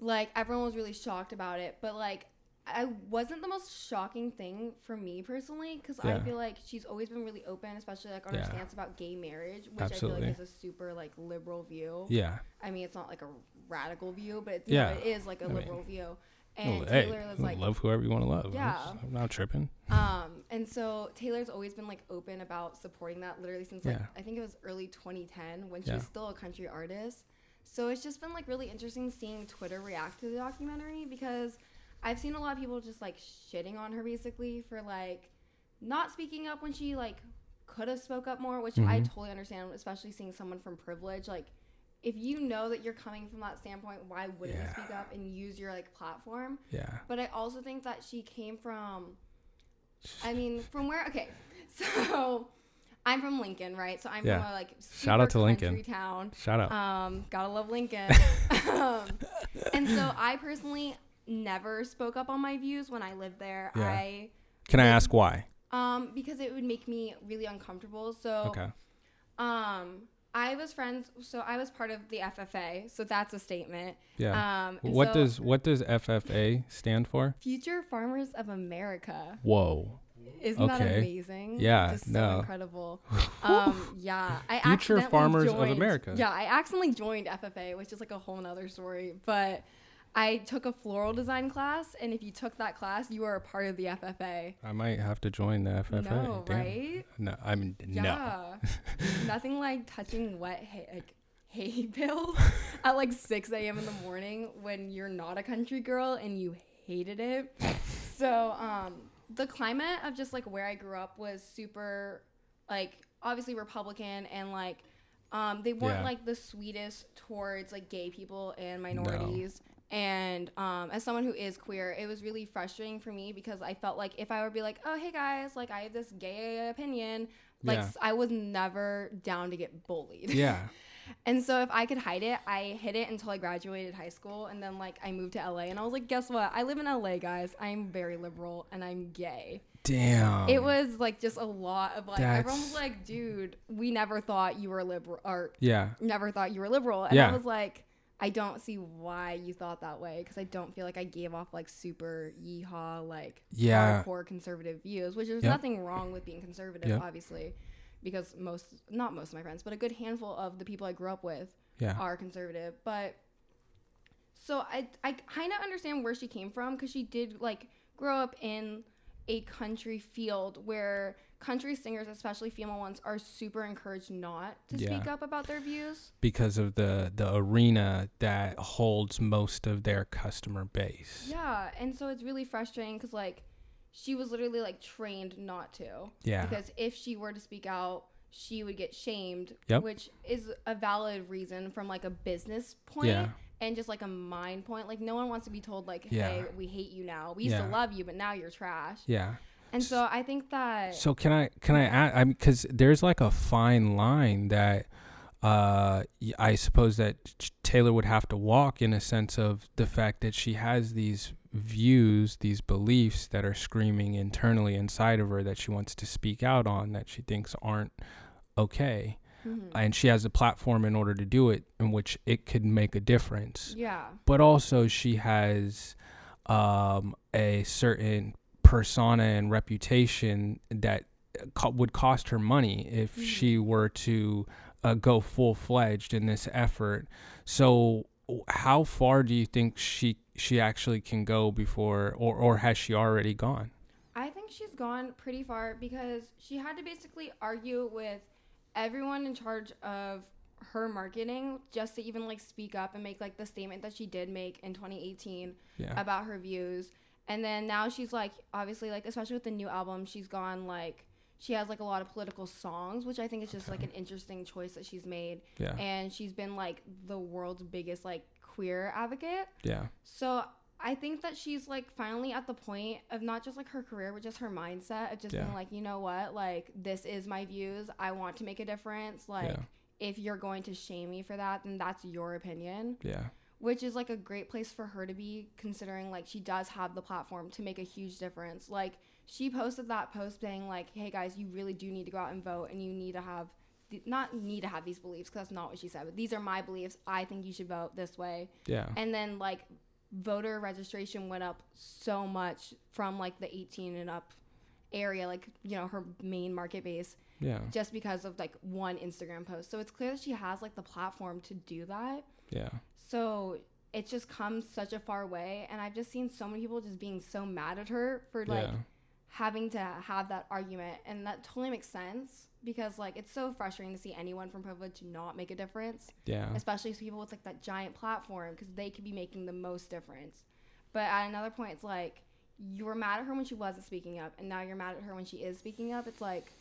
like 0.00 0.30
everyone 0.36 0.64
was 0.66 0.76
really 0.76 0.92
shocked 0.92 1.32
about 1.32 1.58
it. 1.58 1.78
But 1.80 1.96
like, 1.96 2.26
I 2.66 2.84
wasn't 3.10 3.42
the 3.42 3.48
most 3.48 3.88
shocking 3.88 4.30
thing 4.30 4.72
for 4.84 4.96
me 4.96 5.20
personally, 5.22 5.82
cause 5.84 5.98
I 5.98 6.20
feel 6.20 6.36
like 6.36 6.56
she's 6.64 6.84
always 6.84 7.08
been 7.08 7.24
really 7.24 7.44
open, 7.44 7.76
especially 7.76 8.12
like 8.12 8.26
on 8.26 8.34
her 8.34 8.40
Yeah. 8.40 8.46
stance 8.46 8.72
about 8.72 8.96
gay 8.96 9.16
marriage, 9.16 9.68
which 9.72 9.80
I 9.82 9.88
feel 9.88 10.10
like 10.10 10.22
is 10.24 10.38
a 10.38 10.46
super 10.46 10.94
like 10.94 11.12
liberal 11.16 11.64
view. 11.64 12.06
Yeah. 12.08 12.38
I 12.62 12.70
mean, 12.70 12.84
it's 12.84 12.94
not 12.94 13.08
like 13.08 13.22
a 13.22 13.28
radical 13.68 14.12
view, 14.12 14.42
but 14.44 14.54
it's, 14.54 14.68
Yeah. 14.68 14.92
yeah, 14.92 14.98
it 14.98 15.06
is 15.06 15.26
like 15.26 15.42
a 15.42 15.46
I 15.46 15.48
mean, 15.48 15.56
liberal 15.56 15.82
view. 15.82 16.16
And 16.56 16.80
Well, 16.80 16.88
hey, 16.88 17.02
Taylor 17.06 17.26
was 17.28 17.40
like, 17.40 17.58
love 17.58 17.78
whoever 17.78 18.02
you 18.02 18.10
want 18.10 18.22
to 18.24 18.28
love. 18.30 18.44
I'm 18.46 18.52
Yeah. 18.52 18.72
just- 18.92 19.04
I'm 19.04 19.12
not 19.12 19.30
tripping. 19.30 19.68
um, 19.90 20.44
and 20.50 20.68
so 20.68 21.10
Taylor's 21.16 21.48
always 21.50 21.74
been 21.74 21.88
like 21.88 22.04
open 22.10 22.42
about 22.42 22.76
supporting 22.76 23.20
that 23.22 23.40
literally 23.42 23.64
since 23.64 23.84
like 23.84 23.98
Yeah. 23.98 24.06
I 24.16 24.22
think 24.22 24.38
it 24.38 24.40
was 24.42 24.56
early 24.62 24.86
2010 24.86 25.68
when 25.68 25.82
she 25.82 25.88
Yeah. 25.88 25.96
was 25.96 26.04
still 26.04 26.28
a 26.28 26.34
country 26.34 26.68
artist. 26.68 27.24
So 27.64 27.88
it's 27.88 28.02
just 28.02 28.20
been 28.20 28.32
like 28.34 28.46
really 28.48 28.68
interesting 28.70 29.10
seeing 29.10 29.46
Twitter 29.46 29.80
react 29.80 30.20
to 30.20 30.28
the 30.30 30.36
documentary 30.36 31.06
because 31.06 31.58
I've 32.02 32.18
seen 32.18 32.34
a 32.34 32.40
lot 32.40 32.52
of 32.54 32.58
people 32.58 32.80
just 32.80 33.00
like 33.00 33.16
shitting 33.18 33.78
on 33.78 33.92
her 33.92 34.02
basically 34.02 34.64
for 34.68 34.82
like 34.82 35.30
not 35.80 36.10
speaking 36.10 36.48
up 36.48 36.62
when 36.62 36.72
she 36.72 36.96
like 36.96 37.16
could 37.66 37.88
have 37.88 38.00
spoke 38.00 38.26
up 38.26 38.40
more, 38.40 38.60
which 38.60 38.78
I 38.78 39.00
Mhm. 39.00 39.06
totally 39.08 39.30
understand, 39.30 39.72
especially 39.72 40.12
seeing 40.12 40.32
someone 40.32 40.58
from 40.60 40.76
privilege 40.76 41.28
like 41.28 41.46
if 42.02 42.16
you 42.16 42.40
know 42.40 42.68
that 42.68 42.82
you're 42.82 42.92
coming 42.94 43.28
from 43.28 43.38
that 43.38 43.56
standpoint, 43.60 44.00
why 44.08 44.26
wouldn't 44.26 44.58
Yeah. 44.58 44.66
you 44.66 44.72
speak 44.82 44.90
up 44.96 45.12
and 45.12 45.24
use 45.32 45.58
your 45.60 45.70
like 45.72 45.94
platform? 45.94 46.58
Yeah. 46.70 46.98
But 47.06 47.20
I 47.20 47.26
also 47.26 47.62
think 47.62 47.84
that 47.84 48.02
she 48.02 48.22
came 48.22 48.56
from, 48.58 49.16
I 50.24 50.34
mean, 50.34 50.62
from 50.64 50.88
where? 50.88 51.06
Okay, 51.06 51.28
so 51.76 52.48
I'm 53.06 53.20
from 53.20 53.40
Lincoln, 53.40 53.76
right? 53.76 54.02
So 54.02 54.10
I'm 54.10 54.26
Yeah. 54.26 54.38
from 54.42 54.50
a 54.50 54.52
like 54.52 54.70
Shout 54.92 55.20
out 55.20 55.30
to 55.30 55.40
Lincoln. 55.40 55.80
town. 55.84 56.32
Shout 56.36 56.58
out. 56.58 56.72
Um, 56.72 57.24
gotta 57.30 57.48
love 57.48 57.70
Lincoln. 57.70 58.10
um, 58.72 59.06
and 59.72 59.88
so 59.88 60.12
I 60.16 60.36
personally 60.40 60.96
never 61.26 61.84
spoke 61.84 62.16
up 62.16 62.28
on 62.28 62.40
my 62.40 62.56
views 62.56 62.90
when 62.90 63.02
I 63.02 63.14
lived 63.14 63.38
there. 63.38 63.72
Yeah. 63.76 63.82
I 63.88 64.28
Can 64.68 64.80
I 64.80 64.86
ask 64.86 65.12
why? 65.12 65.46
um 65.70 66.10
because 66.14 66.38
it 66.40 66.52
would 66.54 66.64
make 66.64 66.86
me 66.86 67.14
really 67.26 67.46
uncomfortable. 67.46 68.12
So 68.12 68.44
Okay. 68.48 68.66
um 69.38 70.02
I 70.34 70.54
was 70.56 70.72
friends. 70.72 71.10
So 71.20 71.40
I 71.40 71.58
was 71.58 71.70
part 71.70 71.90
of 71.90 72.08
the 72.08 72.18
FFA. 72.18 72.90
So 72.90 73.04
that's 73.04 73.34
a 73.34 73.38
statement. 73.38 73.98
Yeah. 74.16 74.68
Um, 74.68 74.78
what 74.80 75.08
so 75.08 75.20
does 75.20 75.40
what 75.40 75.62
does 75.62 75.82
FFA 75.82 76.64
stand 76.68 77.06
for? 77.06 77.34
Future 77.40 77.82
Farmers 77.82 78.30
of 78.32 78.48
America? 78.48 79.38
Whoa. 79.42 80.00
Isn't 80.40 80.66
that 80.66 80.80
amazing? 80.80 81.60
Yeah, 81.60 81.90
Just 81.92 82.06
so 82.06 82.12
no. 82.12 82.38
incredible. 82.40 83.02
Um, 83.42 83.96
yeah, 84.00 84.38
I 84.48 84.60
Future 84.60 85.00
Farmers 85.00 85.50
of 85.52 85.58
America. 85.70 86.14
Yeah, 86.16 86.30
I 86.30 86.44
accidentally 86.44 86.94
joined 86.94 87.26
FFA, 87.26 87.76
which 87.76 87.92
is 87.92 87.98
like 87.98 88.12
a 88.12 88.18
whole 88.18 88.36
nother 88.36 88.68
story. 88.68 89.14
But 89.26 89.64
I 90.14 90.38
took 90.38 90.66
a 90.66 90.72
floral 90.72 91.12
design 91.14 91.48
class, 91.48 91.96
and 92.00 92.12
if 92.12 92.22
you 92.22 92.30
took 92.30 92.56
that 92.58 92.76
class, 92.78 93.10
you 93.10 93.24
are 93.24 93.36
a 93.36 93.40
part 93.40 93.66
of 93.66 93.76
the 93.78 93.84
FFA. 93.86 94.54
I 94.62 94.72
might 94.72 94.98
have 95.00 95.20
to 95.22 95.30
join 95.30 95.64
the 95.64 95.70
FFA. 95.70 96.04
No, 96.04 96.42
Damn. 96.46 96.56
right? 96.58 97.06
No, 97.18 97.34
I 97.42 97.54
mean 97.54 97.76
no. 97.86 98.54
Nothing 99.26 99.58
like 99.58 99.86
touching 99.92 100.38
wet 100.38 100.58
hay, 100.62 100.86
like 100.94 101.14
hay 101.48 101.86
bales 101.96 102.36
at 102.84 102.92
like 102.96 103.12
6 103.12 103.52
a.m. 103.52 103.78
in 103.78 103.86
the 103.86 103.92
morning 104.02 104.48
when 104.60 104.90
you're 104.90 105.08
not 105.08 105.38
a 105.38 105.42
country 105.42 105.80
girl 105.80 106.14
and 106.14 106.38
you 106.38 106.54
hated 106.86 107.18
it. 107.20 107.54
So, 108.16 108.52
um, 108.58 108.94
the 109.34 109.46
climate 109.46 109.98
of 110.04 110.14
just 110.14 110.32
like 110.34 110.44
where 110.44 110.66
I 110.66 110.74
grew 110.74 110.96
up 110.98 111.18
was 111.18 111.42
super, 111.42 112.22
like, 112.68 112.98
obviously 113.22 113.54
Republican 113.54 114.26
and 114.26 114.52
like, 114.52 114.78
um, 115.32 115.62
they 115.64 115.72
weren't 115.72 116.00
Yeah. 116.00 116.04
like 116.04 116.26
the 116.26 116.34
sweetest 116.34 117.06
towards 117.16 117.72
like 117.72 117.88
gay 117.88 118.10
people 118.10 118.54
and 118.58 118.82
minorities. 118.82 119.62
And 119.92 120.50
um, 120.56 120.90
as 120.90 121.04
someone 121.04 121.22
who 121.24 121.34
is 121.34 121.58
queer, 121.58 121.94
it 121.98 122.06
was 122.06 122.22
really 122.22 122.46
frustrating 122.46 122.98
for 122.98 123.12
me 123.12 123.32
because 123.32 123.60
I 123.62 123.74
felt 123.74 123.98
like 123.98 124.12
if 124.16 124.30
I 124.30 124.42
would 124.42 124.54
be 124.54 124.62
like, 124.62 124.80
"Oh, 124.86 124.96
hey 124.98 125.12
guys, 125.12 125.54
like 125.54 125.70
I 125.70 125.80
have 125.80 125.92
this 125.92 126.10
gay 126.18 126.68
opinion," 126.70 127.28
like 127.62 127.78
Yeah. 127.78 127.88
I 128.00 128.14
was 128.14 128.30
never 128.30 129.10
down 129.22 129.50
to 129.50 129.56
get 129.56 129.86
bullied. 129.86 130.30
Yeah. 130.30 130.58
And 131.26 131.42
so 131.42 131.60
if 131.60 131.68
I 131.72 131.84
could 131.84 131.98
hide 131.98 132.22
it, 132.22 132.38
I 132.46 132.78
hid 132.80 132.94
it 132.94 133.10
until 133.10 133.30
I 133.30 133.36
graduated 133.36 133.92
high 133.92 134.08
school, 134.08 134.46
and 134.46 134.62
then 134.62 134.78
like 134.78 134.98
I 135.04 135.10
moved 135.10 135.32
to 135.32 135.40
LA, 135.40 135.64
and 135.64 135.78
I 135.78 135.82
was 135.82 135.92
like, 135.92 136.06
"Guess 136.06 136.30
what? 136.30 136.52
I 136.54 136.62
live 136.62 136.78
in 136.78 136.86
LA, 136.86 137.18
guys. 137.18 137.54
I'm 137.60 137.88
very 137.88 138.16
liberal, 138.16 138.66
and 138.72 138.82
I'm 138.84 139.10
gay." 139.10 139.62
Damn. 139.82 140.48
it 140.48 140.62
was 140.62 141.00
like 141.00 141.18
just 141.20 141.38
a 141.38 141.44
lot 141.44 141.96
of 141.96 142.06
like 142.06 142.20
everyone 142.20 142.60
was 142.60 142.72
like, 142.72 143.04
"Dude, 143.04 143.56
we 143.68 143.90
never 143.90 144.20
thought 144.20 144.60
you 144.60 144.70
were 144.70 144.84
liberal," 144.84 145.18
or 145.24 145.50
Yeah. 145.58 145.90
never 146.00 146.30
thought 146.30 146.52
you 146.52 146.60
were 146.60 146.68
liberal. 146.68 147.02
And 147.04 147.14
Yeah. 147.16 147.30
I 147.30 147.32
was 147.32 147.44
like, 147.44 147.84
I 148.22 148.28
don't 148.30 148.60
see 148.60 148.76
why 148.76 149.32
you 149.32 149.52
thought 149.52 149.80
that 149.80 149.98
way 150.00 150.18
because 150.20 150.38
I 150.38 150.44
don't 150.44 150.72
feel 150.72 150.84
like 150.86 150.96
I 150.96 151.02
gave 151.02 151.34
off 151.34 151.52
like 151.52 151.68
super 151.68 152.32
yeehaw, 152.40 153.06
like 153.06 153.42
Yeah. 153.50 154.04
hardcore 154.06 154.24
conservative 154.24 154.80
views, 154.82 155.16
which 155.16 155.26
there's 155.26 155.42
Yep. 155.42 155.50
nothing 155.50 155.80
wrong 155.80 156.12
with 156.12 156.24
being 156.24 156.40
conservative, 156.40 156.88
Yep. 156.88 157.02
obviously, 157.02 157.52
because 158.00 158.36
most, 158.38 158.66
not 158.88 159.12
most 159.12 159.28
of 159.30 159.34
my 159.34 159.42
friends, 159.42 159.64
but 159.64 159.72
a 159.72 159.76
good 159.76 159.90
handful 159.92 160.36
of 160.36 160.60
the 160.60 160.64
people 160.64 160.86
I 160.86 160.92
grew 160.92 161.10
up 161.10 161.24
with 161.24 161.52
Yeah. 161.80 161.96
are 161.98 162.16
conservative. 162.16 162.74
But 162.84 163.16
so 164.34 164.60
I, 164.70 164.88
I 165.02 165.12
kind 165.12 165.52
of 165.52 165.60
understand 165.62 166.04
where 166.04 166.14
she 166.14 166.28
came 166.28 166.50
from 166.50 166.76
because 166.76 166.90
she 166.90 167.02
did 167.02 167.40
like 167.40 167.66
grow 167.96 168.18
up 168.18 168.36
in 168.40 168.84
a 169.26 169.40
country 169.42 169.98
field 169.98 170.64
where 170.64 171.16
country 171.42 171.74
singers, 171.74 172.08
especially 172.08 172.50
female 172.50 172.78
ones, 172.78 173.00
are 173.04 173.18
super 173.18 173.64
encouraged 173.64 174.10
not 174.10 174.56
to 174.68 174.76
Yeah. 174.76 174.86
speak 174.96 175.06
up 175.06 175.22
about 175.22 175.46
their 175.46 175.60
views. 175.60 176.12
Because 176.20 176.56
of 176.56 176.74
the 176.76 177.12
the 177.14 177.34
arena 177.34 178.08
that 178.20 178.58
holds 178.58 179.20
most 179.20 179.66
of 179.66 179.82
their 179.82 180.04
customer 180.06 180.64
base. 180.64 181.26
Yeah, 181.28 181.70
and 181.78 181.94
so 181.96 182.08
it's 182.08 182.22
really 182.22 182.44
frustrating 182.44 182.96
because 182.96 183.12
like 183.12 183.42
she 183.90 184.14
was 184.14 184.30
literally 184.30 184.60
like 184.60 184.80
trained 184.80 185.36
not 185.36 185.74
to. 185.74 186.10
Yeah. 186.22 186.46
Because 186.46 186.70
if 186.76 186.94
she 186.94 187.16
were 187.16 187.32
to 187.32 187.40
speak 187.40 187.66
out, 187.66 188.04
she 188.30 188.64
would 188.64 188.76
get 188.78 188.94
shamed. 188.94 189.54
Yep. 189.68 189.82
Which 189.82 190.08
is 190.24 190.50
a 190.66 190.74
valid 190.74 191.28
reason 191.28 191.70
from 191.70 191.88
like 191.88 192.04
a 192.04 192.10
business 192.10 192.76
point 192.86 193.08
Yeah. 193.08 193.28
and 193.60 193.76
just 193.76 193.88
like 193.90 194.00
a 194.00 194.06
mind 194.08 194.64
point. 194.64 194.88
Like 194.88 195.00
no 195.00 195.14
one 195.14 195.28
wants 195.28 195.44
to 195.44 195.50
be 195.50 195.60
told 195.60 195.86
like, 195.86 196.06
Yeah. 196.10 196.28
hey, 196.30 196.44
we 196.56 196.66
hate 196.66 196.90
you 196.92 197.04
now. 197.04 197.34
We 197.36 197.44
used 197.44 197.56
to 197.58 197.66
love 197.66 197.92
you, 197.92 198.04
but 198.04 198.14
now 198.14 198.32
you're 198.32 198.48
trash. 198.50 199.00
Yeah. 199.06 199.34
And 199.72 199.82
so 199.82 200.06
I 200.10 200.22
think 200.22 200.50
that 200.50 200.94
So 200.94 201.14
can 201.14 201.32
I 201.32 201.48
can 201.60 201.74
I 201.76 201.84
add? 201.84 202.12
I 202.14 202.24
mean, 202.24 202.34
because 202.34 202.66
there's 202.70 203.02
like 203.02 203.20
a 203.20 203.30
fine 203.30 203.96
line 203.96 204.48
that 204.48 204.86
uh, 205.42 206.04
I 206.38 206.54
suppose 206.54 206.96
that 206.98 207.16
Taylor 207.64 207.92
would 207.92 208.04
have 208.04 208.28
to 208.28 208.36
walk 208.36 208.80
in 208.80 208.92
a 208.92 209.00
sense 209.00 209.38
of 209.38 209.68
the 209.76 209.86
fact 209.86 210.20
that 210.20 210.34
she 210.34 210.52
has 210.54 210.92
these 210.94 211.32
views, 211.52 212.36
these 212.40 212.60
beliefs 212.60 213.26
that 213.28 213.44
are 213.44 213.54
screaming 213.54 214.14
internally 214.14 214.74
inside 214.76 215.18
of 215.20 215.28
her 215.30 215.42
that 215.42 215.58
she 215.58 215.70
wants 215.70 215.94
to 215.96 216.06
speak 216.06 216.42
out 216.42 216.66
on 216.66 216.92
that 216.92 217.08
she 217.08 217.22
thinks 217.22 217.56
aren't 217.60 217.92
okay, 218.56 219.18
Mhm. 219.46 219.70
and 219.74 219.94
she 219.94 220.06
has 220.06 220.24
a 220.24 220.30
platform 220.30 220.84
in 220.84 220.94
order 220.94 221.14
to 221.14 221.24
do 221.24 221.50
it 221.50 221.64
in 221.80 221.90
which 221.90 222.16
it 222.24 222.46
could 222.46 222.64
make 222.64 222.94
a 222.94 223.00
difference 223.00 223.74
yeah. 223.76 224.04
but 224.24 224.40
also 224.40 224.86
she 224.86 225.16
has 225.16 225.96
um, 226.46 227.14
a 227.34 227.64
certain 227.64 228.34
persona 228.76 229.22
and 229.22 229.50
reputation 229.50 230.58
that 230.70 231.04
co- 231.52 231.68
would 231.68 231.92
cost 231.92 232.30
her 232.30 232.38
money 232.38 232.88
if 232.88 233.16
Mhm. 233.16 233.22
she 233.24 233.58
were 233.58 233.90
to 233.90 234.46
uh, 234.84 234.94
go 234.94 235.20
full 235.20 235.54
fledged 235.54 236.12
in 236.14 236.24
this 236.26 236.48
effort. 236.52 237.06
So, 237.44 238.06
how 238.48 238.82
far 238.84 239.22
do 239.22 239.34
you 239.34 239.44
think 239.46 239.76
she 239.78 240.16
she 240.36 240.58
actually 240.58 241.02
can 241.02 241.24
go 241.26 241.52
before, 241.52 242.14
or 242.16 242.34
or 242.36 242.56
has 242.58 242.78
she 242.78 242.94
already 242.94 243.34
gone? 243.34 243.70
I 244.16 244.30
think 244.30 244.50
she's 244.50 244.72
gone 244.74 245.12
pretty 245.18 245.42
far 245.44 245.76
because 245.78 246.22
she 246.38 246.56
had 246.56 246.76
to 246.78 246.82
basically 246.82 247.30
argue 247.42 247.90
with 247.92 248.22
everyone 248.74 249.26
in 249.26 249.34
charge 249.34 249.70
of 249.82 250.22
her 250.72 250.88
marketing 250.88 251.60
just 251.72 251.94
to 251.96 252.02
even 252.02 252.26
like 252.26 252.40
speak 252.40 252.74
up 252.74 252.94
and 252.94 253.02
make 253.04 253.20
like 253.20 253.36
the 253.36 253.44
statement 253.46 253.82
that 253.82 253.92
she 253.92 254.06
did 254.06 254.28
make 254.30 254.58
in 254.62 254.72
2018 254.72 255.54
Yeah, 255.76 256.00
about 256.00 256.24
her 256.24 256.38
views. 256.38 256.92
And 257.28 257.44
then 257.44 257.66
now 257.66 257.88
she's 257.88 258.12
like, 258.12 258.32
obviously, 258.52 258.90
like, 258.90 259.06
especially 259.06 259.34
with 259.34 259.44
the 259.44 259.50
new 259.50 259.68
album, 259.68 260.04
she's 260.06 260.26
gone 260.26 260.66
like, 260.66 261.04
she 261.38 261.52
has 261.54 261.68
like 261.68 261.80
a 261.80 261.84
lot 261.84 262.02
of 262.02 262.12
political 262.12 262.46
songs, 262.46 263.04
which 263.04 263.18
I 263.18 263.26
think 263.26 263.42
is 263.42 263.50
just 263.50 263.68
like 263.68 263.82
an 263.82 263.90
interesting 263.90 264.44
choice 264.44 264.72
that 264.72 264.86
she's 264.86 265.04
made. 265.04 265.40
Yeah. 265.58 265.74
And 265.76 266.12
she's 266.12 266.32
been 266.32 266.54
like 266.56 266.82
the 267.08 267.18
world's 267.18 267.62
biggest 267.62 268.04
like 268.04 268.24
queer 268.42 268.92
advocate. 268.94 269.46
Yeah. 269.64 269.86
So 270.04 270.44
I 270.78 270.94
think 270.94 271.20
that 271.22 271.36
she's 271.36 271.66
like 271.68 271.92
finally 271.96 272.32
at 272.32 272.46
the 272.46 272.54
point 272.54 272.98
of 273.10 273.22
not 273.22 273.44
just 273.44 273.56
like 273.56 273.68
her 273.70 273.82
career, 273.82 274.12
but 274.12 274.22
just 274.22 274.38
her 274.38 274.50
mindset 274.50 275.12
of 275.12 275.20
just 275.20 275.34
Yeah. 275.34 275.42
being 275.42 275.54
like, 275.54 275.72
you 275.72 275.80
know 275.80 275.98
what, 276.00 276.32
like 276.34 276.70
this 276.76 277.04
is 277.06 277.26
my 277.26 277.44
views. 277.44 277.88
I 277.98 278.12
want 278.12 278.36
to 278.36 278.44
make 278.44 278.60
a 278.60 278.64
difference. 278.64 279.28
Like 279.28 279.48
Yeah. 279.50 279.56
if 280.00 280.18
you're 280.18 280.36
going 280.36 280.62
to 280.64 280.74
shame 280.74 281.10
me 281.10 281.22
for 281.22 281.36
that, 281.36 281.62
then 281.64 281.76
that's 281.78 282.04
your 282.04 282.34
opinion. 282.36 282.98
Yeah. 283.02 283.24
Which 283.62 283.82
is 283.82 283.94
like 283.94 284.10
a 284.10 284.16
great 284.16 284.48
place 284.50 284.72
for 284.72 284.86
her 284.86 285.06
to 285.06 285.14
be, 285.14 285.48
considering 285.56 286.10
like 286.10 286.26
she 286.26 286.40
does 286.40 286.68
have 286.68 286.94
the 286.94 287.02
platform 287.02 287.48
to 287.52 287.62
make 287.62 287.78
a 287.78 287.82
huge 287.84 288.18
difference. 288.18 288.68
Like 288.68 288.94
she 289.26 289.48
posted 289.50 289.86
that 289.88 290.12
post 290.12 290.40
saying 290.40 290.66
like, 290.68 290.88
"Hey 290.94 291.10
guys, 291.10 291.36
you 291.38 291.46
really 291.46 291.72
do 291.72 291.90
need 291.90 292.04
to 292.06 292.10
go 292.10 292.18
out 292.18 292.32
and 292.32 292.42
vote, 292.42 292.70
and 292.70 292.82
you 292.82 292.92
need 292.92 293.12
to 293.12 293.20
have." 293.20 293.46
th- 293.90 294.02
Not 294.04 294.34
need 294.34 294.62
to 294.62 294.68
have 294.68 294.84
these 294.84 294.98
beliefs 294.98 295.28
because 295.30 295.42
that's 295.48 295.54
not 295.54 295.70
what 295.70 295.78
she 295.78 295.88
said, 295.88 296.02
but 296.06 296.16
these 296.16 296.32
are 296.32 296.40
my 296.40 296.60
beliefs. 296.60 296.96
I 297.06 297.24
think 297.24 297.44
you 297.46 297.52
should 297.52 297.68
vote 297.68 297.94
this 297.94 298.18
way 298.18 298.48
Yeah. 298.66 298.88
and 298.96 299.14
then 299.14 299.38
like 299.38 299.60
voter 300.10 300.58
registration 300.60 301.28
went 301.28 301.42
up 301.44 301.62
so 301.74 302.26
much 302.26 302.74
from 302.90 303.18
like 303.18 303.38
the 303.38 303.54
18 303.54 303.96
and 303.96 304.10
up 304.10 304.32
area 304.92 305.26
like 305.26 305.46
you 305.62 305.76
know 305.76 305.86
her 305.86 306.04
main 306.22 306.52
market 306.54 306.84
base 306.84 307.16
Yeah. 307.40 307.60
just 307.70 307.92
because 307.94 308.24
of 308.26 308.38
like 308.38 308.52
one 308.60 308.98
instagram 308.98 309.46
post 309.46 309.70
so 309.70 309.78
it's 309.78 309.90
clear 309.90 310.10
that 310.10 310.20
she 310.20 310.32
has 310.32 310.60
like 310.60 310.74
the 310.74 310.82
platform 310.82 311.40
to 311.42 311.54
do 311.54 311.86
that 311.86 312.24
Yeah. 312.52 312.68
so 313.08 313.58
it's 313.92 314.10
just 314.10 314.28
come 314.28 314.62
such 314.62 314.92
a 314.92 314.98
far 314.98 315.26
way 315.26 315.68
and 315.70 315.80
i've 315.80 315.94
just 315.94 316.10
seen 316.10 316.28
so 316.30 316.46
many 316.48 316.60
people 316.62 316.80
just 316.80 316.98
being 316.98 317.20
so 317.20 317.44
mad 317.44 317.78
at 317.78 317.88
her 317.88 318.22
for 318.32 318.46
like 318.46 318.64
Yeah. 318.68 318.74
having 319.28 319.70
to 319.70 319.78
have 319.78 320.28
that 320.28 320.46
argument 320.50 320.98
and 321.06 321.26
that 321.26 321.42
totally 321.44 321.70
makes 321.70 321.88
sense 321.88 322.48
because 322.64 322.98
like 322.98 323.16
it's 323.16 323.32
so 323.32 323.52
frustrating 323.52 323.94
to 323.94 324.00
see 324.00 324.14
anyone 324.14 324.48
from 324.50 324.62
privilege 324.62 325.02
not 325.02 325.36
make 325.36 325.50
a 325.50 325.54
difference 325.54 326.10
Yeah. 326.26 326.48
especially 326.54 326.94
people 326.94 327.18
with 327.18 327.32
like 327.32 327.42
that 327.42 327.62
giant 327.62 327.94
platform 327.94 328.52
because 328.52 328.68
they 328.74 328.88
could 328.90 329.04
be 329.04 329.12
making 329.12 329.46
the 329.46 329.52
most 329.52 329.90
difference. 329.90 330.44
But 330.92 331.04
at 331.04 331.26
another 331.28 331.50
point, 331.50 331.72
it's 331.72 331.82
like 331.84 332.20
you 332.58 332.84
were 332.84 332.94
mad 332.94 333.20
at 333.20 333.26
her 333.26 333.34
when 333.34 333.46
she 333.46 333.54
wasn't 333.54 333.86
speaking 333.86 334.18
up, 334.20 334.34
and 334.38 334.46
now 334.48 334.60
you're 334.60 334.76
mad 334.76 334.94
at 334.98 335.02
her 335.04 335.14
when 335.14 335.24
she 335.24 335.38
is 335.38 335.58
speaking 335.58 335.90
up. 335.92 336.06
It's 336.06 336.20
like 336.20 336.52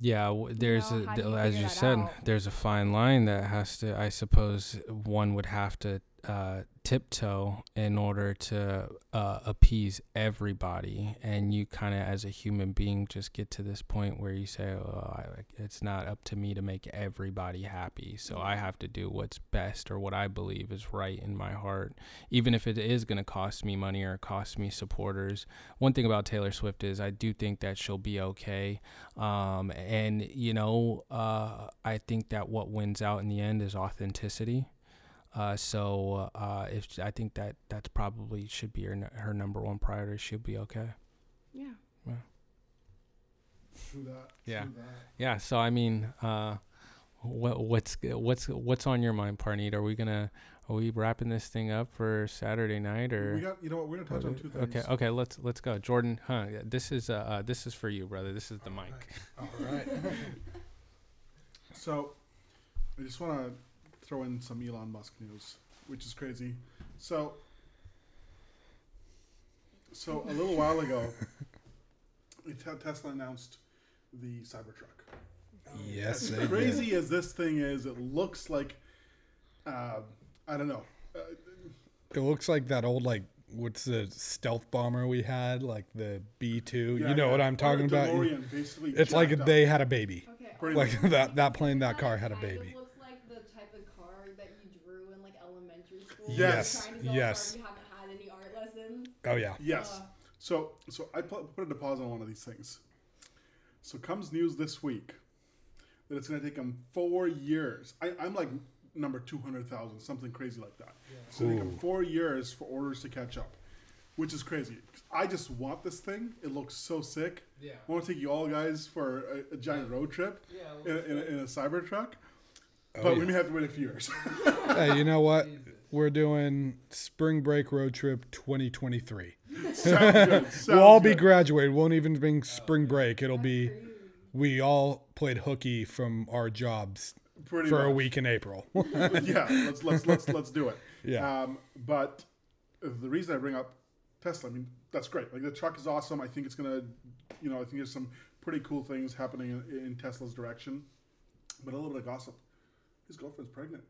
Yeah, 0.00 0.34
there's 0.50 0.90
know, 0.90 1.06
a, 1.08 1.16
you 1.16 1.36
as 1.36 1.56
you 1.58 1.68
said, 1.68 1.98
out? 1.98 2.10
there's 2.24 2.46
a 2.46 2.50
fine 2.50 2.92
line 2.92 3.24
that 3.26 3.44
has 3.44 3.78
to. 3.78 3.98
I 3.98 4.08
suppose 4.08 4.80
one 4.88 5.34
would 5.34 5.46
have 5.46 5.78
to 5.80 6.00
uh, 6.26 6.62
tiptoe 6.84 7.62
in 7.74 7.96
order 7.96 8.34
to 8.34 8.88
uh, 9.12 9.38
appease 9.44 10.00
everybody, 10.14 11.16
and 11.22 11.52
you 11.52 11.66
kind 11.66 11.94
of, 11.94 12.00
as 12.00 12.24
a 12.24 12.28
human 12.28 12.72
being, 12.72 13.06
just 13.06 13.32
get 13.32 13.50
to 13.50 13.62
this 13.62 13.82
point 13.82 14.20
where 14.20 14.32
you 14.32 14.46
say, 14.46 14.72
"Oh, 14.72 15.14
I, 15.16 15.24
like, 15.36 15.46
it's 15.56 15.82
not 15.82 16.06
up 16.06 16.22
to 16.24 16.36
me 16.36 16.54
to 16.54 16.62
make 16.62 16.86
everybody 16.88 17.62
happy, 17.62 18.16
so 18.16 18.38
I 18.38 18.56
have 18.56 18.78
to 18.80 18.88
do 18.88 19.08
what's 19.08 19.38
best 19.38 19.90
or 19.90 19.98
what 19.98 20.14
I 20.14 20.28
believe 20.28 20.70
is 20.72 20.92
right 20.92 21.18
in 21.18 21.36
my 21.36 21.52
heart, 21.52 21.94
even 22.30 22.54
if 22.54 22.66
it 22.66 22.78
is 22.78 23.04
going 23.04 23.18
to 23.18 23.24
cost 23.24 23.64
me 23.64 23.76
money 23.76 24.02
or 24.02 24.18
cost 24.18 24.58
me 24.58 24.70
supporters." 24.70 25.46
One 25.78 25.92
thing 25.92 26.06
about 26.06 26.24
Taylor 26.24 26.52
Swift 26.52 26.84
is 26.84 27.00
I 27.00 27.10
do 27.10 27.32
think 27.32 27.60
that 27.60 27.78
she'll 27.78 27.98
be 27.98 28.20
okay. 28.20 28.80
Um, 29.16 29.70
and 29.72 30.22
you 30.22 30.54
know, 30.54 31.04
uh, 31.10 31.68
I 31.84 31.98
think 31.98 32.28
that 32.30 32.48
what 32.48 32.70
wins 32.70 33.02
out 33.02 33.20
in 33.20 33.28
the 33.28 33.40
end 33.40 33.62
is 33.62 33.74
authenticity. 33.74 34.66
Uh, 35.34 35.56
so 35.56 36.30
uh, 36.34 36.66
if 36.70 36.98
I 37.02 37.10
think 37.10 37.34
that 37.34 37.56
that's 37.68 37.88
probably 37.88 38.46
should 38.46 38.72
be 38.72 38.84
her 38.84 39.10
her 39.14 39.34
number 39.34 39.60
one 39.60 39.78
priority. 39.78 40.18
She'll 40.18 40.38
be 40.38 40.58
okay. 40.58 40.90
yeah, 41.52 41.72
True 43.90 44.04
that. 44.04 44.30
Yeah. 44.44 44.64
That. 44.64 44.84
Yeah. 45.18 45.36
So 45.38 45.58
I 45.58 45.70
mean, 45.70 46.12
uh, 46.22 46.56
what 47.22 47.60
what's 47.60 47.96
what's 48.02 48.48
what's 48.48 48.86
on 48.86 49.02
your 49.02 49.12
mind, 49.12 49.38
Parneet? 49.38 49.74
Are 49.74 49.82
we 49.82 49.94
gonna 49.94 50.30
are 50.68 50.76
we 50.76 50.90
wrapping 50.90 51.28
this 51.28 51.48
thing 51.48 51.70
up 51.70 51.92
for 51.92 52.26
Saturday 52.28 52.78
night 52.78 53.12
or? 53.12 53.34
We 53.34 53.40
got, 53.40 53.62
you 53.62 53.70
know 53.70 53.78
what? 53.78 53.88
We're 53.88 53.98
gonna 53.98 54.20
touch 54.20 54.24
on 54.24 54.34
two 54.34 54.48
things. 54.48 54.76
Okay, 54.76 54.92
okay, 54.92 55.10
let's 55.10 55.38
let's 55.42 55.60
go, 55.60 55.78
Jordan. 55.78 56.20
Huh? 56.26 56.46
yeah, 56.52 56.58
This 56.64 56.92
is 56.92 57.10
uh, 57.10 57.14
uh 57.14 57.42
this 57.42 57.66
is 57.66 57.74
for 57.74 57.88
you, 57.88 58.06
brother. 58.06 58.32
This 58.32 58.50
is 58.50 58.60
the 58.60 58.70
mic. 58.70 59.08
All 59.38 59.48
right. 59.60 59.88
so, 61.74 62.12
I 62.98 63.02
just 63.02 63.20
want 63.20 63.46
to 63.46 63.52
throw 64.04 64.22
in 64.22 64.40
some 64.40 64.66
Elon 64.66 64.90
Musk 64.92 65.14
news, 65.20 65.56
which 65.86 66.04
is 66.04 66.14
crazy. 66.14 66.54
So, 66.98 67.34
so 69.92 70.24
a 70.28 70.32
little 70.32 70.56
while 70.56 70.80
ago, 70.80 71.08
Tesla 72.82 73.10
announced 73.10 73.58
the 74.20 74.40
Cybertruck. 74.42 74.90
Yes, 75.88 76.22
As 76.24 76.30
they 76.30 76.38
did. 76.40 76.50
crazy 76.50 76.94
as 76.94 77.08
this 77.08 77.32
thing 77.32 77.58
is, 77.58 77.86
it 77.86 77.98
looks 78.00 78.48
like, 78.50 78.76
uh, 79.66 80.00
I 80.46 80.56
don't 80.56 80.68
know. 80.68 80.82
Uh, 81.16 81.20
It 82.14 82.20
looks 82.20 82.48
like 82.48 82.68
that 82.68 82.84
old 82.84 83.02
like 83.04 83.22
what's 83.50 83.84
the 83.84 84.06
stealth 84.10 84.70
bomber 84.70 85.06
we 85.06 85.22
had, 85.22 85.62
like 85.62 85.84
the 85.94 86.20
B 86.38 86.60
two. 86.60 86.98
yeah, 87.00 87.08
you 87.08 87.14
know 87.14 87.26
yeah. 87.26 87.30
what 87.32 87.40
I'm 87.40 87.54
Or 87.54 87.56
a 87.56 87.58
talking 87.58 87.86
about? 87.86 88.50
Basically 88.52 88.90
It's 88.90 89.12
like 89.12 89.32
up. 89.32 89.46
they 89.46 89.64
had 89.66 89.80
a 89.80 89.86
baby. 89.86 90.26
okay. 90.62 90.74
Like 90.74 91.00
that 91.10 91.34
that 91.36 91.54
plane, 91.54 91.78
that 91.80 91.98
car 91.98 92.16
had 92.16 92.30
a 92.30 92.34
Kind 92.36 92.44
of 92.46 92.50
baby. 92.60 92.74
looks 92.76 92.96
like 93.00 93.28
the 93.28 93.34
type 93.56 93.72
of 93.74 93.84
car 93.98 94.14
that 94.36 94.50
you 94.62 94.70
drew 94.84 95.12
in 95.12 95.22
like 95.22 95.34
elementary 95.42 96.00
school. 96.06 96.13
Yes, 96.28 96.86
Trying 96.86 96.98
to 96.98 97.02
draw 97.04 97.12
a 97.12 97.16
yes. 97.16 97.54
haven't 97.54 97.66
had 97.98 98.10
any 98.20 98.30
art 98.30 98.54
lessons. 98.76 99.08
Oh 99.26 99.36
yeah. 99.36 99.54
Yes. 99.60 100.00
Uh, 100.00 100.04
So, 100.38 100.72
so 100.90 101.08
I 101.14 101.20
put, 101.22 101.54
put 101.56 101.62
a 101.64 101.68
deposit 101.68 102.02
on 102.02 102.10
one 102.10 102.20
of 102.20 102.28
these 102.28 102.44
things. 102.44 102.80
So 103.82 103.98
comes 103.98 104.32
news 104.32 104.56
this 104.56 104.82
week 104.82 105.14
that 106.08 106.16
it's 106.16 106.28
going 106.28 106.40
to 106.40 106.46
take 106.46 106.56
them 106.56 106.78
four 106.92 107.28
years. 107.28 107.94
I, 108.02 108.12
I'm 108.20 108.34
like 108.34 108.48
number 108.94 109.18
two 109.20 109.38
hundred 109.38 109.66
thousand, 109.68 110.00
something 110.00 110.30
crazy 110.30 110.60
like 110.60 110.76
that. 110.78 110.94
It's 111.28 111.38
going 111.40 111.52
to 111.52 111.56
take 111.62 111.68
them 111.70 111.78
four 111.78 112.02
years 112.02 112.52
for 112.52 112.64
orders 112.64 113.00
to 113.02 113.08
catch 113.08 113.36
up, 113.38 113.56
which 114.16 114.32
is 114.32 114.42
crazy. 114.42 114.76
I 115.12 115.26
just 115.26 115.50
want 115.50 115.82
this 115.82 116.00
thing. 116.00 116.34
It 116.42 116.52
looks 116.54 116.74
so 116.74 117.00
sick. 117.00 117.42
Yeah. 117.60 117.72
I 117.88 117.92
want 117.92 118.04
to 118.04 118.12
take 118.14 118.20
you 118.22 118.30
all 118.30 118.46
guys 118.48 118.86
for 118.86 119.44
a, 119.50 119.54
a 119.54 119.56
giant 119.56 119.90
road 119.90 120.10
trip 120.12 120.44
Yeah. 120.54 120.90
in 120.90 120.96
a, 120.96 121.00
in 121.02 121.18
a, 121.18 121.22
in 121.22 121.38
a 121.40 121.44
Cybertruck. 121.44 122.12
Oh, 122.96 123.02
but 123.02 123.18
we 123.18 123.24
may 123.26 123.32
have 123.32 123.48
to 123.48 123.52
wait 123.52 123.64
a 123.64 123.68
few 123.68 123.88
years. 123.88 124.08
Hey, 124.68 124.96
you 124.96 125.04
know 125.04 125.20
what? 125.20 125.48
We're 125.94 126.10
doing 126.10 126.78
spring 126.90 127.42
break 127.42 127.70
road 127.70 127.94
trip 127.94 128.28
2023. 128.32 129.36
Sounds 129.74 129.74
good. 129.76 130.52
Sounds 130.52 130.66
we'll 130.66 130.80
all 130.80 130.98
be 130.98 131.10
good. 131.10 131.18
graduated. 131.18 131.72
Won't 131.72 131.92
even 131.92 132.18
bring 132.18 132.42
spring 132.42 132.86
break. 132.86 133.22
It'll 133.22 133.38
be 133.38 133.70
we 134.32 134.60
all 134.60 135.06
played 135.14 135.38
hooky 135.38 135.84
from 135.84 136.26
our 136.32 136.50
jobs 136.50 137.14
Pretty 137.44 137.68
for 137.68 137.84
a 137.84 137.92
week 137.92 138.16
in 138.16 138.26
April. 138.26 138.66
yeah, 138.74 139.46
let's 139.48 139.84
let's 139.84 140.04
let's 140.04 140.28
let's 140.28 140.50
do 140.50 140.68
it. 140.68 140.76
Yeah. 141.04 141.42
Um, 141.42 141.58
but 141.86 142.24
the 142.82 143.08
reason 143.08 143.36
I 143.36 143.38
bring 143.38 143.54
up 143.54 143.76
Tesla, 144.20 144.50
I 144.50 144.52
mean, 144.52 144.66
that's 144.90 145.06
great. 145.06 145.32
Like 145.32 145.42
the 145.42 145.52
truck 145.52 145.78
is 145.78 145.86
awesome. 145.86 146.20
I 146.20 146.26
think 146.26 146.44
it's 146.44 146.56
gonna, 146.56 146.82
you 147.40 147.48
know, 147.50 147.60
I 147.60 147.64
think 147.64 147.76
there's 147.76 147.92
some 147.92 148.10
pretty 148.40 148.58
cool 148.64 148.82
things 148.82 149.14
happening 149.14 149.62
in, 149.70 149.78
in 149.78 149.94
Tesla's 149.94 150.34
direction. 150.34 150.82
But 151.64 151.72
a 151.72 151.76
little 151.76 151.92
bit 151.92 152.00
of 152.00 152.06
gossip. 152.06 152.34
His 153.06 153.16
girlfriend's 153.16 153.52
pregnant. 153.52 153.84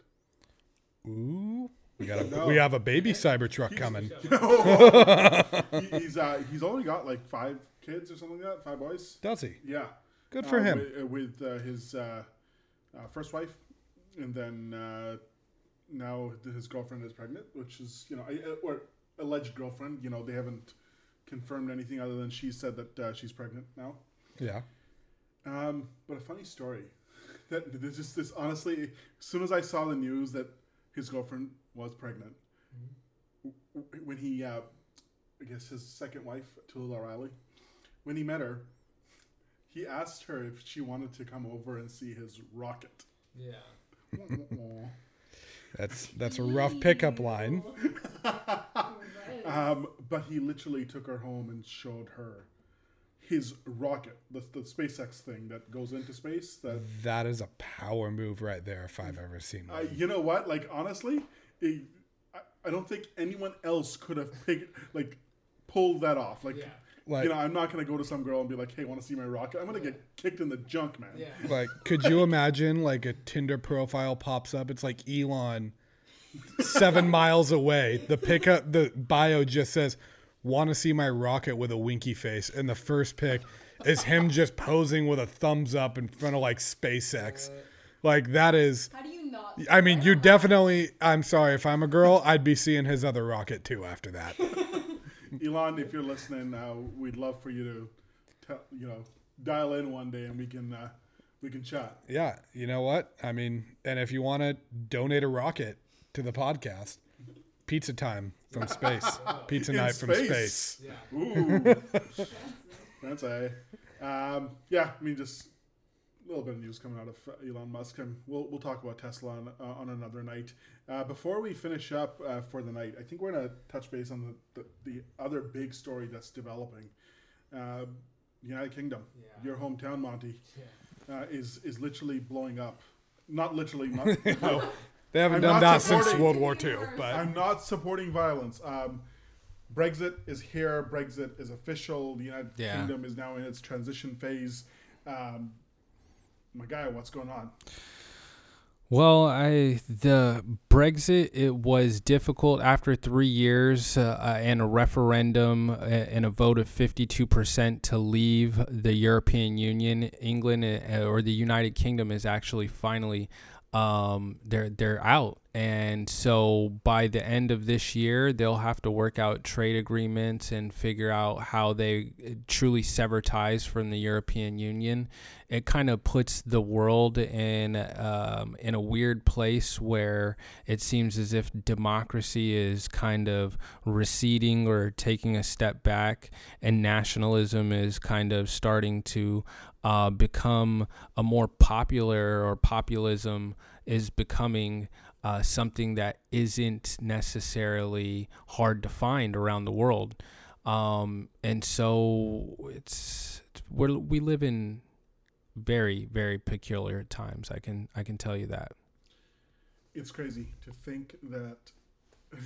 Ooh, 1.08 1.70
we 1.98 2.06
got 2.06 2.18
a 2.20 2.24
No. 2.24 2.46
we 2.46 2.56
have 2.56 2.74
a 2.74 2.78
baby 2.80 3.12
Cybertruck 3.12 3.76
coming. 3.76 4.10
He, 5.80 5.98
he's 5.98 6.16
uh, 6.16 6.42
he's 6.50 6.62
already 6.62 6.84
got 6.84 7.06
like 7.06 7.26
five 7.28 7.58
kids 7.80 8.10
or 8.10 8.16
something 8.16 8.38
like 8.40 8.46
that. 8.48 8.64
Five 8.64 8.78
boys. 8.78 9.16
Does 9.22 9.40
he? 9.40 9.54
Yeah. 9.64 9.86
Good 10.30 10.46
for 10.46 10.58
Uh, 10.60 10.64
him. 10.64 10.78
With, 10.78 11.02
uh, 11.02 11.06
with 11.06 11.42
uh, 11.42 11.58
his 11.64 11.94
uh, 11.94 12.22
uh, 12.96 13.06
first 13.12 13.32
wife, 13.32 13.52
and 14.18 14.34
then 14.34 14.74
uh, 14.74 15.16
now 15.92 16.32
his 16.54 16.66
girlfriend 16.66 17.04
is 17.04 17.12
pregnant, 17.12 17.46
which 17.54 17.80
is 17.80 18.06
you 18.08 18.16
know, 18.16 18.24
or 18.62 18.82
alleged 19.18 19.54
girlfriend. 19.54 19.98
You 20.02 20.10
know, 20.10 20.22
they 20.22 20.32
haven't 20.34 20.74
confirmed 21.26 21.70
anything 21.70 22.00
other 22.00 22.16
than 22.16 22.30
she 22.30 22.52
said 22.52 22.76
that 22.76 22.98
uh, 22.98 23.12
she's 23.12 23.32
pregnant 23.32 23.66
now. 23.76 23.94
Yeah. 24.40 24.60
Um, 25.46 25.88
but 26.08 26.16
a 26.16 26.20
funny 26.20 26.44
story 26.44 26.84
that 27.50 27.80
this 27.80 27.98
is 27.98 28.14
this 28.14 28.32
honestly, 28.32 28.84
as 29.20 29.26
soon 29.26 29.42
as 29.42 29.52
I 29.52 29.60
saw 29.60 29.84
the 29.84 29.94
news 29.94 30.32
that 30.32 30.48
his 30.94 31.08
girlfriend 31.10 31.50
was 31.74 31.94
pregnant, 31.94 32.32
w- 33.42 33.54
w- 33.74 34.04
when 34.06 34.16
he, 34.16 34.44
uh, 34.44 34.60
I 35.40 35.44
guess 35.44 35.68
his 35.68 35.84
second 35.84 36.24
wife, 36.24 36.44
Talulah 36.72 37.02
Riley, 37.02 37.30
when 38.04 38.16
he 38.16 38.22
met 38.22 38.40
her, 38.40 38.62
he 39.68 39.86
asked 39.86 40.24
her 40.24 40.44
if 40.44 40.64
she 40.64 40.80
wanted 40.80 41.12
to 41.14 41.24
come 41.24 41.46
over 41.46 41.78
and 41.78 41.90
see 41.90 42.14
his 42.14 42.40
rocket. 42.52 43.04
Yeah. 43.36 43.52
That's 45.76 46.06
that's 46.16 46.38
a 46.38 46.42
rough 46.44 46.78
pickup 46.80 47.18
line. 47.18 47.64
Um, 49.44 49.88
but 50.08 50.24
he 50.24 50.38
literally 50.38 50.86
took 50.86 51.06
her 51.06 51.18
home 51.18 51.50
and 51.50 51.66
showed 51.66 52.08
her 52.16 52.46
his 53.20 53.54
rocket, 53.66 54.16
the, 54.30 54.42
the 54.52 54.60
SpaceX 54.60 55.20
thing 55.20 55.48
that 55.48 55.70
goes 55.70 55.92
into 55.92 56.14
space. 56.14 56.56
That 56.56 56.80
That 57.02 57.26
is 57.26 57.42
a 57.42 57.48
power 57.58 58.10
move 58.10 58.40
right 58.40 58.64
there 58.64 58.84
if 58.84 58.98
I've 58.98 59.18
ever 59.18 59.40
seen 59.40 59.68
Uh, 59.70 59.80
you 59.92 60.06
know 60.06 60.20
what? 60.20 60.48
Like 60.48 60.66
honestly, 60.72 61.20
it, 61.64 61.82
I, 62.34 62.38
I 62.66 62.70
don't 62.70 62.88
think 62.88 63.06
anyone 63.18 63.52
else 63.64 63.96
could 63.96 64.16
have 64.16 64.30
picked 64.46 64.76
like 64.94 65.16
pulled 65.66 66.00
that 66.02 66.16
off. 66.16 66.44
Like, 66.44 66.56
Like, 67.06 67.24
you 67.24 67.30
know, 67.30 67.36
I'm 67.36 67.52
not 67.52 67.70
gonna 67.70 67.84
go 67.84 67.96
to 67.98 68.04
some 68.04 68.22
girl 68.22 68.40
and 68.40 68.48
be 68.48 68.54
like, 68.54 68.74
"Hey, 68.74 68.84
want 68.84 69.00
to 69.00 69.06
see 69.06 69.14
my 69.14 69.24
rocket?" 69.24 69.60
I'm 69.60 69.66
gonna 69.66 69.80
get 69.80 70.00
kicked 70.16 70.40
in 70.40 70.48
the 70.48 70.56
junk, 70.56 70.98
man. 70.98 71.10
like, 71.48 71.68
could 71.84 72.02
you 72.04 72.22
imagine 72.22 72.82
like 72.82 73.04
a 73.04 73.12
Tinder 73.12 73.58
profile 73.58 74.16
pops 74.16 74.54
up? 74.54 74.70
It's 74.70 74.82
like 74.82 75.06
Elon, 75.08 75.72
seven 76.60 77.08
miles 77.20 77.52
away. 77.52 78.02
The 78.08 78.16
pickup, 78.16 78.72
the 78.72 78.90
bio 78.96 79.44
just 79.44 79.72
says, 79.74 79.98
"Want 80.42 80.68
to 80.70 80.74
see 80.74 80.94
my 80.94 81.10
rocket 81.10 81.56
with 81.56 81.70
a 81.70 81.76
winky 81.76 82.14
face," 82.14 82.48
and 82.48 82.68
the 82.68 82.74
first 82.74 83.16
pic 83.18 83.42
is 83.84 84.02
him 84.02 84.30
just 84.30 84.56
posing 84.56 85.06
with 85.06 85.18
a 85.18 85.26
thumbs 85.26 85.74
up 85.74 85.98
in 85.98 86.08
front 86.08 86.34
of 86.34 86.40
like 86.40 86.58
SpaceX. 86.58 87.50
Like 88.04 88.32
that 88.32 88.54
is. 88.54 88.90
How 88.92 89.02
do 89.02 89.08
you 89.08 89.13
not? 89.34 89.60
I 89.70 89.80
mean, 89.80 90.00
you 90.02 90.14
definitely. 90.14 90.90
I'm 91.00 91.22
sorry 91.22 91.54
if 91.54 91.66
I'm 91.66 91.82
a 91.82 91.86
girl, 91.86 92.22
I'd 92.24 92.44
be 92.44 92.54
seeing 92.54 92.84
his 92.84 93.04
other 93.04 93.24
rocket 93.26 93.64
too 93.64 93.84
after 93.84 94.10
that. 94.12 94.36
Elon, 95.44 95.78
if 95.78 95.92
you're 95.92 96.02
listening, 96.02 96.54
uh, 96.54 96.74
we'd 96.96 97.16
love 97.16 97.42
for 97.42 97.50
you 97.50 97.64
to, 97.64 97.88
tell, 98.46 98.60
you 98.70 98.86
know, 98.86 99.02
dial 99.42 99.74
in 99.74 99.90
one 99.90 100.10
day 100.10 100.24
and 100.24 100.38
we 100.38 100.46
can 100.46 100.72
uh, 100.72 100.88
we 101.42 101.50
can 101.50 101.62
chat. 101.62 101.98
Yeah, 102.08 102.38
you 102.52 102.66
know 102.66 102.82
what? 102.82 103.12
I 103.22 103.32
mean, 103.32 103.64
and 103.84 103.98
if 103.98 104.12
you 104.12 104.22
want 104.22 104.42
to 104.42 104.56
donate 104.88 105.24
a 105.24 105.28
rocket 105.28 105.78
to 106.14 106.22
the 106.22 106.32
podcast, 106.32 106.98
pizza 107.66 107.92
time 107.92 108.32
from 108.52 108.66
space, 108.68 109.18
pizza 109.48 109.72
In 109.72 109.76
night 109.78 109.94
from 109.94 110.14
space. 110.14 110.54
space. 110.78 110.90
Ooh, 111.12 111.74
that's 113.02 113.22
a. 113.24 113.50
Um, 114.00 114.50
yeah, 114.70 114.90
I 115.00 115.04
mean, 115.04 115.16
just 115.16 115.46
a 115.46 115.48
little 116.26 116.42
bit 116.42 116.54
of 116.54 116.60
news 116.60 116.78
coming 116.78 116.98
out 116.98 117.08
of 117.08 117.16
uh, 117.28 117.48
Elon 117.48 117.70
Musk, 117.70 117.98
and 117.98 118.16
we'll 118.26 118.48
we'll 118.50 118.60
talk 118.60 118.82
about 118.82 118.98
Tesla 118.98 119.30
on, 119.32 119.52
uh, 119.60 119.64
on 119.64 119.90
another 119.90 120.22
night. 120.22 120.52
Uh, 120.88 121.04
before 121.04 121.40
we 121.40 121.54
finish 121.54 121.92
up 121.92 122.20
uh, 122.26 122.40
for 122.40 122.62
the 122.62 122.72
night, 122.72 122.94
I 122.98 123.02
think 123.02 123.20
we're 123.20 123.32
gonna 123.32 123.50
touch 123.68 123.90
base 123.90 124.10
on 124.10 124.34
the 124.54 124.62
the, 124.84 124.90
the 124.90 125.02
other 125.18 125.40
big 125.42 125.74
story 125.74 126.06
that's 126.06 126.30
developing. 126.30 126.88
Uh, 127.54 127.86
United 128.42 128.74
Kingdom, 128.74 129.02
your 129.42 129.56
hometown, 129.56 130.00
Monty, 130.00 130.40
uh, 131.10 131.24
is 131.30 131.60
is 131.64 131.80
literally 131.80 132.18
blowing 132.18 132.58
up. 132.58 132.80
Not 133.28 133.54
literally, 133.54 133.88
not. 133.88 134.06
no, 134.42 134.62
They 135.12 135.20
haven't 135.20 135.36
I'm 135.36 135.42
done 135.42 135.60
that 135.60 135.80
since 135.82 136.12
World 136.14 136.36
War 136.36 136.54
II, 136.62 136.76
but 136.96 137.14
I'm 137.14 137.32
not 137.32 137.62
supporting 137.62 138.10
violence. 138.10 138.60
Um, 138.64 139.00
Brexit 139.72 140.16
is 140.26 140.40
here. 140.40 140.88
Brexit 140.92 141.40
is 141.40 141.50
official. 141.50 142.16
The 142.16 142.24
United 142.24 142.50
Yeah. 142.56 142.76
Kingdom 142.76 143.04
is 143.04 143.16
now 143.16 143.36
in 143.36 143.44
its 143.44 143.60
transition 143.60 144.14
phase. 144.14 144.64
Um, 145.06 145.52
my 146.54 146.66
guy, 146.66 146.88
what's 146.88 147.10
going 147.10 147.28
on? 147.28 147.50
Well, 148.90 149.26
I 149.26 149.80
the 149.88 150.44
Brexit 150.70 151.30
it 151.32 151.54
was 151.56 152.00
difficult 152.00 152.60
after 152.60 152.94
three 152.94 153.26
years 153.26 153.96
uh, 153.96 154.18
uh, 154.20 154.38
and 154.40 154.60
a 154.60 154.66
referendum 154.66 155.70
uh, 155.70 155.74
and 155.74 156.24
a 156.24 156.30
vote 156.30 156.58
of 156.58 156.68
fifty 156.68 157.06
two 157.06 157.26
percent 157.26 157.82
to 157.84 157.98
leave 157.98 158.62
the 158.68 158.92
European 158.92 159.56
Union. 159.58 160.04
England 160.20 160.64
uh, 160.64 161.02
or 161.02 161.22
the 161.22 161.32
United 161.32 161.74
Kingdom 161.74 162.12
is 162.12 162.24
actually 162.24 162.68
finally 162.68 163.28
um, 163.74 164.36
they're 164.44 164.70
they're 164.70 165.04
out, 165.04 165.40
and 165.52 166.08
so 166.08 166.72
by 166.84 167.08
the 167.08 167.26
end 167.26 167.50
of 167.50 167.66
this 167.66 167.96
year, 167.96 168.32
they'll 168.32 168.56
have 168.56 168.80
to 168.82 168.90
work 168.90 169.18
out 169.18 169.42
trade 169.42 169.74
agreements 169.74 170.52
and 170.52 170.72
figure 170.72 171.10
out 171.10 171.42
how 171.42 171.72
they 171.72 172.12
uh, 172.24 172.30
truly 172.46 172.82
sever 172.82 173.20
ties 173.20 173.66
from 173.66 173.90
the 173.90 173.98
European 173.98 174.60
Union. 174.60 175.08
It 175.48 175.64
kind 175.66 175.90
of 175.90 176.04
puts 176.04 176.40
the 176.42 176.60
world 176.60 177.18
in 177.18 177.74
um, 177.96 178.56
in 178.60 178.76
a 178.76 178.80
weird 178.80 179.26
place 179.26 179.80
where 179.80 180.36
it 180.66 180.80
seems 180.80 181.18
as 181.18 181.32
if 181.32 181.50
democracy 181.64 182.56
is 182.56 182.86
kind 182.86 183.28
of 183.28 183.58
receding 183.84 184.68
or 184.68 184.92
taking 184.92 185.36
a 185.36 185.42
step 185.42 185.82
back, 185.82 186.30
and 186.62 186.80
nationalism 186.80 187.72
is 187.72 187.98
kind 187.98 188.32
of 188.32 188.48
starting 188.48 189.02
to 189.02 189.44
uh, 189.84 190.10
become 190.10 190.88
a 191.16 191.22
more 191.22 191.46
popular 191.46 192.42
or 192.44 192.56
populism 192.56 193.54
is 193.86 194.08
becoming 194.08 194.88
uh, 195.22 195.42
something 195.42 195.94
that 195.94 196.20
isn't 196.32 196.96
necessarily 197.00 198.28
hard 198.48 198.82
to 198.82 198.88
find 198.88 199.36
around 199.36 199.66
the 199.66 199.72
world. 199.72 200.16
Um, 200.64 201.28
and 201.42 201.62
so 201.62 202.56
it's 202.70 203.42
we're, 203.70 203.98
we 203.98 204.20
live 204.20 204.42
in 204.42 204.80
very 205.54 206.08
very 206.10 206.38
peculiar 206.38 207.04
times. 207.04 207.50
I 207.50 207.58
can 207.58 207.88
I 207.94 208.02
can 208.02 208.16
tell 208.16 208.36
you 208.36 208.46
that. 208.46 208.72
It's 209.94 210.10
crazy 210.10 210.54
to 210.64 210.72
think 210.72 211.16
that, 211.30 211.58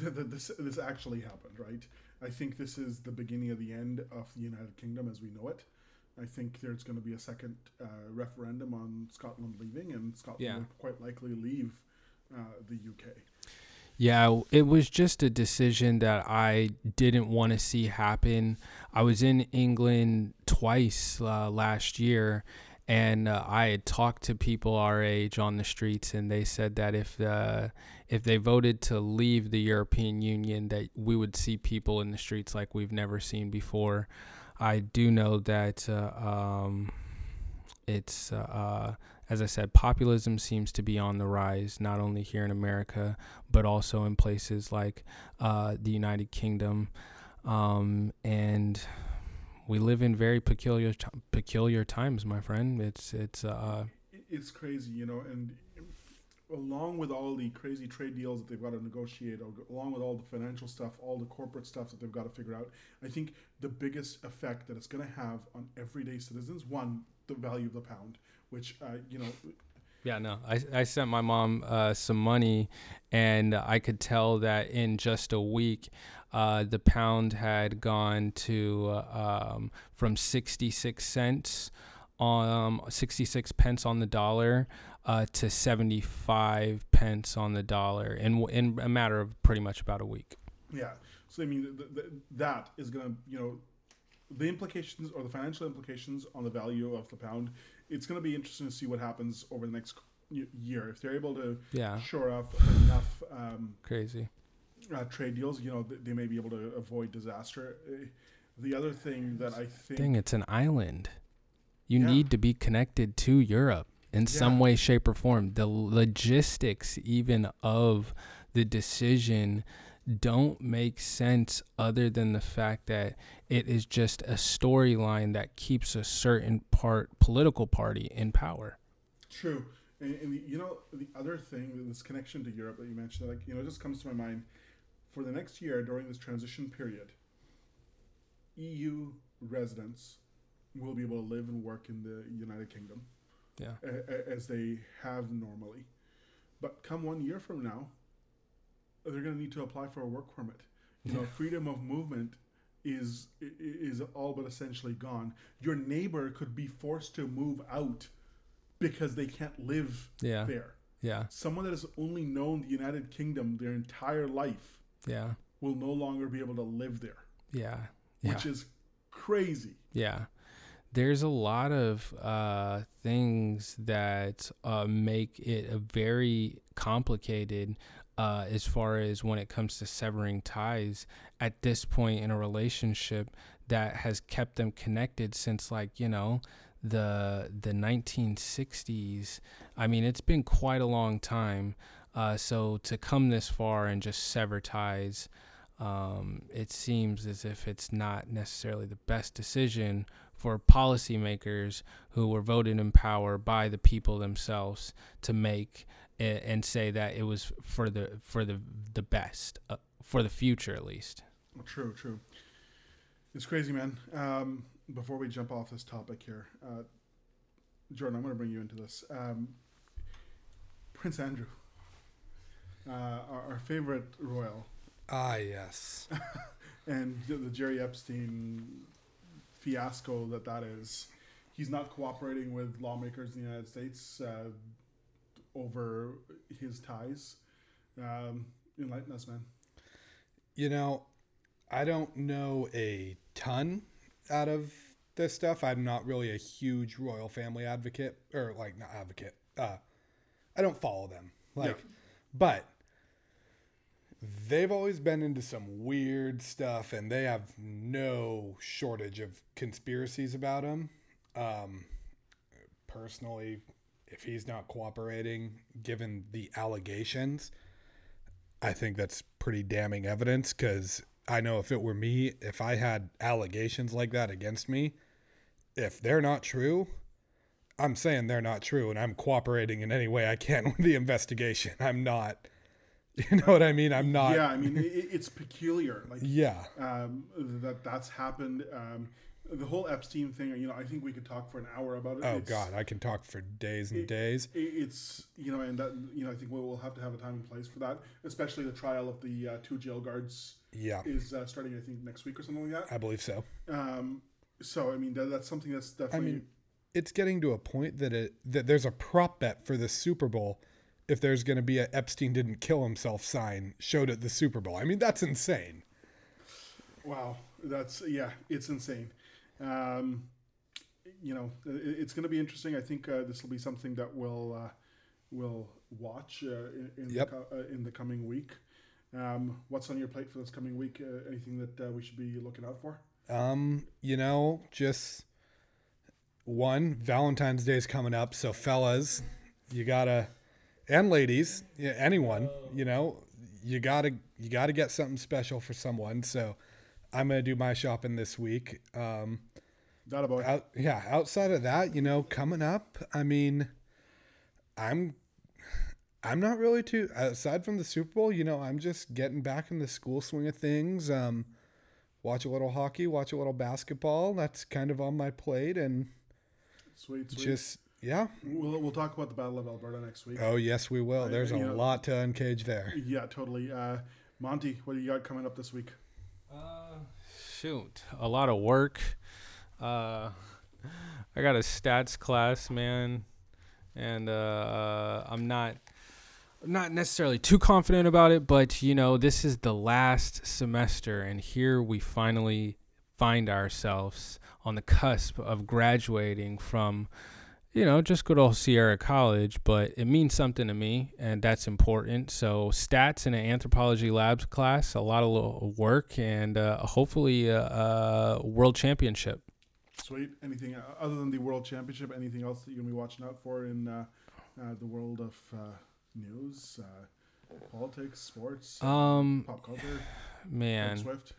that 0.02 0.30
this 0.30 0.50
this 0.58 0.78
actually 0.78 1.20
happened, 1.20 1.58
right? 1.58 1.86
I 2.20 2.30
think 2.30 2.58
this 2.58 2.78
is 2.78 2.98
the 3.00 3.12
beginning 3.12 3.52
of 3.52 3.60
the 3.60 3.72
end 3.72 4.00
of 4.10 4.26
the 4.34 4.42
United 4.42 4.76
Kingdom 4.76 5.08
as 5.08 5.20
we 5.20 5.30
know 5.30 5.48
it. 5.48 5.64
I 6.20 6.24
think 6.26 6.60
there's 6.60 6.82
going 6.84 6.96
to 6.98 7.04
be 7.04 7.14
a 7.14 7.18
second 7.18 7.56
uh, 7.80 7.86
referendum 8.10 8.74
on 8.74 9.08
Scotland 9.12 9.54
leaving, 9.60 9.92
and 9.92 10.16
Scotland 10.16 10.40
Yeah. 10.44 10.56
will 10.56 10.66
quite 10.78 11.00
likely 11.00 11.34
leave 11.34 11.72
uh, 12.34 12.38
the 12.68 12.74
UK. 12.74 13.16
Yeah, 13.96 14.40
it 14.52 14.66
was 14.66 14.88
just 14.88 15.22
a 15.24 15.30
decision 15.30 15.98
that 16.00 16.24
I 16.28 16.70
didn't 16.96 17.28
want 17.28 17.52
to 17.52 17.58
see 17.58 17.86
happen. 17.86 18.56
I 18.92 19.02
was 19.02 19.22
in 19.22 19.40
England 19.52 20.34
twice 20.46 21.20
uh, 21.20 21.50
last 21.50 21.98
year, 21.98 22.44
and 22.86 23.26
uh, 23.28 23.44
I 23.46 23.66
had 23.66 23.84
talked 23.84 24.22
to 24.24 24.34
people 24.36 24.74
our 24.76 25.02
age 25.02 25.38
on 25.40 25.56
the 25.56 25.64
streets, 25.64 26.14
and 26.14 26.30
they 26.30 26.44
said 26.44 26.76
that 26.76 26.94
if 26.94 27.20
uh, 27.20 27.68
if 28.08 28.22
they 28.22 28.36
voted 28.36 28.80
to 28.82 29.00
leave 29.00 29.50
the 29.50 29.60
European 29.60 30.22
Union, 30.22 30.68
that 30.68 30.90
we 30.94 31.16
would 31.16 31.34
see 31.34 31.56
people 31.56 32.00
in 32.00 32.10
the 32.12 32.18
streets 32.18 32.54
like 32.54 32.74
we've 32.74 32.92
never 32.92 33.18
seen 33.20 33.50
before. 33.50 34.06
I 34.60 34.80
do 34.80 35.10
know 35.10 35.38
that 35.40 35.88
uh, 35.88 36.10
um, 36.18 36.90
it's 37.86 38.32
uh, 38.32 38.36
uh, 38.36 38.94
as 39.30 39.42
I 39.42 39.46
said, 39.46 39.72
populism 39.72 40.38
seems 40.38 40.72
to 40.72 40.82
be 40.82 40.98
on 40.98 41.18
the 41.18 41.26
rise, 41.26 41.80
not 41.80 42.00
only 42.00 42.22
here 42.22 42.44
in 42.44 42.50
America, 42.50 43.16
but 43.50 43.64
also 43.64 44.04
in 44.04 44.16
places 44.16 44.72
like 44.72 45.04
uh, 45.38 45.76
the 45.80 45.90
United 45.90 46.30
Kingdom. 46.30 46.88
Um, 47.44 48.12
and 48.24 48.80
we 49.66 49.78
live 49.78 50.02
in 50.02 50.16
very 50.16 50.40
peculiar 50.40 50.94
t- 50.94 51.06
peculiar 51.30 51.84
times, 51.84 52.24
my 52.24 52.40
friend. 52.40 52.80
It's 52.80 53.12
it's 53.12 53.44
uh, 53.44 53.84
It's 54.30 54.50
crazy, 54.50 54.90
you 54.90 55.06
know, 55.06 55.20
and 55.20 55.56
along 56.52 56.98
with 56.98 57.10
all 57.10 57.36
the 57.36 57.50
crazy 57.50 57.86
trade 57.86 58.16
deals 58.16 58.40
that 58.40 58.48
they've 58.48 58.62
got 58.62 58.70
to 58.70 58.82
negotiate, 58.82 59.40
along 59.70 59.92
with 59.92 60.02
all 60.02 60.16
the 60.16 60.24
financial 60.24 60.66
stuff, 60.66 60.92
all 61.00 61.18
the 61.18 61.26
corporate 61.26 61.66
stuff 61.66 61.90
that 61.90 62.00
they've 62.00 62.12
got 62.12 62.24
to 62.24 62.30
figure 62.30 62.54
out, 62.54 62.70
I 63.04 63.08
think 63.08 63.34
the 63.60 63.68
biggest 63.68 64.24
effect 64.24 64.66
that 64.68 64.76
it's 64.76 64.86
going 64.86 65.06
to 65.06 65.12
have 65.20 65.40
on 65.54 65.68
everyday 65.76 66.18
citizens, 66.18 66.64
one, 66.64 67.02
the 67.26 67.34
value 67.34 67.66
of 67.66 67.74
the 67.74 67.80
pound, 67.80 68.18
which, 68.50 68.76
uh, 68.82 68.96
you 69.10 69.18
know, 69.18 69.26
Yeah, 70.04 70.18
no. 70.18 70.38
I, 70.46 70.60
I 70.72 70.84
sent 70.84 71.08
my 71.08 71.20
mom 71.20 71.64
uh, 71.66 71.92
some 71.92 72.16
money, 72.16 72.70
and 73.12 73.54
I 73.54 73.78
could 73.78 74.00
tell 74.00 74.38
that 74.38 74.70
in 74.70 74.96
just 74.96 75.32
a 75.32 75.40
week, 75.40 75.90
uh, 76.32 76.64
the 76.64 76.78
pound 76.78 77.34
had 77.34 77.80
gone 77.80 78.32
to 78.32 78.90
uh, 78.90 79.52
um, 79.54 79.70
from 79.94 80.16
66 80.16 81.04
cents 81.04 81.70
um 82.20 82.82
66 82.88 83.52
pence 83.52 83.86
on 83.86 84.00
the 84.00 84.06
dollar 84.06 84.66
uh, 85.08 85.24
to 85.32 85.48
75 85.50 86.84
pence 86.92 87.36
on 87.36 87.54
the 87.54 87.62
dollar 87.62 88.12
in 88.14 88.42
in 88.50 88.78
a 88.80 88.88
matter 88.88 89.20
of 89.20 89.40
pretty 89.42 89.60
much 89.60 89.80
about 89.80 90.00
a 90.00 90.06
week. 90.06 90.36
Yeah. 90.72 90.90
So 91.28 91.42
I 91.42 91.46
mean, 91.46 91.62
th- 91.76 91.94
th- 91.94 92.06
that 92.36 92.70
is 92.76 92.90
going 92.90 93.06
to, 93.06 93.14
you 93.28 93.38
know, 93.38 93.58
the 94.30 94.46
implications 94.48 95.10
or 95.12 95.22
the 95.22 95.28
financial 95.28 95.66
implications 95.66 96.26
on 96.34 96.44
the 96.44 96.50
value 96.50 96.94
of 96.94 97.08
the 97.08 97.16
pound. 97.16 97.50
It's 97.90 98.06
going 98.06 98.18
to 98.18 98.22
be 98.22 98.34
interesting 98.34 98.66
to 98.66 98.72
see 98.72 98.86
what 98.86 99.00
happens 99.00 99.46
over 99.50 99.64
the 99.66 99.72
next 99.72 99.94
year 100.30 100.90
if 100.90 101.00
they're 101.00 101.14
able 101.14 101.34
to 101.36 101.58
Yeah, 101.72 101.98
shore 102.00 102.30
up 102.30 102.52
enough 102.84 103.22
um, 103.30 103.74
crazy. 103.82 104.28
uh, 104.94 105.04
trade 105.04 105.34
deals. 105.36 105.60
You 105.62 105.70
know, 105.70 105.82
th- 105.82 106.00
they 106.04 106.12
may 106.12 106.26
be 106.26 106.36
able 106.36 106.50
to 106.50 106.72
avoid 106.76 107.12
disaster. 107.12 107.76
Uh, 107.90 108.04
the 108.58 108.74
other 108.74 108.92
thing 108.92 109.38
that 109.38 109.54
I 109.54 109.64
think, 109.64 109.98
Thing, 109.98 110.14
it's 110.16 110.34
an 110.34 110.44
island. 110.48 111.08
You 111.86 112.00
Yeah. 112.00 112.06
need 112.06 112.30
to 112.30 112.36
be 112.38 112.52
connected 112.52 113.16
to 113.18 113.38
Europe 113.40 113.86
in 114.12 114.26
some 114.26 114.58
way, 114.58 114.76
shape, 114.76 115.06
or 115.06 115.14
form. 115.14 115.54
The 115.54 115.66
logistics, 115.66 116.98
even 117.04 117.48
of 117.62 118.14
the 118.54 118.64
decision, 118.64 119.64
don't 120.20 120.60
make 120.60 120.98
sense 120.98 121.62
other 121.78 122.08
than 122.08 122.32
the 122.32 122.40
fact 122.40 122.86
that 122.86 123.16
it 123.48 123.68
is 123.68 123.84
just 123.84 124.22
a 124.22 124.34
storyline 124.34 125.34
that 125.34 125.54
keeps 125.56 125.94
a 125.94 126.04
certain 126.04 126.60
part 126.70 127.10
political 127.18 127.66
party 127.66 128.10
in 128.14 128.32
power. 128.32 128.78
True. 129.30 129.64
And, 130.00 130.14
and 130.14 130.32
the, 130.32 130.42
you 130.46 130.56
know, 130.56 130.78
the 130.92 131.08
other 131.18 131.36
thing, 131.36 131.84
this 131.88 132.02
connection 132.02 132.42
to 132.44 132.50
Europe 132.50 132.78
that 132.78 132.88
you 132.88 132.94
mentioned, 132.94 133.28
like, 133.28 133.46
you 133.46 133.54
know, 133.54 133.60
it 133.60 133.64
just 133.64 133.80
comes 133.80 134.00
to 134.02 134.08
my 134.08 134.14
mind 134.14 134.42
for 135.12 135.22
the 135.22 135.32
next 135.32 135.60
year 135.60 135.82
during 135.82 136.08
this 136.08 136.18
transition 136.18 136.70
period, 136.70 137.12
EU 138.56 139.12
residents 139.40 140.18
will 140.74 140.94
be 140.94 141.02
able 141.02 141.20
to 141.20 141.28
live 141.28 141.48
and 141.48 141.62
work 141.62 141.88
in 141.88 142.02
the 142.02 142.24
United 142.34 142.72
Kingdom 142.72 143.02
Yeah. 143.58 143.72
a, 143.82 144.30
as 144.30 144.46
they 144.46 144.78
have 145.02 145.30
normally. 145.30 145.84
But 146.60 146.82
come 146.82 147.02
one 147.02 147.22
year 147.22 147.38
from 147.40 147.62
now, 147.62 147.88
they're 149.04 149.22
going 149.22 149.34
to 149.36 149.40
need 149.40 149.52
to 149.52 149.62
apply 149.62 149.88
for 149.88 150.02
a 150.02 150.06
work 150.06 150.34
permit. 150.34 150.60
You 151.04 151.12
know, 151.14 151.24
freedom 151.36 151.66
of 151.68 151.82
movement 151.82 152.32
is 152.84 153.28
is 153.40 154.02
all 154.14 154.32
but 154.32 154.46
essentially 154.46 154.92
gone. 154.94 155.32
Your 155.60 155.74
neighbor 155.76 156.30
could 156.30 156.54
be 156.54 156.66
forced 156.66 157.14
to 157.16 157.26
move 157.26 157.60
out 157.70 158.06
because 158.78 159.14
they 159.14 159.26
can't 159.26 159.58
live 159.66 160.10
Yeah. 160.20 160.44
there. 160.44 160.74
Yeah. 161.00 161.26
Someone 161.28 161.64
that 161.64 161.70
has 161.70 161.86
only 161.96 162.24
known 162.24 162.60
the 162.62 162.68
United 162.68 163.10
Kingdom 163.10 163.56
their 163.60 163.72
entire 163.72 164.26
life 164.26 164.78
Yeah. 165.06 165.34
will 165.60 165.74
no 165.76 165.90
longer 165.92 166.26
be 166.28 166.40
able 166.40 166.56
to 166.56 166.62
live 166.62 167.00
there, 167.00 167.24
Yeah. 167.52 167.86
Yeah. 168.22 168.34
which 168.34 168.46
is 168.46 168.66
crazy. 169.10 169.76
Yeah. 169.92 170.26
There's 170.92 171.22
a 171.22 171.28
lot 171.28 171.70
of 171.70 172.14
uh, 172.20 172.80
things 173.02 173.76
that 173.78 174.50
uh, 174.64 174.86
make 174.88 175.38
it 175.38 175.70
a 175.70 175.78
very 175.78 176.58
complicated 176.74 177.76
uh, 178.16 178.46
as 178.50 178.66
far 178.66 178.98
as 178.98 179.22
when 179.22 179.38
it 179.38 179.48
comes 179.48 179.78
to 179.78 179.86
severing 179.86 180.42
ties 180.42 181.06
at 181.40 181.62
this 181.62 181.84
point 181.84 182.22
in 182.22 182.30
a 182.30 182.38
relationship 182.38 183.30
that 183.68 183.96
has 183.96 184.20
kept 184.20 184.56
them 184.56 184.72
connected 184.72 185.34
since 185.34 185.70
like 185.70 186.00
you 186.00 186.08
know 186.08 186.40
the 186.82 187.50
the 187.60 187.72
1960s 187.72 189.40
i 189.76 189.86
mean 189.86 190.04
it's 190.04 190.20
been 190.20 190.42
quite 190.42 190.80
a 190.80 190.86
long 190.86 191.18
time 191.18 191.74
uh, 192.14 192.36
so 192.36 192.78
to 192.78 192.96
come 192.96 193.28
this 193.28 193.48
far 193.48 193.86
and 193.86 194.02
just 194.02 194.24
sever 194.28 194.60
ties 194.60 195.28
um, 195.78 196.42
it 196.52 196.72
seems 196.72 197.26
as 197.26 197.44
if 197.44 197.68
it's 197.68 197.92
not 197.92 198.28
necessarily 198.28 198.86
the 198.86 198.98
best 199.06 199.34
decision 199.34 200.06
for 200.38 200.58
policymakers 200.58 201.82
who 202.10 202.28
were 202.28 202.40
voted 202.40 202.78
in 202.80 202.92
power 202.92 203.36
by 203.36 203.68
the 203.68 203.76
people 203.78 204.18
themselves 204.18 204.94
to 205.22 205.32
make 205.32 205.86
a- 206.20 206.42
and 206.48 206.64
say 206.64 206.90
that 206.92 207.14
it 207.16 207.24
was 207.24 207.52
for 207.62 207.90
the 207.90 208.18
for 208.22 208.44
the 208.44 208.60
the 208.94 209.02
best 209.02 209.58
uh, 209.68 209.76
for 210.02 210.22
the 210.22 210.28
future 210.28 210.74
at 210.74 210.84
least. 210.86 211.22
True, 211.66 211.92
true. 211.92 212.20
It's 213.34 213.44
crazy, 213.46 213.72
man. 213.72 213.96
Um, 214.14 214.64
before 214.94 215.16
we 215.18 215.28
jump 215.28 215.50
off 215.52 215.70
this 215.70 215.84
topic 215.84 216.22
here, 216.24 216.46
uh, 216.64 216.82
Jordan, 217.94 218.16
I'm 218.16 218.22
going 218.22 218.34
to 218.34 218.38
bring 218.38 218.50
you 218.50 218.60
into 218.60 218.74
this. 218.76 219.04
Um, 219.10 219.48
Prince 220.94 221.18
Andrew, 221.20 221.46
uh, 222.88 222.92
our, 223.30 223.42
our 223.50 223.60
favorite 223.64 224.04
royal, 224.18 224.66
Ah, 225.10 225.36
yes. 225.36 226.08
and 226.86 227.20
the, 227.28 227.36
the 227.36 227.50
Jerry 227.50 227.80
Epstein 227.80 228.86
fiasco 229.70 230.26
that 230.26 230.44
that 230.44 230.62
is. 230.62 231.08
He's 231.52 231.70
not 231.70 231.90
cooperating 231.90 232.54
with 232.54 232.80
lawmakers 232.80 233.34
in 233.34 233.42
the 233.42 233.48
United 233.48 233.68
States 233.68 234.20
uh, 234.20 234.50
over 235.54 236.12
his 236.60 236.80
ties. 236.80 237.36
Um, 238.00 238.46
enlighten 238.78 239.12
us, 239.12 239.26
man. 239.26 239.40
You 240.54 240.68
know, 240.68 241.02
I 241.70 241.84
don't 241.84 242.14
know 242.16 242.68
a 242.74 243.16
ton 243.34 243.82
out 244.30 244.48
of 244.48 244.72
this 245.16 245.34
stuff. 245.34 245.64
I'm 245.64 245.82
not 245.82 246.06
really 246.06 246.30
a 246.30 246.36
huge 246.36 246.96
royal 246.98 247.28
family 247.28 247.66
advocate, 247.66 248.16
or 248.32 248.54
like 248.56 248.78
not 248.78 248.90
advocate. 248.94 249.34
Uh, 249.56 249.76
I 250.56 250.62
don't 250.62 250.80
follow 250.80 251.08
them. 251.08 251.32
Like, 251.56 251.76
Yeah. 251.78 251.84
but 252.34 252.64
they've 254.48 254.72
always 254.72 255.00
been 255.00 255.22
into 255.22 255.42
some 255.42 255.84
weird 255.84 256.42
stuff, 256.42 256.92
and 256.92 257.10
they 257.10 257.24
have 257.24 257.52
no 257.58 258.56
shortage 258.60 259.20
of 259.20 259.40
conspiracies 259.54 260.34
about 260.34 260.64
him. 260.64 260.90
Um, 261.36 261.84
personally, 262.86 263.60
if 264.08 264.24
he's 264.24 264.46
not 264.46 264.66
cooperating, 264.68 265.60
given 265.82 266.24
the 266.32 266.50
allegations, 266.56 267.52
I 268.60 268.72
think 268.72 268.96
that's 268.96 269.22
pretty 269.38 269.62
damning 269.62 270.06
evidence 270.06 270.52
because 270.52 271.02
I 271.28 271.40
know 271.40 271.58
if 271.58 271.70
it 271.70 271.80
were 271.80 271.94
me, 271.94 272.32
if 272.40 272.60
I 272.60 272.74
had 272.74 273.10
allegations 273.20 273.92
like 273.92 274.10
that 274.12 274.30
against 274.30 274.68
me, 274.68 274.94
if 275.76 276.00
they're 276.00 276.22
not 276.22 276.42
true, 276.42 276.88
I'm 277.78 277.94
saying 277.94 278.26
they're 278.26 278.40
not 278.40 278.62
true 278.62 278.90
and 278.90 278.98
I'm 278.98 279.14
cooperating 279.14 279.82
in 279.82 279.92
any 279.92 280.08
way 280.08 280.28
I 280.28 280.36
can 280.36 280.64
with 280.76 280.78
the 280.78 280.96
investigation. 280.96 281.72
I'm 281.78 282.02
not, 282.02 282.48
you 283.30 283.36
know 283.38 283.52
what 283.52 283.62
I 283.62 283.72
mean? 283.72 283.92
I'm 283.92 284.12
not, 284.12 284.34
yeah, 284.34 284.48
I 284.48 284.56
mean, 284.56 284.76
it, 284.76 284.82
it's 285.10 285.28
peculiar. 285.28 286.04
Like, 286.10 286.20
yeah. 286.22 286.64
um, 286.78 287.24
that 287.36 287.82
that's 287.84 288.08
happened. 288.08 288.64
Um, 288.72 289.08
the 289.50 289.64
whole 289.64 289.88
Epstein 289.88 290.30
thing, 290.30 290.50
you 290.58 290.66
know, 290.68 290.74
I 290.74 290.84
think 290.84 291.02
we 291.02 291.10
could 291.12 291.24
talk 291.24 291.50
for 291.50 291.58
an 291.58 291.66
hour 291.76 291.96
about 291.96 292.18
it. 292.18 292.22
Oh, 292.24 292.36
It's- 292.36 292.48
God, 292.48 292.74
I 292.74 292.84
can 292.84 292.98
talk 292.98 293.24
for 293.24 293.40
days 293.40 293.90
and 293.92 294.00
it- 294.00 294.06
days. 294.06 294.48
i- 294.54 294.58
It's 294.58 295.26
you 295.36 295.50
know, 295.50 295.62
and 295.62 295.78
that 295.78 295.92
you 296.14 296.24
know, 296.24 296.30
I 296.30 296.34
think 296.34 296.50
we'll, 296.50 296.62
we'll 296.64 296.76
have 296.76 296.94
to 296.94 297.00
have 297.00 297.14
a 297.14 297.16
time 297.16 297.34
and 297.34 297.48
place 297.48 297.66
for 297.66 297.78
that. 297.78 297.98
Especially 298.24 298.64
the 298.64 298.72
trial 298.72 299.08
of 299.08 299.20
the 299.22 299.48
uh, 299.48 299.56
two 299.62 299.78
jail 299.78 300.00
guards 300.00 300.56
Yeah, 300.72 301.02
is 301.06 301.32
uh, 301.32 301.46
starting, 301.46 301.74
I 301.76 301.80
think, 301.80 302.02
next 302.04 302.24
week 302.26 302.38
or 302.38 302.42
something 302.42 302.70
like 302.70 302.86
that. 302.86 302.94
I 302.94 302.98
believe 302.98 303.22
so. 303.22 303.42
Um, 303.68 304.20
so 304.60 304.92
I 304.92 304.96
mean, 304.96 305.14
that, 305.14 305.30
that's 305.30 305.48
something 305.48 305.72
that's 305.72 305.92
definitely. 305.92 306.28
I 306.28 306.32
mean, 306.32 306.42
it's 306.94 307.10
getting 307.12 307.40
to 307.40 307.52
a 307.52 307.58
point 307.58 307.98
that 308.00 308.12
it 308.12 308.34
that 308.44 308.66
there's 308.66 308.84
a 308.84 308.90
prop 308.92 309.40
bet 309.40 309.64
for 309.64 309.78
the 309.78 309.88
Super 309.88 310.28
Bowl 310.28 310.60
if 311.08 311.20
there's 311.20 311.42
going 311.42 311.56
to 311.56 311.62
be 311.62 311.78
a 311.78 311.88
Epstein 311.92 312.32
didn't 312.32 312.60
kill 312.60 312.82
himself 312.82 313.22
sign 313.24 313.74
showed 313.78 314.10
at 314.10 314.20
the 314.20 314.28
Super 314.28 314.60
Bowl. 314.60 314.76
I 314.76 314.84
mean, 314.84 314.98
that's 314.98 315.22
insane. 315.22 315.82
Wow, 317.04 317.36
that's 317.64 318.02
yeah, 318.06 318.30
it's 318.48 318.68
insane. 318.68 319.10
Um, 319.60 320.24
you 321.22 321.34
know, 321.34 321.50
it's 321.66 322.12
going 322.12 322.24
to 322.24 322.28
be 322.28 322.38
interesting. 322.38 322.76
I 322.76 322.80
think 322.80 323.08
uh, 323.08 323.22
this 323.26 323.42
will 323.42 323.50
be 323.50 323.58
something 323.58 323.94
that 323.94 324.14
we'll 324.14 324.54
uh, 324.54 324.68
we'll 325.30 325.68
watch 325.98 326.44
uh, 326.46 326.68
in, 326.72 326.90
in, 326.98 327.10
Yep. 327.10 327.30
the, 327.30 327.36
uh, 327.56 327.60
in 327.70 327.82
the 327.84 327.90
coming 327.90 328.26
week. 328.26 328.52
Um, 329.16 329.62
what's 329.68 329.88
on 329.88 329.98
your 329.98 330.08
plate 330.08 330.30
for 330.30 330.38
this 330.38 330.50
coming 330.50 330.76
week? 330.76 331.00
Uh, 331.00 331.28
anything 331.28 331.58
that 331.58 331.80
uh, 331.88 331.90
we 331.90 332.02
should 332.02 332.18
be 332.18 332.38
looking 332.38 332.64
out 332.64 332.80
for? 332.82 333.00
Um, 333.30 333.86
you 334.02 334.16
know, 334.18 334.60
just 334.70 335.24
one 336.44 336.94
Valentine's 337.02 337.64
Day 337.64 337.76
is 337.76 337.86
coming 337.86 338.12
up, 338.14 338.34
so 338.34 338.52
fellas, 338.52 339.22
you 339.72 339.84
gotta, 339.84 340.28
and 340.88 341.10
ladies, 341.10 341.62
anyone, 341.78 342.48
you 342.74 342.84
know, 342.84 343.16
you 343.64 343.80
gotta 343.80 344.12
you 344.38 344.48
gotta 344.48 344.72
get 344.72 344.90
something 344.90 345.16
special 345.16 345.60
for 345.60 345.74
someone. 345.74 346.22
So, 346.22 346.56
I'm 347.12 347.28
gonna 347.28 347.42
do 347.42 347.56
my 347.56 347.74
shopping 347.74 348.16
this 348.16 348.38
week. 348.38 348.80
Um, 348.94 349.40
That 350.08 350.24
about 350.24 350.44
out, 350.44 350.66
yeah. 350.76 351.02
Outside 351.08 351.50
of 351.50 351.62
that, 351.62 351.94
you 351.94 352.02
know, 352.02 352.22
coming 352.22 352.62
up, 352.62 352.98
I 353.12 353.22
mean, 353.22 353.68
I'm. 354.76 355.14
I'm 356.24 356.40
not 356.40 356.58
really 356.58 356.82
too 356.82 357.08
aside 357.14 357.64
from 357.64 357.78
the 357.78 357.84
Super 357.84 358.10
Bowl, 358.12 358.32
you 358.32 358.42
know, 358.42 358.60
I'm 358.60 358.80
just 358.80 359.14
getting 359.14 359.40
back 359.40 359.70
in 359.70 359.78
the 359.78 359.86
school 359.86 360.20
swing 360.20 360.48
of 360.48 360.56
things. 360.56 361.10
Um, 361.10 361.44
watch 362.24 362.44
a 362.44 362.48
little 362.48 362.70
hockey, 362.70 363.06
watch 363.06 363.32
a 363.32 363.36
little 363.36 363.52
basketball. 363.52 364.34
That's 364.34 364.64
kind 364.64 364.90
of 364.90 365.00
on 365.00 365.16
my 365.16 365.30
plate, 365.30 365.78
and 365.78 366.08
sweet, 366.96 367.30
sweet. 367.30 367.44
just 367.44 367.78
yeah. 368.00 368.26
we'll 368.44 368.80
we'll 368.80 368.90
talk 368.90 369.16
about 369.16 369.28
the 369.28 369.34
Battle 369.34 369.58
of 369.58 369.66
Alberta 369.66 370.00
next 370.00 370.26
week. 370.26 370.38
Oh 370.40 370.56
yes, 370.56 370.90
we 370.90 371.00
will. 371.00 371.24
Uh, 371.24 371.28
There's 371.28 371.50
a 371.50 371.56
know- 371.56 371.74
lot 371.74 372.04
to 372.04 372.10
uncage 372.12 372.64
there. 372.64 372.92
Yeah, 373.06 373.26
totally. 373.26 373.72
Uh, 373.72 373.98
Monty, 374.40 374.78
what 374.84 374.94
do 374.94 375.00
you 375.00 375.08
got 375.08 375.24
coming 375.24 375.46
up 375.46 375.56
this 375.56 375.72
week? 375.72 375.90
Uh, 376.52 376.98
shoot, 377.52 378.02
a 378.18 378.28
lot 378.28 378.48
of 378.48 378.58
work. 378.60 379.00
Uh, 379.80 380.30
I 381.36 381.42
got 381.42 381.56
a 381.56 381.60
stats 381.60 382.18
class, 382.18 382.70
man, 382.70 383.24
and 383.94 384.28
uh, 384.28 384.32
uh, 384.32 385.26
I'm 385.28 385.46
not 385.46 385.76
not 386.64 386.92
necessarily 386.92 387.38
too 387.38 387.58
confident 387.58 388.08
about 388.08 388.32
it, 388.32 388.46
but 388.46 388.82
you 388.82 388.94
know, 388.94 389.16
this 389.16 389.44
is 389.44 389.58
the 389.58 389.74
last 389.74 390.46
semester, 390.46 391.22
and 391.22 391.40
here 391.40 391.82
we 391.82 391.98
finally 391.98 392.78
find 393.16 393.48
ourselves 393.48 394.38
on 394.64 394.74
the 394.76 394.82
cusp 394.82 395.38
of 395.38 395.66
graduating 395.66 396.58
from 396.58 397.08
you 397.78 397.84
know, 397.84 398.02
just 398.02 398.24
good 398.24 398.38
old 398.38 398.56
Sierra 398.56 398.98
College, 398.98 399.58
but 399.64 399.92
it 399.96 400.06
means 400.06 400.34
something 400.34 400.66
to 400.68 400.74
me, 400.74 401.12
and 401.18 401.40
that's 401.40 401.66
important. 401.66 402.30
So, 402.30 402.70
stats 402.70 403.26
in 403.26 403.34
an 403.34 403.44
anthropology 403.44 404.10
labs 404.10 404.44
class, 404.44 404.94
a 404.94 405.00
lot 405.00 405.22
of 405.22 405.78
work, 405.78 406.18
and 406.18 406.58
uh, 406.58 406.78
hopefully 406.78 407.48
a, 407.48 407.60
a 407.62 408.40
world 408.44 408.76
championship. 408.76 409.42
Sweet. 410.02 410.30
Anything 410.42 410.74
uh, 410.74 410.82
other 411.00 411.16
than 411.16 411.30
the 411.30 411.38
World 411.38 411.64
Championship? 411.64 412.12
Anything 412.14 412.42
else 412.44 412.62
that 412.62 412.70
you're 412.70 412.78
gonna 412.80 412.90
be 412.90 412.96
watching 412.96 413.24
out 413.24 413.36
for 413.42 413.64
in 413.64 413.88
uh, 413.88 414.04
uh, 414.60 414.74
the 414.78 414.86
world 414.86 415.20
of 415.20 415.34
uh, 415.52 415.56
news, 416.14 416.80
uh, 416.82 417.54
politics, 417.72 418.20
sports, 418.20 418.82
Um, 418.82 419.44
pop 419.46 419.64
culture? 419.64 420.00
Man, 420.50 420.96
Swift. 420.98 421.32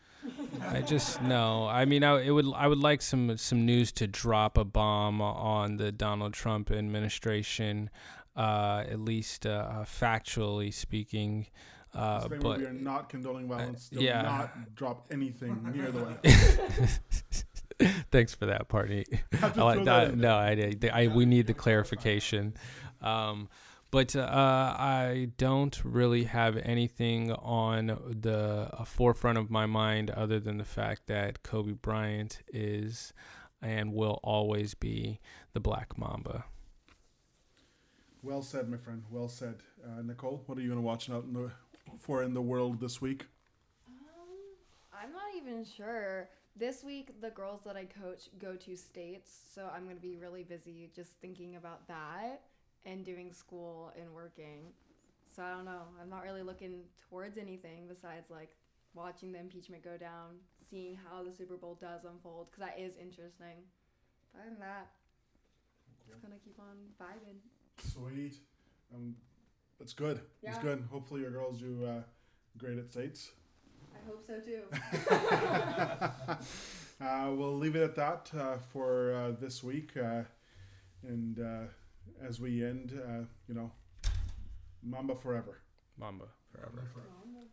I 0.62 0.80
just 0.82 1.22
no. 1.22 1.66
I 1.66 1.84
mean, 1.84 2.04
I 2.04 2.22
it 2.22 2.30
would 2.30 2.46
I 2.54 2.66
would 2.66 2.78
like 2.78 3.02
some 3.02 3.36
some 3.36 3.64
news 3.64 3.92
to 3.92 4.06
drop 4.06 4.58
a 4.58 4.64
bomb 4.64 5.20
on 5.20 5.76
the 5.76 5.92
Donald 5.92 6.34
Trump 6.34 6.70
administration, 6.70 7.90
uh, 8.36 8.84
at 8.88 9.00
least 9.00 9.46
uh, 9.46 9.84
factually 9.84 10.72
speaking. 10.72 11.46
Uh, 11.92 12.28
but 12.28 12.58
we 12.58 12.64
are 12.66 12.72
not 12.72 13.08
condoning 13.08 13.48
violence. 13.48 13.88
Do 13.88 14.00
yeah. 14.00 14.22
not 14.22 14.74
drop 14.76 15.06
anything 15.10 15.60
near 15.74 15.90
the 15.90 16.04
way. 16.04 17.90
Thanks 18.10 18.34
for 18.34 18.46
that, 18.46 18.68
party. 18.68 19.06
I 19.42 19.46
like 19.60 19.84
that. 19.84 20.10
that 20.10 20.16
No, 20.16 20.36
I, 20.36 20.74
I, 20.82 21.02
I 21.02 21.06
we 21.08 21.24
need 21.24 21.46
the 21.46 21.54
clarification. 21.54 22.54
Um, 23.00 23.48
But 23.90 24.14
uh, 24.14 24.20
I 24.78 25.30
don't 25.36 25.84
really 25.84 26.24
have 26.24 26.56
anything 26.56 27.32
on 27.32 27.86
the 28.20 28.70
uh, 28.72 28.84
forefront 28.84 29.36
of 29.36 29.50
my 29.50 29.66
mind 29.66 30.10
other 30.10 30.38
than 30.38 30.58
the 30.58 30.64
fact 30.64 31.08
that 31.08 31.42
Kobe 31.42 31.72
Bryant 31.72 32.40
is 32.52 33.12
and 33.60 33.92
will 33.92 34.20
always 34.22 34.74
be 34.74 35.18
the 35.54 35.60
Black 35.60 35.98
Mamba. 35.98 36.44
Well 38.22 38.42
said, 38.42 38.68
my 38.68 38.76
friend. 38.76 39.02
Well 39.10 39.28
said. 39.28 39.56
Uh, 39.84 40.02
Nicole, 40.02 40.42
what 40.46 40.56
are 40.56 40.60
you 40.60 40.68
going 40.68 40.80
to 40.80 40.86
watch 40.86 41.10
out 41.10 41.24
in 41.24 41.32
the, 41.32 41.50
for 41.98 42.22
in 42.22 42.32
the 42.32 42.42
world 42.42 42.80
this 42.80 43.00
week? 43.00 43.26
Um, 43.88 43.96
I'm 44.92 45.12
not 45.12 45.34
even 45.36 45.64
sure. 45.64 46.28
This 46.54 46.84
week, 46.84 47.20
the 47.20 47.30
girls 47.30 47.62
that 47.64 47.76
I 47.76 47.86
coach 47.86 48.28
go 48.38 48.54
to 48.54 48.76
states, 48.76 49.32
so 49.52 49.68
I'm 49.74 49.84
going 49.84 49.96
to 49.96 50.02
be 50.02 50.16
really 50.16 50.44
busy 50.44 50.90
just 50.94 51.12
thinking 51.20 51.56
about 51.56 51.88
that 51.88 52.42
and 52.86 53.04
doing 53.04 53.32
school 53.32 53.92
and 54.00 54.12
working. 54.14 54.72
So 55.34 55.42
I 55.42 55.50
don't 55.50 55.64
know. 55.64 55.82
I'm 56.00 56.10
not 56.10 56.22
really 56.22 56.42
looking 56.42 56.82
towards 57.08 57.38
anything 57.38 57.86
besides 57.88 58.30
like 58.30 58.50
watching 58.94 59.32
the 59.32 59.38
impeachment 59.38 59.84
go 59.84 59.96
down, 59.96 60.36
seeing 60.68 60.98
how 61.08 61.22
the 61.22 61.32
Super 61.32 61.56
Bowl 61.56 61.78
does 61.80 62.04
unfold, 62.04 62.48
because 62.50 62.66
that 62.68 62.78
is 62.78 62.94
interesting. 63.00 63.62
But 64.32 64.40
other 64.40 64.50
than 64.50 64.60
that, 64.60 64.90
just 66.08 66.22
gonna 66.22 66.34
keep 66.44 66.58
on 66.58 66.76
vibing. 67.00 67.38
Sweet. 67.78 68.34
Um, 68.94 69.14
that's 69.78 69.92
good. 69.92 70.20
It's 70.42 70.56
Yeah. 70.56 70.62
good. 70.62 70.84
Hopefully 70.90 71.20
your 71.20 71.30
girls 71.30 71.60
do 71.60 71.84
uh, 71.84 72.02
great 72.58 72.78
at 72.78 72.90
states. 72.90 73.30
I 73.94 73.98
hope 74.06 74.24
so 74.26 74.40
too. 74.40 74.62
uh, 77.00 77.30
we'll 77.34 77.56
leave 77.56 77.76
it 77.76 77.82
at 77.82 77.94
that 77.96 78.30
uh, 78.36 78.56
for 78.58 79.14
uh, 79.14 79.30
this 79.40 79.62
week. 79.62 79.96
Uh, 79.96 80.22
and 81.02 81.38
uh, 81.38 81.64
as 82.26 82.40
we 82.40 82.64
end, 82.64 82.92
uh, 82.96 83.24
you 83.48 83.54
know, 83.54 83.70
Mamba 84.82 85.14
forever. 85.14 85.58
Mamba 85.98 86.26
forever. 86.52 86.90
Mama. 86.94 87.46